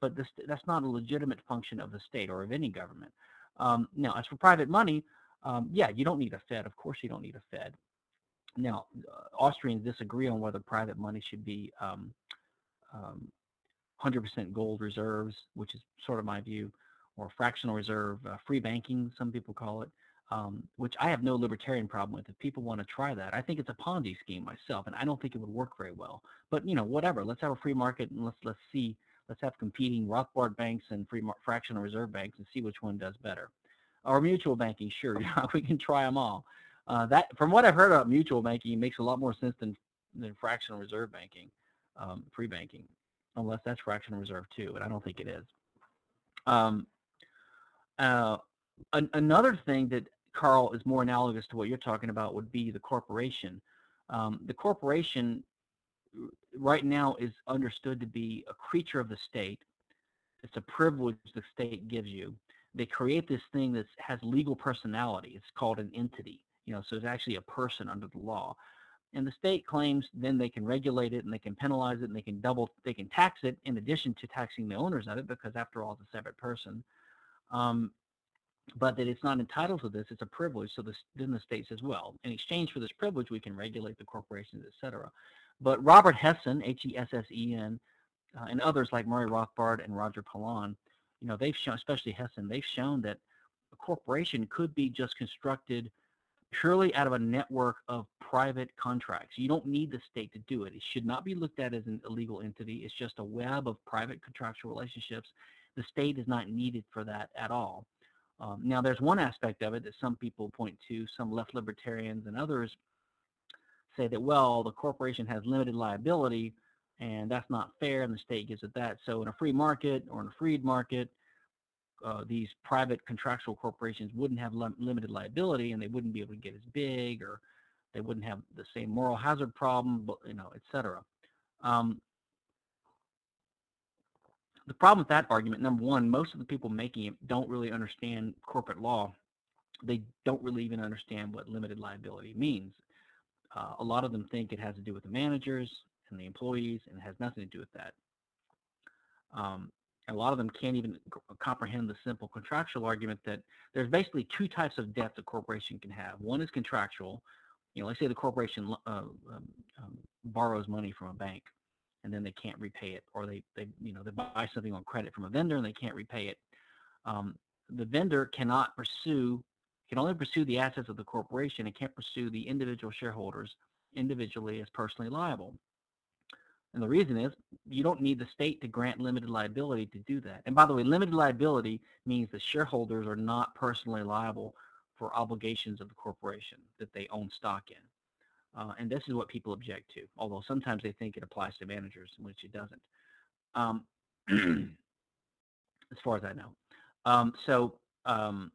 But 0.02 0.16
this, 0.16 0.26
that's 0.46 0.66
not 0.66 0.82
a 0.82 0.86
legitimate 0.86 1.38
function 1.48 1.80
of 1.80 1.92
the 1.92 2.00
state 2.00 2.28
or 2.28 2.42
of 2.42 2.52
any 2.52 2.68
government. 2.68 3.12
Um, 3.58 3.88
now, 3.96 4.12
as 4.18 4.26
for 4.26 4.36
private 4.36 4.68
money, 4.68 5.02
um, 5.44 5.70
yeah, 5.72 5.88
you 5.88 6.04
don't 6.04 6.18
need 6.18 6.34
a 6.34 6.42
Fed. 6.46 6.66
Of 6.66 6.76
course, 6.76 6.98
you 7.02 7.08
don't 7.08 7.22
need 7.22 7.36
a 7.36 7.56
Fed. 7.56 7.72
Now, 8.56 8.86
uh, 9.08 9.36
Austrians 9.36 9.84
disagree 9.84 10.28
on 10.28 10.40
whether 10.40 10.60
private 10.60 10.98
money 10.98 11.22
should 11.30 11.44
be 11.44 11.72
100% 11.82 11.92
um, 11.92 12.12
um, 12.94 14.52
gold 14.52 14.80
reserves, 14.80 15.34
which 15.54 15.74
is 15.74 15.80
sort 16.06 16.18
of 16.18 16.24
my 16.24 16.40
view, 16.40 16.70
or 17.16 17.30
fractional 17.36 17.74
reserve, 17.74 18.18
uh, 18.26 18.36
free 18.46 18.60
banking, 18.60 19.10
some 19.18 19.32
people 19.32 19.54
call 19.54 19.82
it 19.82 19.90
um, 20.32 20.62
which 20.76 20.94
I 20.98 21.10
have 21.10 21.22
no 21.22 21.34
libertarian 21.34 21.86
problem 21.86 22.14
with. 22.14 22.28
If 22.28 22.38
people 22.38 22.62
want 22.62 22.80
to 22.80 22.86
try 22.86 23.14
that, 23.14 23.34
I 23.34 23.42
think 23.42 23.58
it's 23.58 23.68
a 23.68 23.74
Ponzi 23.74 24.16
scheme 24.22 24.44
myself, 24.44 24.86
and 24.86 24.96
I 24.96 25.04
don't 25.04 25.20
think 25.20 25.34
it 25.34 25.38
would 25.38 25.50
work 25.50 25.76
very 25.76 25.92
well. 25.92 26.22
But 26.50 26.66
you 26.66 26.74
know, 26.74 26.84
whatever. 26.84 27.24
Let's 27.24 27.40
have 27.42 27.50
a 27.50 27.56
free 27.56 27.74
market, 27.74 28.10
and 28.10 28.24
let's 28.24 28.36
let's 28.42 28.58
see. 28.72 28.96
Let's 29.28 29.40
have 29.42 29.52
competing 29.58 30.06
Rothbard 30.06 30.56
banks 30.56 30.86
and 30.90 31.06
free 31.08 31.22
fractional 31.44 31.82
reserve 31.82 32.12
banks, 32.12 32.38
and 32.38 32.46
see 32.52 32.62
which 32.62 32.76
one 32.80 32.96
does 32.96 33.14
better. 33.22 33.50
Or 34.04 34.20
mutual 34.20 34.56
banking, 34.56 34.90
sure, 35.00 35.20
we 35.54 35.60
can 35.62 35.78
try 35.78 36.04
them 36.04 36.16
all. 36.16 36.44
Uh, 36.88 37.06
that, 37.06 37.26
from 37.36 37.50
what 37.50 37.64
I've 37.64 37.74
heard 37.74 37.92
about 37.92 38.08
mutual 38.08 38.42
banking, 38.42 38.78
makes 38.78 38.98
a 38.98 39.02
lot 39.02 39.18
more 39.18 39.34
sense 39.34 39.54
than 39.60 39.76
than 40.14 40.36
fractional 40.38 40.78
reserve 40.78 41.10
banking, 41.10 41.48
um, 41.96 42.22
free 42.34 42.46
banking, 42.46 42.84
unless 43.36 43.60
that's 43.64 43.80
fractional 43.80 44.20
reserve 44.20 44.44
too, 44.54 44.72
and 44.74 44.84
I 44.84 44.88
don't 44.88 45.02
think 45.02 45.20
it 45.20 45.28
is. 45.28 45.44
Um, 46.46 46.86
uh, 47.98 48.36
an, 48.92 49.08
another 49.14 49.58
thing 49.64 49.88
that 49.88 50.06
Carl, 50.34 50.72
is 50.72 50.84
more 50.84 51.02
analogous 51.02 51.46
to 51.50 51.56
what 51.56 51.68
you're 51.68 51.78
talking 51.78 52.10
about 52.10 52.34
would 52.34 52.50
be 52.50 52.70
the 52.70 52.78
corporation. 52.78 53.60
Um, 54.10 54.40
the 54.46 54.54
corporation 54.54 55.42
right 56.58 56.84
now 56.84 57.16
is 57.20 57.30
understood 57.46 58.00
to 58.00 58.06
be 58.06 58.44
a 58.48 58.54
creature 58.54 59.00
of 59.00 59.08
the 59.08 59.16
state. 59.28 59.60
It's 60.42 60.56
a 60.56 60.60
privilege 60.62 61.16
the 61.34 61.42
state 61.54 61.88
gives 61.88 62.08
you. 62.08 62.34
They 62.74 62.86
create 62.86 63.28
this 63.28 63.40
thing 63.52 63.72
that 63.74 63.86
has 63.98 64.18
legal 64.22 64.56
personality. 64.56 65.32
It's 65.36 65.44
called 65.56 65.78
an 65.78 65.90
entity. 65.94 66.40
You 66.66 66.74
know, 66.74 66.82
so 66.88 66.96
it's 66.96 67.04
actually 67.04 67.36
a 67.36 67.42
person 67.42 67.88
under 67.88 68.06
the 68.06 68.18
law. 68.18 68.56
And 69.14 69.26
the 69.26 69.32
state 69.32 69.66
claims 69.66 70.06
then 70.14 70.38
they 70.38 70.48
can 70.48 70.64
regulate 70.64 71.12
it 71.12 71.24
and 71.24 71.32
they 71.32 71.38
can 71.38 71.54
penalize 71.54 71.98
it 72.00 72.04
and 72.04 72.16
they 72.16 72.22
can 72.22 72.40
double, 72.40 72.70
they 72.84 72.94
can 72.94 73.08
tax 73.08 73.40
it 73.42 73.58
in 73.64 73.76
addition 73.76 74.14
to 74.20 74.26
taxing 74.26 74.68
the 74.68 74.74
owners 74.74 75.06
of 75.06 75.18
it 75.18 75.28
because 75.28 75.54
after 75.54 75.82
all, 75.82 75.92
it's 75.92 76.08
a 76.08 76.16
separate 76.16 76.36
person. 76.38 76.82
Um, 77.50 77.90
but 78.76 78.96
that 78.96 79.08
it's 79.08 79.24
not 79.24 79.40
entitled 79.40 79.80
to 79.82 79.88
this, 79.88 80.06
it's 80.10 80.22
a 80.22 80.26
privilege. 80.26 80.70
So 80.74 80.82
then 81.16 81.32
the 81.32 81.40
state 81.40 81.66
says, 81.68 81.82
well, 81.82 82.14
in 82.24 82.32
exchange 82.32 82.72
for 82.72 82.80
this 82.80 82.92
privilege, 82.92 83.30
we 83.30 83.40
can 83.40 83.56
regulate 83.56 83.98
the 83.98 84.04
corporations, 84.04 84.64
et 84.66 84.72
cetera. 84.80 85.10
But 85.60 85.82
Robert 85.84 86.14
Hessen, 86.14 86.62
H-E-S-S-E-N, 86.64 87.78
uh, 88.38 88.46
and 88.48 88.60
others 88.60 88.88
like 88.92 89.06
Murray 89.06 89.28
Rothbard 89.28 89.84
and 89.84 89.96
Roger 89.96 90.22
Pilon, 90.22 90.76
you 91.20 91.28
know, 91.28 91.36
they've 91.36 91.56
shown, 91.56 91.74
especially 91.74 92.12
Hessen, 92.12 92.48
they've 92.48 92.64
shown 92.74 93.02
that 93.02 93.18
a 93.72 93.76
corporation 93.76 94.46
could 94.46 94.74
be 94.74 94.88
just 94.88 95.16
constructed 95.18 95.90
purely 96.60 96.94
out 96.94 97.06
of 97.06 97.12
a 97.12 97.18
network 97.18 97.76
of 97.88 98.06
private 98.20 98.70
contracts. 98.82 99.36
You 99.36 99.48
don't 99.48 99.66
need 99.66 99.90
the 99.90 100.00
state 100.10 100.32
to 100.32 100.38
do 100.48 100.64
it. 100.64 100.74
It 100.74 100.82
should 100.92 101.06
not 101.06 101.24
be 101.24 101.34
looked 101.34 101.60
at 101.60 101.74
as 101.74 101.86
an 101.86 102.00
illegal 102.08 102.40
entity. 102.40 102.82
It's 102.84 102.94
just 102.94 103.14
a 103.18 103.24
web 103.24 103.68
of 103.68 103.76
private 103.86 104.22
contractual 104.22 104.70
relationships. 104.70 105.28
The 105.76 105.84
state 105.90 106.18
is 106.18 106.28
not 106.28 106.48
needed 106.48 106.84
for 106.92 107.04
that 107.04 107.30
at 107.36 107.50
all. 107.50 107.86
Um, 108.40 108.60
now, 108.64 108.82
there's 108.82 109.00
one 109.00 109.18
aspect 109.18 109.62
of 109.62 109.74
it 109.74 109.84
that 109.84 109.94
some 110.00 110.16
people 110.16 110.50
point 110.56 110.76
to, 110.88 111.06
some 111.16 111.30
left 111.30 111.54
libertarians 111.54 112.26
and 112.26 112.36
others 112.36 112.76
say 113.96 114.08
that, 114.08 114.20
well, 114.20 114.62
the 114.62 114.72
corporation 114.72 115.26
has 115.26 115.42
limited 115.44 115.74
liability 115.74 116.54
and 116.98 117.30
that's 117.30 117.48
not 117.50 117.70
fair 117.80 118.02
and 118.02 118.12
the 118.12 118.18
state 118.18 118.48
gives 118.48 118.62
it 118.62 118.72
that. 118.74 118.98
So 119.06 119.22
in 119.22 119.28
a 119.28 119.34
free 119.38 119.52
market 119.52 120.04
or 120.08 120.20
in 120.20 120.26
a 120.26 120.34
freed 120.38 120.64
market, 120.64 121.08
uh, 122.04 122.24
these 122.26 122.48
private 122.64 123.04
contractual 123.06 123.54
corporations 123.54 124.10
wouldn't 124.14 124.40
have 124.40 124.54
lim 124.54 124.74
limited 124.78 125.10
liability 125.10 125.72
and 125.72 125.82
they 125.82 125.86
wouldn't 125.86 126.12
be 126.12 126.20
able 126.20 126.34
to 126.34 126.40
get 126.40 126.54
as 126.54 126.62
big 126.72 127.22
or 127.22 127.40
they 127.94 128.00
wouldn't 128.00 128.24
have 128.24 128.40
the 128.56 128.64
same 128.74 128.88
moral 128.88 129.16
hazard 129.16 129.54
problem, 129.54 130.04
but, 130.06 130.16
you 130.26 130.34
know, 130.34 130.50
et 130.54 130.62
cetera. 130.70 131.02
Um, 131.62 132.00
the 134.66 134.74
problem 134.74 134.98
with 135.00 135.08
that 135.08 135.26
argument, 135.28 135.60
number 135.60 135.82
one, 135.82 136.08
most 136.08 136.32
of 136.32 136.38
the 136.38 136.46
people 136.46 136.70
making 136.70 137.06
it 137.06 137.14
don't 137.26 137.48
really 137.48 137.72
understand 137.72 138.34
corporate 138.46 138.80
law. 138.80 139.12
They 139.82 140.02
don't 140.24 140.42
really 140.42 140.64
even 140.64 140.80
understand 140.80 141.34
what 141.34 141.48
limited 141.48 141.78
liability 141.78 142.34
means. 142.36 142.72
Uh, 143.54 143.74
a 143.80 143.84
lot 143.84 144.04
of 144.04 144.12
them 144.12 144.28
think 144.30 144.52
it 144.52 144.60
has 144.60 144.74
to 144.76 144.80
do 144.80 144.94
with 144.94 145.02
the 145.02 145.10
managers 145.10 145.70
and 146.10 146.18
the 146.18 146.26
employees, 146.26 146.80
and 146.88 146.98
it 146.98 147.02
has 147.02 147.14
nothing 147.20 147.44
to 147.44 147.50
do 147.50 147.58
with 147.58 147.72
that. 147.74 147.92
Um, 149.34 149.70
a 150.12 150.16
lot 150.16 150.32
of 150.32 150.38
them 150.38 150.50
can't 150.50 150.76
even 150.76 150.98
comprehend 151.42 151.88
the 151.88 151.94
simple 152.04 152.28
contractual 152.28 152.84
argument 152.84 153.20
that 153.24 153.40
there's 153.74 153.90
basically 153.90 154.26
two 154.36 154.48
types 154.48 154.78
of 154.78 154.94
debts 154.94 155.14
a 155.18 155.22
corporation 155.22 155.78
can 155.78 155.90
have. 155.90 156.20
One 156.20 156.40
is 156.40 156.50
contractual. 156.50 157.22
You 157.74 157.82
know, 157.82 157.88
let's 157.88 157.98
say 157.98 158.06
the 158.06 158.14
corporation 158.14 158.74
uh, 158.86 158.90
um, 158.90 159.18
um, 159.78 159.98
borrows 160.24 160.68
money 160.68 160.92
from 160.98 161.08
a 161.08 161.14
bank 161.14 161.42
and 162.04 162.12
then 162.12 162.22
they 162.22 162.34
can't 162.42 162.58
repay 162.58 162.88
it, 162.88 163.04
or 163.14 163.26
they, 163.26 163.42
they, 163.56 163.68
you 163.80 163.92
know, 163.92 164.02
they 164.02 164.10
buy 164.10 164.48
something 164.52 164.74
on 164.74 164.82
credit 164.84 165.14
from 165.14 165.24
a 165.24 165.28
vendor 165.28 165.56
and 165.56 165.64
they 165.64 165.72
can't 165.72 165.94
repay 165.94 166.26
it. 166.26 166.36
Um, 167.04 167.36
the 167.70 167.84
vendor 167.84 168.26
cannot 168.36 168.70
pursue, 168.76 169.42
can 169.88 169.98
only 169.98 170.14
pursue 170.14 170.44
the 170.44 170.58
assets 170.58 170.88
of 170.88 170.96
the 170.96 171.04
corporation 171.04 171.66
and 171.66 171.78
can't 171.78 171.94
pursue 171.94 172.28
the 172.30 172.42
individual 172.42 172.92
shareholders 172.98 173.54
individually 173.94 174.60
as 174.60 174.68
personally 174.74 175.10
liable. 175.10 175.54
And 176.74 176.82
the 176.82 176.88
reason 176.88 177.18
is 177.18 177.32
you 177.68 177.82
don't 177.82 178.00
need 178.00 178.18
the 178.18 178.26
state 178.26 178.60
to 178.62 178.68
grant 178.68 178.98
limited 178.98 179.28
liability 179.28 179.86
to 179.86 179.98
do 179.98 180.20
that. 180.20 180.42
And 180.46 180.54
by 180.54 180.64
the 180.64 180.74
way, 180.74 180.82
limited 180.82 181.14
liability 181.14 181.80
means 182.06 182.30
the 182.30 182.40
shareholders 182.40 183.06
are 183.06 183.16
not 183.16 183.54
personally 183.54 184.02
liable 184.02 184.54
for 184.96 185.14
obligations 185.14 185.80
of 185.80 185.88
the 185.88 185.94
corporation 185.94 186.58
that 186.78 186.92
they 186.94 187.08
own 187.10 187.28
stock 187.30 187.64
in. 187.70 188.60
Uh, 188.60 188.72
and 188.78 188.90
this 188.90 189.02
is 189.08 189.14
what 189.14 189.28
people 189.28 189.52
object 189.52 189.90
to, 189.94 190.02
although 190.18 190.42
sometimes 190.46 190.82
they 190.82 190.92
think 190.92 191.16
it 191.16 191.22
applies 191.22 191.56
to 191.56 191.66
managers, 191.66 192.10
which 192.20 192.44
it 192.44 192.52
doesn't, 192.52 192.80
um, 193.54 193.84
as 194.30 195.98
far 196.04 196.16
as 196.16 196.24
I 196.24 196.32
know. 196.32 196.52
Um, 197.04 197.32
so, 197.46 197.74
um, 198.04 198.52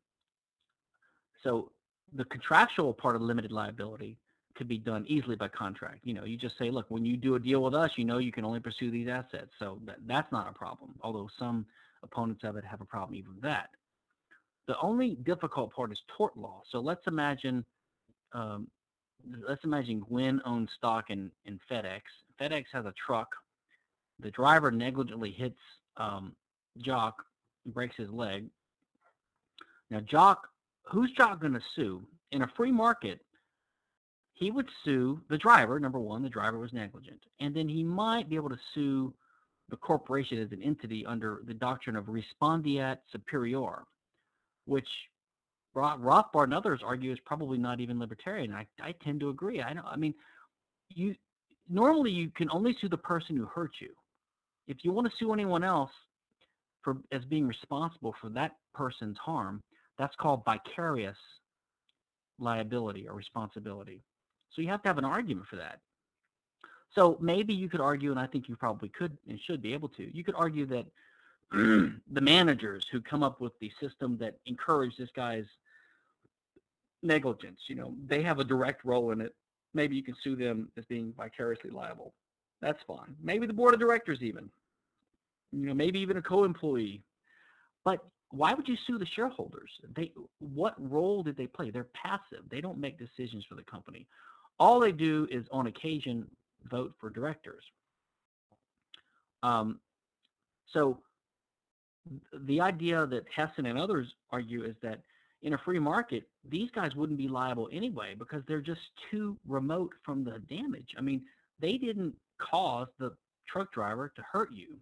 so 1.44 1.72
the 2.14 2.26
contractual 2.26 2.94
part 2.94 3.16
of 3.16 3.22
limited 3.22 3.52
liability 3.52 4.18
could 4.58 4.68
be 4.68 4.78
done 4.78 5.06
easily 5.08 5.36
by 5.36 5.48
contract. 5.48 6.00
You 6.04 6.14
know, 6.14 6.26
you 6.26 6.38
just 6.38 6.58
say, 6.58 6.70
look, 6.70 6.86
when 6.90 7.06
you 7.06 7.16
do 7.16 7.36
a 7.36 7.40
deal 7.40 7.64
with 7.64 7.74
us, 7.74 7.92
you 7.96 8.06
know 8.06 8.18
you 8.18 8.32
can 8.32 8.44
only 8.44 8.60
pursue 8.60 8.92
these 8.92 9.08
assets. 9.08 9.52
So 9.60 9.80
that, 9.86 9.98
that's 10.06 10.32
not 10.32 10.50
a 10.50 10.54
problem, 10.54 10.96
although 11.02 11.30
some 11.40 11.66
opponents 12.04 12.44
of 12.44 12.58
it 12.58 12.64
have 12.66 12.82
a 12.82 12.86
problem 12.86 13.16
even 13.16 13.36
with 13.36 13.44
that. 13.44 13.70
The 14.68 14.78
only 14.82 15.16
difficult 15.24 15.74
part 15.74 15.92
is 15.92 16.00
tort 16.18 16.36
law. 16.36 16.62
So 16.72 16.80
let's 16.80 17.08
imagine 17.08 17.64
um, 18.34 18.68
let's 19.48 19.64
imagine 19.64 20.00
Gwen 20.02 20.42
owns 20.46 20.70
stock 20.78 21.10
in, 21.10 21.32
in 21.46 21.60
FedEx. 21.70 22.02
FedEx 22.40 22.66
has 22.74 22.86
a 22.86 22.94
truck. 23.06 23.30
The 24.20 24.32
driver 24.32 24.72
negligently 24.72 25.32
hits 25.32 25.60
um, 25.98 26.36
Jock, 26.80 27.24
breaks 27.68 27.96
his 27.96 28.10
leg. 28.10 28.50
Now, 29.90 30.02
Jock, 30.02 30.48
who's 30.84 31.12
Jock 31.12 31.42
going 31.42 31.54
to 31.54 31.62
sue? 31.76 32.06
In 32.32 32.42
a 32.42 32.52
free 32.58 32.72
market, 32.72 33.22
he 34.38 34.52
would 34.52 34.70
sue 34.84 35.20
the 35.30 35.38
driver. 35.38 35.80
Number 35.80 36.00
one, 36.00 36.22
the 36.22 36.30
driver 36.30 36.60
was 36.60 36.72
negligent. 36.72 37.20
And 37.40 37.56
then 37.56 37.68
he 37.68 37.84
might 37.84 38.30
be 38.30 38.36
able 38.36 38.50
to 38.50 38.60
sue 38.74 39.14
the 39.70 39.78
corporation 39.78 40.40
as 40.40 40.52
an 40.52 40.62
entity 40.62 41.06
under 41.06 41.42
the 41.46 41.54
doctrine 41.54 41.96
of 41.96 42.06
respondeat 42.06 42.98
superior, 43.12 43.84
which 44.66 44.88
Rothbard 45.76 46.46
and 46.46 46.54
others 46.54 46.82
argue 46.84 47.12
is 47.12 47.20
probably 47.26 47.58
not 47.58 47.80
even 47.80 48.00
libertarian. 48.00 48.54
I, 48.54 48.66
I 48.82 48.94
tend 49.04 49.20
to 49.22 49.30
agree. 49.30 49.62
I 49.62 49.74
know. 49.74 49.84
I 49.86 49.96
mean, 49.96 50.14
you 50.90 51.16
normally 51.70 52.12
you 52.12 52.30
can 52.36 52.50
only 52.52 52.76
sue 52.80 52.90
the 52.90 52.98
person 52.98 53.36
who 53.36 53.46
hurt 53.46 53.72
you. 53.82 53.90
If 54.68 54.78
you 54.84 54.92
want 54.92 55.08
to 55.08 55.14
sue 55.18 55.34
anyone 55.34 55.64
else 55.64 55.92
for 56.84 56.98
as 57.12 57.24
being 57.26 57.48
responsible 57.48 58.16
for 58.22 58.30
that 58.30 58.56
person's 58.74 59.18
harm, 59.18 59.62
that's 60.00 60.16
called 60.16 60.44
vicarious 60.46 61.18
liability 62.40 63.08
or 63.08 63.16
responsibility. 63.16 64.02
So 64.54 64.62
you 64.62 64.70
have 64.70 64.82
to 64.84 64.90
have 64.90 64.98
an 64.98 65.06
argument 65.06 65.48
for 65.48 65.58
that. 65.58 65.80
So 66.94 67.18
maybe 67.20 67.54
you 67.54 67.70
could 67.70 67.82
argue, 67.82 68.12
and 68.12 68.20
I 68.20 68.28
think 68.28 68.48
you 68.48 68.56
probably 68.56 68.90
could 68.90 69.18
and 69.30 69.40
should 69.40 69.62
be 69.62 69.74
able 69.74 69.90
to, 69.90 70.16
you 70.16 70.24
could 70.24 70.36
argue 70.36 70.66
that 70.68 70.86
the 71.52 72.22
managers 72.22 72.86
who 72.92 73.02
come 73.02 73.24
up 73.24 73.40
with 73.40 73.54
the 73.60 73.72
system 73.80 74.18
that 74.20 74.38
encouraged 74.46 74.98
this 74.98 75.10
guy's 75.16 75.46
negligence. 77.04 77.60
You 77.68 77.76
know, 77.76 77.94
they 78.06 78.24
have 78.24 78.40
a 78.40 78.44
direct 78.44 78.84
role 78.84 79.12
in 79.12 79.22
it. 79.22 79.36
Maybe 79.74 79.96
you 79.96 80.04
can 80.04 80.16
sue 80.24 80.36
them 80.36 80.70
as 80.78 80.86
being 80.86 81.14
vicariously 81.18 81.70
liable. 81.70 82.14
That's 82.62 82.80
fine. 82.88 83.16
Maybe 83.22 83.46
the 83.46 83.54
board 83.54 83.74
of 83.74 83.80
directors 83.80 84.20
even. 84.22 84.50
You 85.52 85.68
know, 85.68 85.74
maybe 85.74 86.00
even 86.00 86.18
a 86.18 86.22
co-employee. 86.22 87.04
But 87.86 88.00
why 88.32 88.54
would 88.54 88.68
you 88.68 88.76
sue 88.86 88.98
the 88.98 89.06
shareholders? 89.06 89.72
They 89.96 90.12
what 90.40 90.76
role 90.78 91.24
did 91.24 91.38
they 91.38 91.48
play? 91.48 91.70
They're 91.70 91.88
passive. 91.94 92.44
They 92.50 92.60
don't 92.60 92.80
make 92.80 92.98
decisions 93.00 93.46
for 93.48 93.56
the 93.56 93.64
company. 93.64 94.08
All 94.60 94.80
they 94.80 94.92
do 94.92 95.28
is 95.30 95.46
on 95.52 95.68
occasion 95.68 96.28
vote 96.70 96.94
for 97.00 97.10
directors. 97.10 97.64
Um, 99.44 99.80
so 100.74 101.00
the 102.34 102.62
idea 102.62 103.06
that 103.08 103.26
Hessen 103.36 103.66
and 103.66 103.78
others 103.78 104.14
argue 104.32 104.64
is 104.64 104.76
that 104.82 105.00
in 105.44 105.54
a 105.54 105.58
free 105.58 105.80
market, 105.80 106.28
these 106.50 106.70
guys 106.72 106.96
wouldn't 106.96 107.18
be 107.18 107.28
liable 107.28 107.70
anyway 107.72 108.16
because 108.18 108.42
they're 108.48 108.62
just 108.62 108.82
too 109.12 109.38
remote 109.48 109.94
from 110.04 110.24
the 110.24 110.40
damage. 110.50 110.96
I 110.98 111.02
mean, 111.02 111.22
they 111.60 111.78
didn't 111.78 112.16
cause 112.40 112.88
the 113.00 113.14
truck 113.48 113.72
driver 113.72 114.12
to 114.16 114.22
hurt 114.22 114.50
you. 114.52 114.78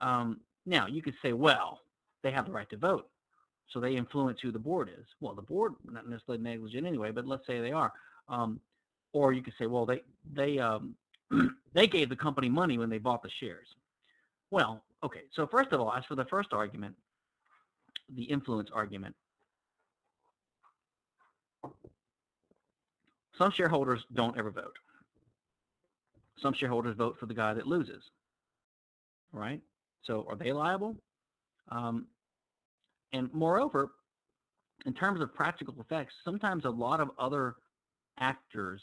Um, 0.00 0.40
now, 0.66 0.86
you 0.86 1.02
could 1.02 1.14
say, 1.22 1.32
well, 1.32 1.80
they 2.22 2.30
have 2.30 2.46
the 2.46 2.52
right 2.52 2.68
to 2.70 2.76
vote, 2.76 3.08
so 3.70 3.80
they 3.80 3.96
influence 3.96 4.40
who 4.40 4.52
the 4.52 4.58
board 4.58 4.90
is. 4.96 5.06
Well, 5.20 5.34
the 5.34 5.42
board 5.42 5.74
not 5.90 6.08
necessarily 6.08 6.42
negligent 6.42 6.86
anyway, 6.86 7.10
but 7.10 7.26
let's 7.26 7.46
say 7.46 7.60
they 7.60 7.72
are. 7.72 7.92
Um, 8.28 8.60
or 9.12 9.32
you 9.32 9.42
could 9.42 9.54
say, 9.58 9.66
well, 9.66 9.86
they 9.86 10.02
they 10.32 10.58
um, 10.58 10.94
they 11.74 11.86
gave 11.86 12.08
the 12.08 12.16
company 12.16 12.48
money 12.48 12.78
when 12.78 12.90
they 12.90 12.98
bought 12.98 13.22
the 13.22 13.30
shares. 13.40 13.66
Well, 14.50 14.82
okay. 15.04 15.22
So 15.32 15.46
first 15.46 15.72
of 15.72 15.80
all, 15.80 15.92
as 15.92 16.04
for 16.04 16.14
the 16.14 16.24
first 16.26 16.52
argument, 16.52 16.94
the 18.14 18.24
influence 18.24 18.70
argument, 18.72 19.14
Some 23.38 23.52
shareholders 23.52 24.04
don't 24.14 24.36
ever 24.36 24.50
vote. 24.50 24.76
Some 26.42 26.52
shareholders 26.52 26.96
vote 26.96 27.16
for 27.18 27.26
the 27.26 27.34
guy 27.34 27.54
that 27.54 27.66
loses, 27.66 28.02
right? 29.32 29.60
So 30.02 30.26
are 30.28 30.36
they 30.36 30.52
liable? 30.52 30.96
Um, 31.70 32.06
and 33.12 33.32
moreover, 33.32 33.92
in 34.86 34.92
terms 34.92 35.20
of 35.20 35.34
practical 35.34 35.74
effects, 35.80 36.14
sometimes 36.24 36.64
a 36.64 36.70
lot 36.70 37.00
of 37.00 37.10
other 37.18 37.54
actors 38.18 38.82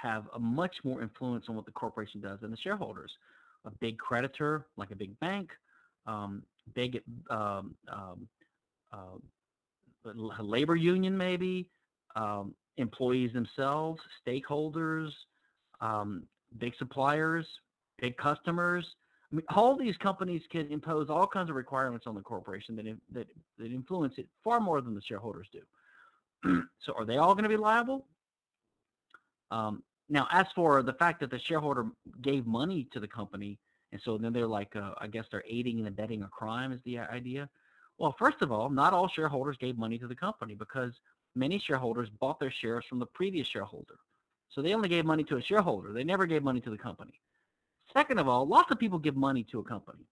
have 0.00 0.24
a 0.34 0.38
much 0.38 0.76
more 0.84 1.02
influence 1.02 1.46
on 1.48 1.56
what 1.56 1.64
the 1.64 1.72
corporation 1.72 2.20
does 2.20 2.40
than 2.40 2.50
the 2.50 2.56
shareholders. 2.56 3.12
A 3.64 3.70
big 3.70 3.98
creditor, 3.98 4.66
like 4.76 4.90
a 4.90 4.96
big 4.96 5.18
bank, 5.20 5.50
um, 6.06 6.42
big 6.74 7.02
um, 7.30 7.74
um, 7.88 8.28
uh, 8.92 10.42
labor 10.42 10.76
union 10.76 11.16
maybe, 11.16 11.68
um, 12.16 12.54
employees 12.76 13.32
themselves, 13.32 14.00
stakeholders, 14.26 15.10
um, 15.80 16.24
big 16.58 16.74
suppliers, 16.78 17.46
big 17.98 18.16
customers. 18.16 18.86
I 19.32 19.36
mean, 19.36 19.44
all 19.54 19.76
these 19.76 19.96
companies 19.96 20.42
can 20.50 20.70
impose 20.70 21.08
all 21.08 21.26
kinds 21.26 21.48
of 21.48 21.56
requirements 21.56 22.06
on 22.06 22.14
the 22.14 22.20
corporation 22.20 22.76
that, 22.76 22.84
that, 23.12 23.26
that 23.58 23.66
influence 23.66 24.14
it 24.18 24.26
far 24.44 24.60
more 24.60 24.80
than 24.80 24.94
the 24.94 25.02
shareholders 25.02 25.48
do. 25.52 26.62
so 26.84 26.92
are 26.94 27.04
they 27.04 27.16
all 27.16 27.34
going 27.34 27.44
to 27.44 27.48
be 27.48 27.56
liable? 27.56 28.06
Um, 29.52 29.82
now, 30.08 30.26
as 30.32 30.46
for 30.54 30.82
the 30.82 30.94
fact 30.94 31.20
that 31.20 31.30
the 31.30 31.38
shareholder 31.38 31.86
gave 32.22 32.46
money 32.46 32.88
to 32.92 33.00
the 33.00 33.06
company, 33.06 33.58
and 33.92 34.00
so 34.04 34.16
then 34.16 34.32
they're 34.32 34.46
like, 34.46 34.74
uh, 34.74 34.92
I 34.98 35.06
guess 35.06 35.26
they're 35.30 35.44
aiding 35.48 35.78
and 35.78 35.88
abetting 35.88 36.22
a 36.22 36.28
crime 36.28 36.72
is 36.72 36.80
the 36.84 36.98
idea. 36.98 37.48
Well, 37.98 38.14
first 38.18 38.40
of 38.40 38.50
all, 38.50 38.70
not 38.70 38.94
all 38.94 39.08
shareholders 39.08 39.56
gave 39.60 39.76
money 39.76 39.98
to 39.98 40.08
the 40.08 40.14
company 40.14 40.54
because 40.54 40.92
many 41.36 41.58
shareholders 41.58 42.08
bought 42.18 42.40
their 42.40 42.50
shares 42.50 42.84
from 42.88 42.98
the 42.98 43.06
previous 43.06 43.46
shareholder. 43.46 43.98
So 44.48 44.62
they 44.62 44.74
only 44.74 44.88
gave 44.88 45.04
money 45.04 45.24
to 45.24 45.36
a 45.36 45.42
shareholder. 45.42 45.92
They 45.92 46.04
never 46.04 46.26
gave 46.26 46.42
money 46.42 46.60
to 46.62 46.70
the 46.70 46.78
company. 46.78 47.20
Second 47.92 48.18
of 48.18 48.28
all, 48.28 48.46
lots 48.46 48.70
of 48.70 48.78
people 48.78 48.98
give 48.98 49.16
money 49.16 49.44
to 49.50 49.60
a 49.60 49.64
company. 49.64 50.06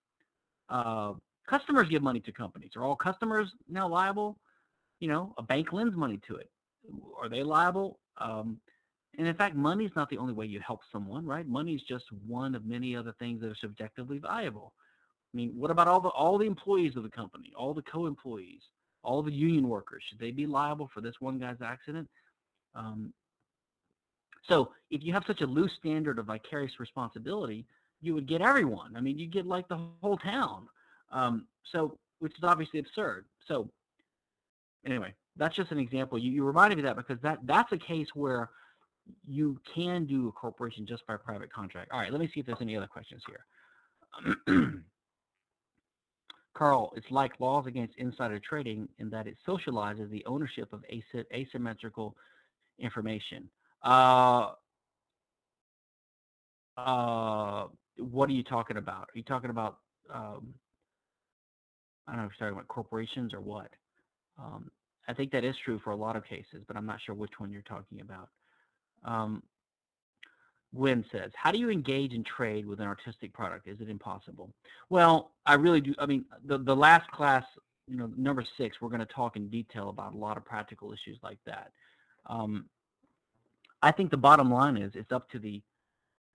Uh, 0.69 1.15
customers 1.49 1.89
give 1.89 2.03
money 2.03 2.21
to 2.21 2.33
companies. 2.33 2.73
Are 2.77 2.85
all 2.85 2.97
customers 2.97 3.49
now 3.69 3.89
liable? 3.89 4.39
You 5.01 5.09
know, 5.09 5.35
a 5.39 5.43
bank 5.43 5.73
lends 5.73 5.97
money 5.97 6.21
to 6.29 6.37
it. 6.37 6.51
Are 7.21 7.29
they 7.29 7.43
liable? 7.43 7.99
Um, 8.19 8.61
and 9.19 9.27
in 9.27 9.35
fact, 9.35 9.57
money 9.57 9.85
is 9.85 9.93
not 9.97 10.09
the 10.09 10.19
only 10.19 10.33
way 10.33 10.47
you 10.47 10.61
help 10.61 10.81
someone, 10.93 11.27
right? 11.27 11.47
Money 11.47 11.75
is 11.75 11.83
just 11.83 12.05
one 12.27 12.55
of 12.55 12.65
many 12.65 12.95
other 12.95 13.15
things 13.19 13.41
that 13.41 13.51
are 13.51 13.57
subjectively 13.61 14.19
valuable. 14.19 14.73
I 15.33 15.37
mean, 15.37 15.53
what 15.57 15.71
about 15.71 15.89
all 15.89 16.01
the 16.01 16.09
all 16.09 16.39
the 16.39 16.47
employees 16.47 16.97
of 16.97 17.03
the 17.03 17.11
company, 17.11 17.53
all 17.57 17.75
the 17.75 17.83
co-employees, 17.83 18.63
all 19.03 19.23
the 19.23 19.33
union 19.33 19.69
workers? 19.69 20.03
Should 20.09 20.19
they 20.19 20.31
be 20.31 20.47
liable 20.47 20.91
for 20.93 21.01
this 21.01 21.15
one 21.21 21.39
guy's 21.39 21.61
accident? 21.63 22.09
Um, 22.75 23.13
so 24.49 24.73
if 24.91 25.03
you 25.03 25.13
have 25.13 25.25
such 25.27 25.41
a 25.41 25.47
loose 25.47 25.73
standard 25.79 26.19
of 26.19 26.27
vicarious 26.27 26.79
responsibility, 26.79 27.67
you 28.01 28.15
would 28.15 28.27
get 28.27 28.41
everyone. 28.41 28.97
I 28.97 29.01
mean, 29.01 29.19
you 29.19 29.27
get 29.27 29.47
like 29.47 29.69
the 29.69 29.79
whole 30.03 30.17
town. 30.17 30.67
Um, 31.13 31.47
so, 31.73 31.99
which 32.21 32.33
is 32.33 32.45
obviously 32.45 32.81
absurd. 32.81 33.27
So, 33.47 33.69
anyway, 34.87 35.15
that's 35.37 35.57
just 35.57 35.73
an 35.73 35.79
example. 35.79 36.19
You, 36.19 36.31
you 36.31 36.45
reminded 36.45 36.77
me 36.77 36.83
of 36.85 36.97
that 36.97 36.97
because 36.97 37.23
that 37.23 37.39
that's 37.45 37.73
a 37.73 37.79
case 37.79 38.09
where 38.15 38.51
you 39.27 39.61
can 39.75 40.07
do 40.07 40.29
a 40.29 40.33
corporation 40.33 40.87
just 40.87 41.07
by 41.07 41.17
private 41.17 41.53
contract. 41.53 41.91
All 41.93 42.01
right, 42.01 42.11
let 42.11 42.21
me 42.21 42.31
see 42.33 42.41
if 42.41 42.47
there's 42.47 42.59
any 42.61 42.77
other 42.77 42.87
questions 42.87 43.23
here. 43.27 43.45
Carl, 46.55 46.93
it's 46.97 47.11
like 47.11 47.33
laws 47.41 47.67
against 47.67 47.97
insider 47.97 48.41
trading 48.41 48.89
in 48.99 49.09
that 49.11 49.27
it 49.27 49.37
socializes 49.47 50.11
the 50.11 50.25
ownership 50.27 50.73
of 50.73 50.85
asymmetrical 51.33 52.17
information. 52.79 53.49
Uh, 53.83 54.51
uh, 56.77 57.67
what 57.99 58.29
are 58.29 58.33
you 58.33 58.43
talking 58.43 58.77
about? 58.77 59.03
Are 59.03 59.15
you 59.15 59.23
talking 59.23 59.51
about, 59.51 59.79
um, 60.13 60.55
I 62.07 62.13
don't 62.13 62.23
know 62.23 62.27
if 62.27 62.33
you're 62.39 62.49
talking 62.49 62.59
about 62.59 62.69
corporations 62.69 63.33
or 63.33 63.41
what? 63.41 63.69
Um, 64.39 64.71
I 65.09 65.15
think 65.15 65.33
that 65.33 65.45
is 65.45 65.55
true 65.65 65.81
for 65.83 65.91
a 65.91 65.97
lot 65.97 66.17
of 66.17 66.25
cases, 66.25 66.63
but 66.67 66.77
I'm 66.77 66.87
not 66.87 67.01
sure 67.05 67.15
which 67.15 67.33
one 67.39 67.51
you're 67.51 67.63
talking 67.63 68.01
about. 68.01 68.29
Um, 69.05 69.43
Gwen 70.75 71.05
says, 71.11 71.33
how 71.35 71.51
do 71.51 71.59
you 71.59 71.71
engage 71.71 72.13
in 72.13 72.23
trade 72.23 72.65
with 72.67 72.81
an 72.81 72.87
artistic 72.87 73.33
product? 73.33 73.67
Is 73.67 73.81
it 73.81 73.89
impossible? 73.89 74.53
Well, 74.89 75.33
I 75.45 75.55
really 75.55 75.81
do. 75.81 75.95
I 75.99 76.07
mean, 76.07 76.25
the, 76.45 76.59
the 76.59 76.77
last 76.77 77.11
class, 77.11 77.45
you 77.89 77.97
know, 77.97 78.11
number 78.17 78.45
six, 78.57 78.81
we're 78.81 78.89
going 78.89 79.01
to 79.01 79.07
talk 79.07 79.35
in 79.37 79.49
detail 79.49 79.89
about 79.89 80.15
a 80.15 80.17
lot 80.17 80.37
of 80.37 80.45
practical 80.45 80.93
issues 80.93 81.19
like 81.23 81.39
that. 81.45 81.73
Um, 82.27 82.67
I 83.83 83.91
think 83.91 84.11
the 84.11 84.17
bottom 84.17 84.51
line 84.51 84.77
is 84.77 84.93
it's 84.95 85.11
up 85.13 85.29
to 85.31 85.39
the 85.39 85.63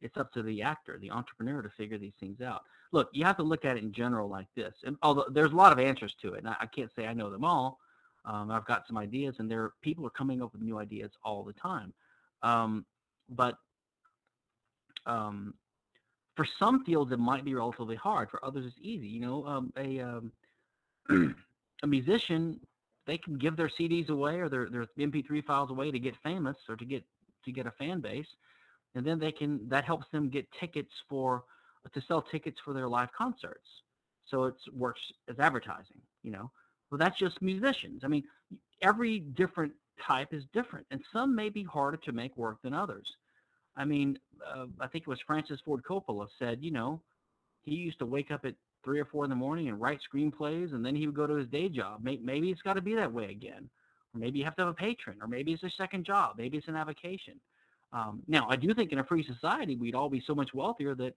it's 0.01 0.17
up 0.17 0.31
to 0.33 0.43
the 0.43 0.61
actor, 0.61 0.99
the 0.99 1.09
entrepreneur 1.09 1.61
to 1.61 1.69
figure 1.69 1.97
these 1.97 2.13
things 2.19 2.41
out. 2.41 2.61
Look, 2.91 3.09
you 3.13 3.23
have 3.23 3.37
to 3.37 3.43
look 3.43 3.65
at 3.65 3.77
it 3.77 3.83
in 3.83 3.93
general 3.93 4.29
like 4.29 4.47
this. 4.55 4.73
And 4.83 4.97
although 5.01 5.25
there's 5.31 5.53
a 5.53 5.55
lot 5.55 5.71
of 5.71 5.79
answers 5.79 6.13
to 6.21 6.33
it, 6.33 6.39
and 6.39 6.49
I, 6.49 6.55
I 6.61 6.65
can't 6.65 6.91
say 6.95 7.07
I 7.07 7.13
know 7.13 7.31
them 7.31 7.45
all. 7.45 7.79
Um, 8.25 8.51
I've 8.51 8.65
got 8.65 8.85
some 8.87 8.97
ideas, 8.97 9.35
and 9.39 9.49
there 9.49 9.71
people 9.81 10.05
are 10.05 10.11
coming 10.11 10.41
up 10.41 10.51
with 10.51 10.61
new 10.61 10.77
ideas 10.77 11.11
all 11.23 11.43
the 11.43 11.53
time. 11.53 11.93
Um, 12.43 12.85
but 13.29 13.55
um, 15.05 15.53
for 16.35 16.45
some 16.59 16.83
fields, 16.83 17.11
it 17.11 17.19
might 17.19 17.45
be 17.45 17.53
relatively 17.53 17.95
hard. 17.95 18.29
For 18.29 18.43
others, 18.43 18.65
it's 18.65 18.75
easy. 18.79 19.07
You 19.07 19.21
know, 19.21 19.45
um, 19.45 19.73
a 19.77 19.99
um, 19.99 20.31
a 21.83 21.87
musician, 21.87 22.59
they 23.07 23.17
can 23.17 23.37
give 23.37 23.55
their 23.55 23.69
CDs 23.69 24.09
away 24.09 24.39
or 24.39 24.49
their 24.49 24.69
their 24.69 24.85
MP3 24.99 25.43
files 25.45 25.69
away 25.69 25.91
to 25.91 25.99
get 25.99 26.15
famous 26.23 26.57
or 26.67 26.75
to 26.75 26.85
get 26.85 27.03
to 27.45 27.51
get 27.51 27.67
a 27.67 27.71
fan 27.71 28.01
base, 28.01 28.27
and 28.95 29.05
then 29.05 29.19
they 29.19 29.31
can 29.31 29.67
that 29.69 29.85
helps 29.85 30.07
them 30.11 30.29
get 30.29 30.47
tickets 30.59 30.91
for 31.09 31.43
to 31.93 32.01
sell 32.01 32.21
tickets 32.21 32.59
for 32.63 32.73
their 32.73 32.89
live 32.89 33.11
concerts. 33.13 33.67
So 34.27 34.45
it 34.45 34.55
works 34.73 35.01
as 35.29 35.39
advertising. 35.39 36.01
You 36.23 36.31
know, 36.31 36.51
well 36.91 36.97
that's 36.97 37.17
just 37.17 37.41
musicians. 37.41 38.01
I 38.03 38.07
mean, 38.07 38.23
every 38.81 39.19
different 39.19 39.73
type 40.05 40.33
is 40.33 40.43
different, 40.53 40.85
and 40.91 41.01
some 41.11 41.35
may 41.35 41.49
be 41.49 41.63
harder 41.63 41.97
to 41.97 42.11
make 42.11 42.35
work 42.37 42.61
than 42.61 42.73
others. 42.73 43.07
I 43.77 43.85
mean, 43.85 44.17
uh, 44.45 44.65
I 44.79 44.87
think 44.87 45.03
it 45.03 45.07
was 45.07 45.19
Francis 45.27 45.59
Ford 45.65 45.83
Coppola 45.83 46.27
said, 46.39 46.59
you 46.61 46.71
know, 46.71 47.01
he 47.63 47.75
used 47.75 47.99
to 47.99 48.05
wake 48.05 48.31
up 48.31 48.45
at 48.45 48.55
three 48.83 48.99
or 48.99 49.05
four 49.05 49.23
in 49.23 49.29
the 49.29 49.35
morning 49.35 49.67
and 49.67 49.81
write 49.81 49.99
screenplays, 50.13 50.73
and 50.73 50.85
then 50.85 50.95
he 50.95 51.07
would 51.07 51.15
go 51.15 51.27
to 51.27 51.33
his 51.35 51.47
day 51.47 51.67
job. 51.67 52.01
Maybe 52.03 52.51
it's 52.51 52.61
got 52.61 52.73
to 52.73 52.81
be 52.81 52.95
that 52.95 53.11
way 53.11 53.31
again, 53.31 53.69
or 54.13 54.19
maybe 54.19 54.39
you 54.39 54.45
have 54.45 54.55
to 54.57 54.61
have 54.61 54.69
a 54.69 54.73
patron, 54.73 55.17
or 55.21 55.27
maybe 55.27 55.51
it's 55.51 55.63
a 55.63 55.69
second 55.71 56.05
job, 56.05 56.35
maybe 56.37 56.57
it's 56.57 56.67
an 56.67 56.75
avocation. 56.75 57.39
Um, 57.91 58.21
now, 58.27 58.47
I 58.49 58.55
do 58.55 58.73
think 58.73 58.91
in 58.91 58.99
a 58.99 59.03
free 59.03 59.25
society, 59.25 59.75
we'd 59.75 59.95
all 59.95 60.09
be 60.09 60.23
so 60.25 60.35
much 60.35 60.53
wealthier 60.53 60.95
that 60.95 61.15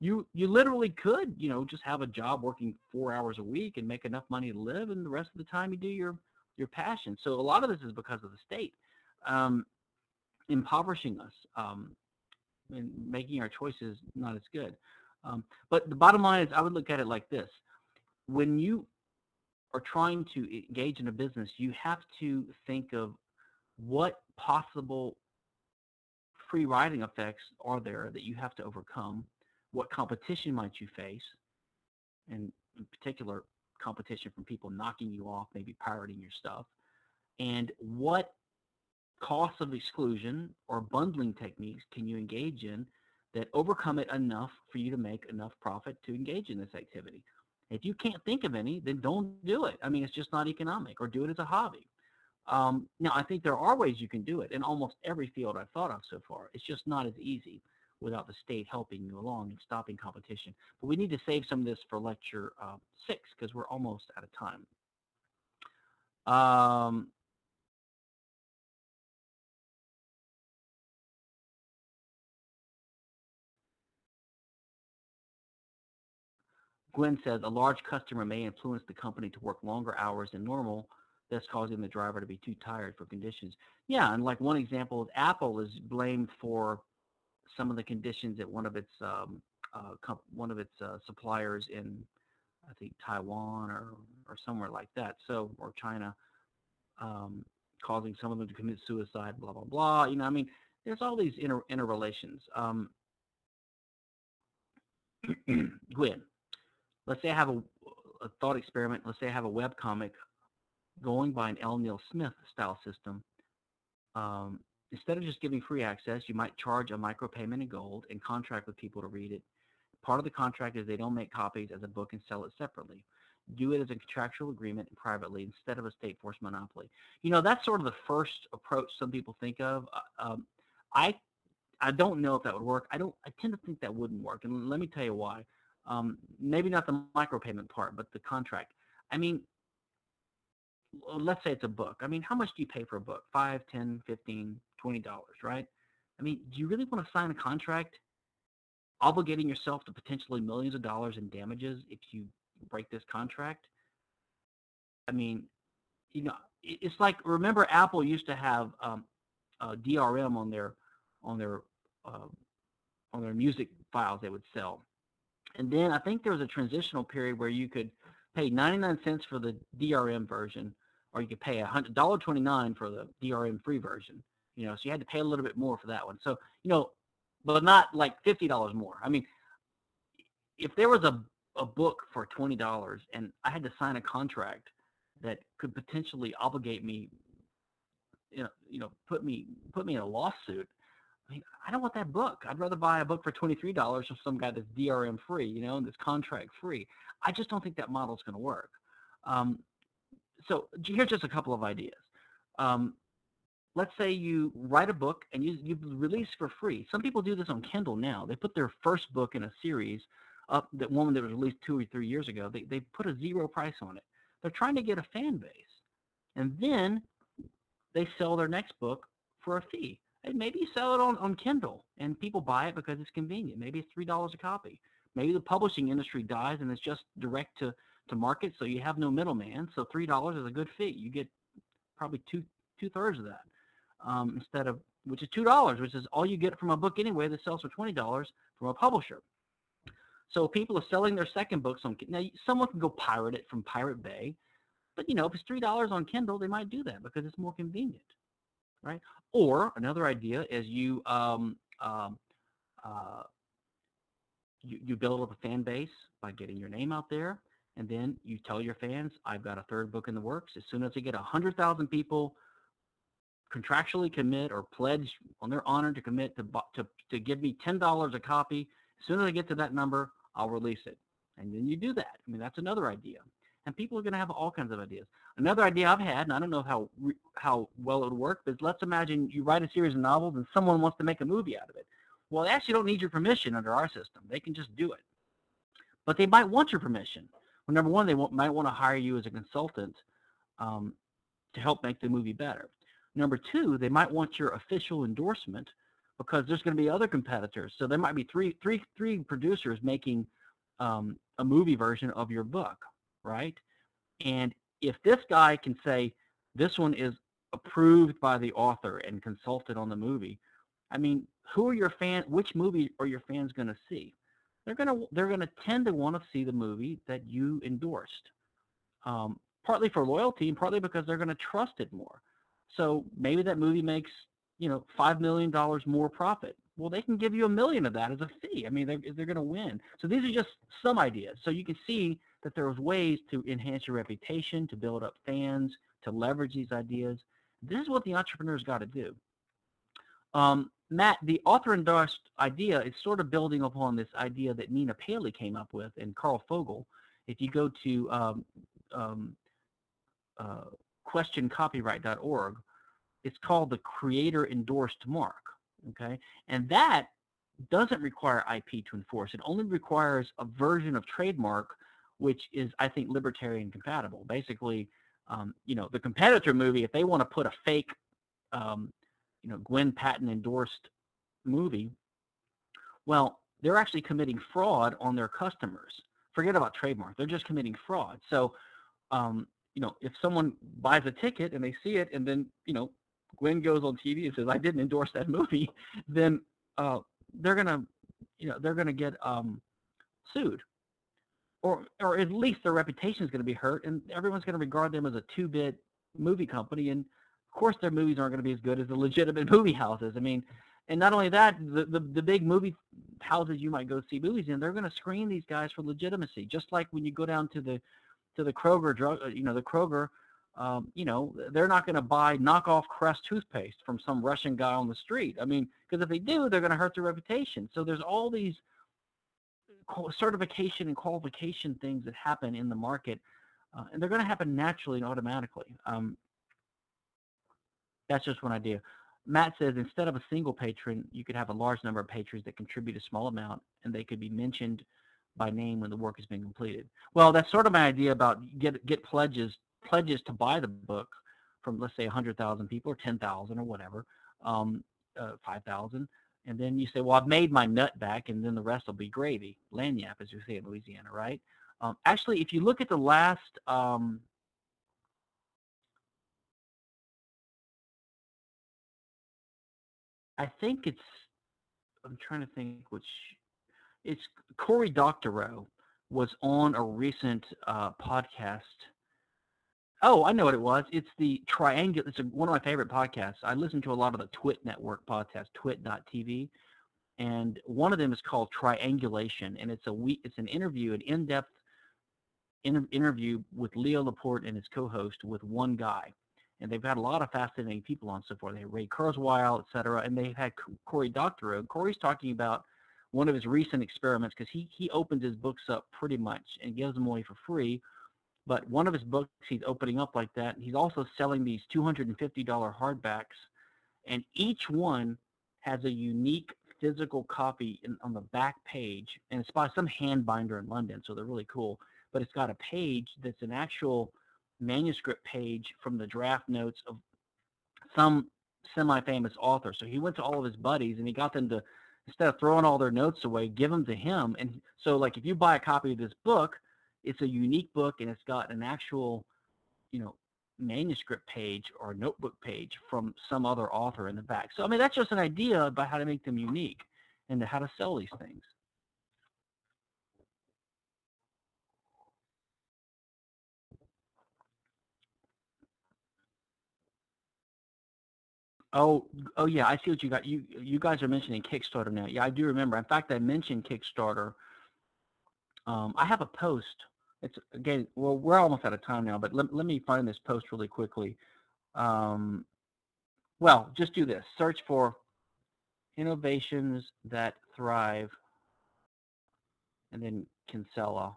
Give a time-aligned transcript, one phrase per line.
[0.00, 3.76] you you literally could, you know, just have a job working four hours a week
[3.76, 6.16] and make enough money to live, and the rest of the time you do your
[6.56, 7.16] your passion.
[7.22, 8.74] So a lot of this is because of the state.
[9.26, 9.64] Um,
[10.48, 11.90] impoverishing us um,
[12.70, 14.74] and making our choices not as good.
[15.24, 17.48] Um, but the bottom line is, I would look at it like this:
[18.26, 18.86] when you
[19.72, 23.14] are trying to engage in a business, you have to think of
[23.76, 25.16] what possible
[26.50, 29.24] free riding effects are there that you have to overcome.
[29.72, 31.22] What competition might you face,
[32.30, 33.44] and in particular,
[33.82, 36.66] competition from people knocking you off, maybe pirating your stuff,
[37.38, 38.34] and what
[39.20, 42.86] costs of exclusion or bundling techniques can you engage in
[43.32, 47.22] that overcome it enough for you to make enough profit to engage in this activity?
[47.70, 49.78] If you can't think of any, then don't do it.
[49.82, 51.88] I mean, it's just not economic or do it as a hobby.
[52.46, 55.56] Um, now, I think there are ways you can do it in almost every field
[55.56, 56.50] I've thought of so far.
[56.52, 57.62] It's just not as easy
[58.04, 60.54] without the state helping you along and stopping competition.
[60.80, 62.76] But we need to save some of this for lecture uh,
[63.06, 64.66] six because we're almost out of time.
[66.32, 67.08] Um,
[76.92, 80.88] Gwen says a large customer may influence the company to work longer hours than normal,
[81.30, 83.54] thus causing the driver to be too tired for conditions.
[83.88, 86.80] Yeah, and like one example is Apple is blamed for
[87.56, 89.40] some of the conditions at one of its um,
[89.74, 91.98] uh, one of its uh, suppliers in
[92.68, 93.94] I think Taiwan or
[94.28, 95.16] or somewhere like that.
[95.26, 96.14] So or China,
[97.00, 97.44] um,
[97.84, 99.34] causing some of them to commit suicide.
[99.38, 100.04] Blah blah blah.
[100.04, 100.48] You know, I mean,
[100.84, 102.42] there's all these inter interrelations.
[102.54, 102.90] Um,
[105.94, 106.22] Gwen,
[107.06, 107.62] let's say I have a,
[108.22, 109.02] a thought experiment.
[109.06, 110.12] Let's say I have a web comic
[111.02, 111.78] going by an L.
[111.78, 113.22] Neil Smith style system.
[114.14, 114.60] Um,
[114.94, 118.68] instead of just giving free access, you might charge a micropayment in gold and contract
[118.68, 119.42] with people to read it.
[120.02, 122.52] Part of the contract is they don't make copies as a book and sell it
[122.56, 123.02] separately.
[123.56, 126.86] Do it as a contractual agreement privately instead of a state force monopoly.
[127.22, 129.88] You know, that's sort of the first approach some people think of.
[129.92, 130.46] Uh, um,
[130.94, 131.14] I
[131.80, 132.86] I don't know if that would work.
[132.92, 133.14] I don't.
[133.26, 135.42] I tend to think that wouldn't work, and let me tell you why.
[135.86, 138.72] Um, maybe not the micropayment part, but the contract.
[139.10, 139.40] I mean,
[141.16, 141.96] let's say it's a book.
[142.00, 143.22] I mean, how much do you pay for a book?
[143.32, 145.66] Five, ten, fifteen, twenty dollars, right?
[146.18, 147.98] I mean, do you really want to sign a contract
[149.02, 152.24] obligating yourself to potentially millions of dollars in damages if you
[152.70, 153.66] break this contract?
[155.08, 155.44] I mean,
[156.12, 159.04] you know, it's like remember Apple used to have um,
[159.62, 160.74] DRM on their
[161.22, 161.60] on their
[162.04, 162.28] uh,
[163.12, 164.84] on their music files they would sell,
[165.56, 167.90] and then I think there was a transitional period where you could
[168.34, 170.74] pay 99 cents for the DRM version,
[171.14, 174.22] or you could pay a hundred dollar twenty nine for the DRM free version.
[174.56, 176.18] You know, so you had to pay a little bit more for that one.
[176.22, 176.90] So you know,
[177.44, 178.96] but not like fifty dollars more.
[179.02, 179.24] I mean,
[180.58, 181.22] if there was a
[181.56, 184.68] a book for twenty dollars and I had to sign a contract
[185.22, 187.08] that could potentially obligate me,
[188.30, 190.68] you know, you know, put me put me in a lawsuit.
[191.28, 192.38] I mean, I don't want that book.
[192.46, 195.46] I'd rather buy a book for twenty three dollars from some guy that's DRM free,
[195.46, 196.86] you know, and that's contract free.
[197.22, 198.70] I just don't think that model is going to work.
[199.26, 199.60] Um,
[200.48, 201.94] so here's just a couple of ideas.
[202.58, 202.94] Um,
[203.74, 206.86] let's say you write a book and you, you release for free.
[206.90, 208.24] Some people do this on Kindle now.
[208.28, 210.00] They put their first book in a series
[210.48, 212.50] up that one that was released two or three years ago.
[212.52, 214.04] They, they put a zero price on it.
[214.42, 215.50] They're trying to get a fan base.
[216.36, 217.02] And then
[217.94, 219.06] they sell their next book
[219.42, 219.98] for a fee.
[220.24, 223.58] And maybe you sell it on, on Kindle and people buy it because it's convenient.
[223.58, 224.80] Maybe it's $3 a copy.
[225.14, 227.74] Maybe the publishing industry dies and it's just direct to,
[228.08, 229.68] to market, so you have no middleman.
[229.74, 230.94] So $3 is a good fee.
[230.96, 231.28] You get
[231.96, 232.42] probably two
[232.80, 233.40] two thirds of that
[234.06, 236.98] um, instead of which is two dollars, which is all you get from a book
[236.98, 238.28] anyway that sells for twenty dollars
[238.58, 239.20] from a publisher.
[240.30, 242.22] So people are selling their second books on now.
[242.46, 244.34] Someone can go pirate it from Pirate Bay,
[244.96, 247.38] but you know if it's three dollars on Kindle, they might do that because it's
[247.38, 248.02] more convenient,
[248.82, 249.00] right?
[249.32, 252.18] Or another idea is you um, um,
[252.84, 253.22] uh,
[254.62, 255.88] you, you build up a fan base
[256.22, 257.38] by getting your name out there,
[257.76, 260.52] and then you tell your fans, I've got a third book in the works.
[260.56, 262.34] As soon as they get a hundred thousand people
[263.52, 268.14] contractually commit or pledge on their honor to commit to, to, to give me $10
[268.14, 268.68] a copy,
[269.00, 270.98] as soon as I get to that number, I'll release it.
[271.38, 272.06] And then you do that.
[272.26, 273.18] I mean, that's another idea.
[273.66, 275.06] And people are going to have all kinds of ideas.
[275.36, 276.88] Another idea I've had, and I don't know how
[277.34, 280.46] how well it would work, but let's imagine you write a series of novels and
[280.54, 281.86] someone wants to make a movie out of it.
[282.30, 284.22] Well, they actually don't need your permission under our system.
[284.30, 285.00] They can just do it.
[286.06, 287.28] But they might want your permission.
[287.66, 289.96] Well, number one, they might want to hire you as a consultant
[290.58, 290.92] um,
[291.54, 292.68] to help make the movie better.
[293.14, 295.68] Number two, they might want your official endorsement
[296.18, 297.72] because there's going to be other competitors.
[297.78, 300.26] So there might be three, three, three producers making
[300.80, 302.76] um, a movie version of your book,
[303.22, 303.54] right?
[304.24, 306.14] And if this guy can say
[306.54, 307.14] this one is
[307.52, 310.38] approved by the author and consulted on the movie,
[310.90, 312.26] I mean, who are your fans?
[312.28, 314.14] Which movie are your fans going to see?
[314.64, 318.30] They're to they're to tend to want to see the movie that you endorsed,
[319.04, 322.20] um, partly for loyalty and partly because they're to trust it more.
[322.76, 324.10] So maybe that movie makes,
[324.58, 325.52] you know, $5 million
[325.86, 326.56] more profit.
[326.76, 328.66] Well, they can give you a million of that as a fee.
[328.66, 329.80] I mean, they're, they're to win.
[330.00, 330.48] So these are just
[330.82, 331.38] some ideas.
[331.44, 335.72] So you can see that there's ways to enhance your reputation, to build up fans,
[336.02, 337.18] to leverage these ideas.
[337.62, 339.14] This is what the entrepreneur's got to do.
[340.34, 344.94] Um, Matt, the author endorsed idea is sort of building upon this idea that Nina
[344.94, 346.86] Paley came up with and Karl Fogel.
[347.26, 348.44] If you go to um,
[348.92, 349.34] um,
[350.38, 350.64] uh,
[351.06, 352.56] questioncopyright.org.
[353.22, 355.34] It's called the creator endorsed mark.
[355.90, 357.08] Okay, and that
[357.70, 359.32] doesn't require IP to enforce.
[359.34, 361.68] It only requires a version of trademark
[362.18, 364.24] which is, I think, libertarian compatible.
[364.28, 364.88] Basically,
[365.28, 367.90] um, you know, the competitor movie, if they want to put a fake,
[368.52, 368.92] um,
[369.44, 370.88] you know, Gwen Patton endorsed
[371.44, 371.92] movie,
[373.06, 375.92] well, they're actually committing fraud on their customers.
[376.34, 377.16] Forget about trademark.
[377.16, 378.18] They're just committing fraud.
[378.28, 378.54] So
[379.10, 382.74] um, you know, if someone buys a ticket and they see it, and then you
[382.74, 382.90] know,
[383.38, 385.68] Gwen goes on TV and says, "I didn't endorse that movie,"
[386.08, 386.40] then
[386.78, 386.98] uh,
[387.34, 387.82] they're gonna,
[388.38, 389.60] you know, they're gonna get um,
[390.32, 390.60] sued,
[391.62, 395.06] or or at least their reputation is gonna be hurt, and everyone's gonna regard them
[395.06, 395.76] as a two-bit
[396.16, 397.04] movie company, and
[397.54, 400.14] course their movies aren't gonna be as good as the legitimate movie houses.
[400.16, 400.44] I mean,
[400.88, 402.74] and not only that, the, the, the big movie
[403.20, 406.46] houses you might go see movies in, they're going to screen these guys for legitimacy.
[406.46, 407.80] Just like when you go down to the
[408.36, 410.08] to the Kroger drug, uh, you know, the Kroger,
[410.56, 414.74] um, you know, they're not going to buy knockoff Crest toothpaste from some Russian guy
[414.74, 415.36] on the street.
[415.40, 417.68] I mean, because if they do, they're going to hurt their reputation.
[417.72, 418.56] So there's all these
[420.18, 423.20] certification and qualification things that happen in the market,
[423.76, 425.66] uh, and they're going to happen naturally and automatically.
[425.86, 426.16] Um,
[428.08, 428.80] that's just one idea.
[429.26, 432.44] Matt says instead of a single patron, you could have a large number of patrons
[432.44, 434.82] that contribute a small amount, and they could be mentioned
[435.36, 436.88] by name when the work has been completed.
[437.14, 439.52] Well, that's sort of my idea about get get pledges
[439.84, 441.08] pledges to buy the book
[441.62, 444.04] from let's say 100,000 people or 10,000 or whatever,
[444.44, 444.84] um,
[445.18, 446.06] uh, 5,000,
[446.46, 448.94] and then you say, well, I've made my nut back, and then the rest will
[448.94, 451.40] be gravy, lagniappe, as we say in Louisiana, right?
[451.80, 454.20] Um, actually, if you look at the last um,
[460.38, 460.98] I think it's
[462.04, 463.06] I'm trying to think which
[464.04, 464.20] it's
[464.58, 465.66] Cory Doctorow
[466.10, 468.60] was on a recent uh, podcast.
[470.02, 470.84] Oh, I know what it was.
[470.92, 472.02] It's the Triangle.
[472.06, 473.42] It's a, one of my favorite podcasts.
[473.42, 476.50] I listen to a lot of the Twit Network podcasts, Twit.tv,
[477.18, 480.20] and one of them is called Triangulation, and it's a week.
[480.24, 481.48] It's an interview, an in-depth
[482.64, 486.12] inter- interview with Leo Laporte and his co-host with one guy
[486.60, 488.52] and they've had a lot of fascinating people on so far.
[488.52, 490.52] They had Ray Kurzweil, et cetera, and they've had
[490.86, 491.62] Cory Doctorow.
[491.64, 492.64] Cory's talking about
[493.10, 496.76] one of his recent experiments because he he opens his books up pretty much and
[496.76, 497.80] gives them away for free.
[498.46, 500.56] But one of his books he's opening up like that.
[500.56, 502.14] And He's also selling these $250
[502.74, 503.24] hardbacks,
[504.06, 505.16] and each one
[505.60, 510.26] has a unique physical copy in, on the back page, and it's by some hand
[510.26, 511.80] binder in London, so they're really cool.
[512.12, 514.12] But it's got a page that's an actual
[514.60, 516.96] manuscript page from the draft notes of
[517.94, 518.26] some
[518.74, 519.72] semi-famous author.
[519.72, 521.62] So he went to all of his buddies and he got them to
[522.06, 524.36] instead of throwing all their notes away, give them to him.
[524.38, 526.56] And so like if you buy a copy of this book,
[527.02, 529.24] it's a unique book and it's got an actual,
[529.90, 530.14] you know,
[530.58, 534.50] manuscript page or notebook page from some other author in the back.
[534.56, 536.80] So I mean that's just an idea about how to make them unique
[537.28, 538.42] and how to sell these things.
[548.74, 549.06] Oh,
[549.36, 550.26] oh yeah, I see what you got.
[550.26, 552.06] You you guys are mentioning Kickstarter now.
[552.06, 552.76] Yeah, I do remember.
[552.76, 554.34] In fact, I mentioned Kickstarter.
[555.68, 556.66] Um, I have a post.
[557.22, 560.18] It's again, well, we're almost out of time now, but let, let me find this
[560.26, 561.16] post really quickly.
[561.76, 562.44] Um,
[563.38, 564.24] well, just do this.
[564.36, 564.96] Search for
[565.96, 568.10] innovations that thrive,
[569.92, 571.16] and then Kinsella.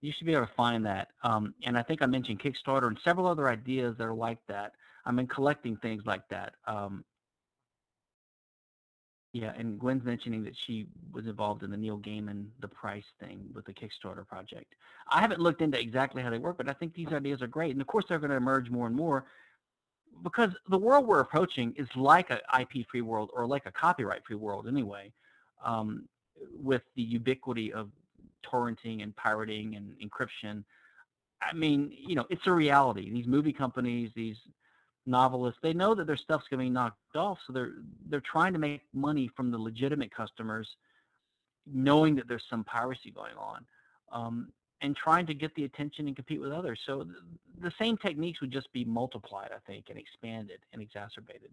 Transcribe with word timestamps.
You 0.00 0.12
should 0.12 0.26
be 0.26 0.32
able 0.32 0.46
to 0.46 0.52
find 0.54 0.86
that. 0.86 1.08
Um, 1.22 1.54
and 1.64 1.76
I 1.76 1.82
think 1.82 2.00
I 2.00 2.06
mentioned 2.06 2.40
Kickstarter 2.40 2.86
and 2.86 2.98
several 3.04 3.26
other 3.26 3.48
ideas 3.48 3.96
that 3.98 4.04
are 4.04 4.14
like 4.14 4.38
that. 4.48 4.72
I 5.06 5.12
mean, 5.12 5.26
collecting 5.28 5.76
things 5.76 6.02
like 6.04 6.28
that. 6.28 6.54
Um, 6.66 7.04
yeah, 9.32 9.52
and 9.56 9.78
Gwen's 9.78 10.04
mentioning 10.04 10.42
that 10.44 10.54
she 10.66 10.86
was 11.12 11.26
involved 11.26 11.62
in 11.62 11.70
the 11.70 11.76
Neil 11.76 11.98
Gaiman, 11.98 12.46
the 12.60 12.68
price 12.68 13.04
thing 13.20 13.44
with 13.54 13.66
the 13.66 13.72
Kickstarter 13.72 14.26
project. 14.26 14.74
I 15.10 15.20
haven't 15.20 15.40
looked 15.40 15.62
into 15.62 15.78
exactly 15.78 16.22
how 16.22 16.30
they 16.30 16.38
work, 16.38 16.56
but 16.56 16.68
I 16.68 16.72
think 16.72 16.94
these 16.94 17.12
ideas 17.12 17.42
are 17.42 17.46
great. 17.46 17.72
And 17.72 17.80
of 17.80 17.86
course, 17.86 18.06
they're 18.08 18.18
going 18.18 18.30
to 18.30 18.36
emerge 18.36 18.70
more 18.70 18.86
and 18.86 18.96
more 18.96 19.26
because 20.22 20.50
the 20.70 20.78
world 20.78 21.06
we're 21.06 21.20
approaching 21.20 21.74
is 21.76 21.86
like 21.94 22.30
an 22.30 22.38
IP-free 22.58 23.02
world 23.02 23.30
or 23.34 23.46
like 23.46 23.66
a 23.66 23.70
copyright-free 23.70 24.36
world 24.36 24.66
anyway, 24.66 25.12
um, 25.64 26.08
with 26.58 26.82
the 26.94 27.02
ubiquity 27.02 27.72
of 27.72 27.90
torrenting 28.42 29.02
and 29.02 29.14
pirating 29.16 29.76
and 29.76 29.94
encryption. 30.00 30.64
I 31.42 31.52
mean, 31.52 31.92
you 31.94 32.14
know, 32.14 32.24
it's 32.30 32.46
a 32.46 32.52
reality. 32.52 33.10
These 33.10 33.26
movie 33.26 33.52
companies, 33.52 34.10
these 34.16 34.38
novelists, 35.06 35.60
they 35.62 35.72
know 35.72 35.94
that 35.94 36.06
their 36.06 36.16
stuff's 36.16 36.46
going 36.48 36.58
to 36.58 36.64
be 36.66 36.70
knocked 36.70 37.16
off, 37.16 37.38
so 37.46 37.52
they're 37.52 37.74
they're 38.08 38.20
trying 38.20 38.52
to 38.52 38.58
make 38.58 38.82
money 38.92 39.30
from 39.36 39.50
the 39.50 39.58
legitimate 39.58 40.14
customers, 40.14 40.68
knowing 41.66 42.14
that 42.16 42.28
there's 42.28 42.44
some 42.50 42.64
piracy 42.64 43.10
going 43.10 43.36
on, 43.38 43.64
um, 44.12 44.52
and 44.80 44.96
trying 44.96 45.26
to 45.26 45.34
get 45.34 45.54
the 45.54 45.64
attention 45.64 46.06
and 46.06 46.16
compete 46.16 46.40
with 46.40 46.52
others. 46.52 46.80
So 46.86 47.04
th- 47.04 47.16
the 47.60 47.72
same 47.78 47.96
techniques 47.96 48.40
would 48.40 48.50
just 48.50 48.72
be 48.72 48.84
multiplied, 48.84 49.50
I 49.52 49.58
think, 49.70 49.86
and 49.88 49.98
expanded 49.98 50.58
and 50.72 50.82
exacerbated. 50.82 51.50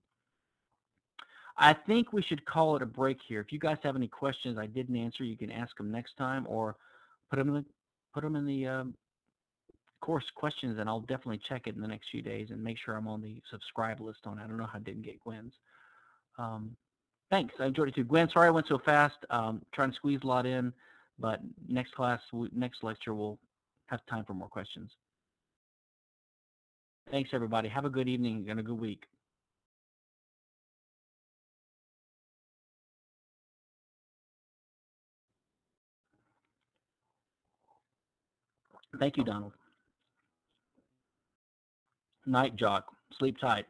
I 1.55 1.73
think 1.73 2.13
we 2.13 2.23
should 2.23 2.43
call 2.45 2.75
it 2.75 2.81
a 2.81 2.85
break 2.85 3.19
here. 3.27 3.39
If 3.39 3.51
you 3.51 3.59
guys 3.59 3.77
have 3.83 3.95
any 3.95 4.07
questions 4.07 4.57
I 4.57 4.65
didn't 4.65 4.95
answer, 4.95 5.23
you 5.23 5.37
can 5.37 5.51
ask 5.51 5.77
them 5.77 5.91
next 5.91 6.17
time 6.17 6.45
or 6.49 6.75
put 7.29 7.37
them 7.37 7.49
in 7.49 7.53
the, 7.55 7.65
put 8.13 8.23
them 8.23 8.35
in 8.35 8.45
the 8.45 8.65
um, 8.67 8.95
course 10.03 10.25
questions, 10.35 10.79
and 10.79 10.89
I'll 10.89 10.99
definitely 10.99 11.39
check 11.47 11.61
it 11.65 11.75
in 11.75 11.81
the 11.81 11.87
next 11.87 12.09
few 12.11 12.21
days 12.21 12.49
and 12.51 12.61
make 12.61 12.77
sure 12.77 12.95
I'm 12.95 13.07
on 13.07 13.21
the 13.21 13.41
subscribe 13.49 14.01
list 14.01 14.19
on. 14.25 14.37
I 14.37 14.45
don't 14.45 14.57
know 14.57 14.65
how 14.65 14.77
I 14.77 14.81
didn't 14.81 15.03
get 15.03 15.17
Gwen's. 15.21 15.53
Um, 16.37 16.75
thanks. 17.31 17.53
I 17.57 17.67
enjoyed 17.67 17.87
it 17.87 17.95
too. 17.95 18.03
Gwen, 18.03 18.27
sorry 18.29 18.47
I 18.47 18.51
went 18.51 18.67
so 18.67 18.79
fast. 18.79 19.15
Um, 19.29 19.61
trying 19.73 19.91
to 19.91 19.95
squeeze 19.95 20.19
a 20.23 20.27
lot 20.27 20.45
in, 20.45 20.73
but 21.19 21.39
next 21.69 21.93
class, 21.93 22.19
next 22.53 22.83
lecture, 22.83 23.13
we'll 23.13 23.39
have 23.85 24.05
time 24.07 24.25
for 24.25 24.33
more 24.33 24.49
questions. 24.49 24.91
Thanks, 27.09 27.29
everybody. 27.31 27.69
Have 27.69 27.85
a 27.85 27.89
good 27.89 28.09
evening 28.09 28.47
and 28.49 28.59
a 28.59 28.63
good 28.63 28.79
week. 28.79 29.03
Thank 38.99 39.15
you, 39.15 39.23
Donald. 39.23 39.53
Night, 42.25 42.55
Jock. 42.55 42.85
Sleep 43.17 43.37
tight. 43.39 43.65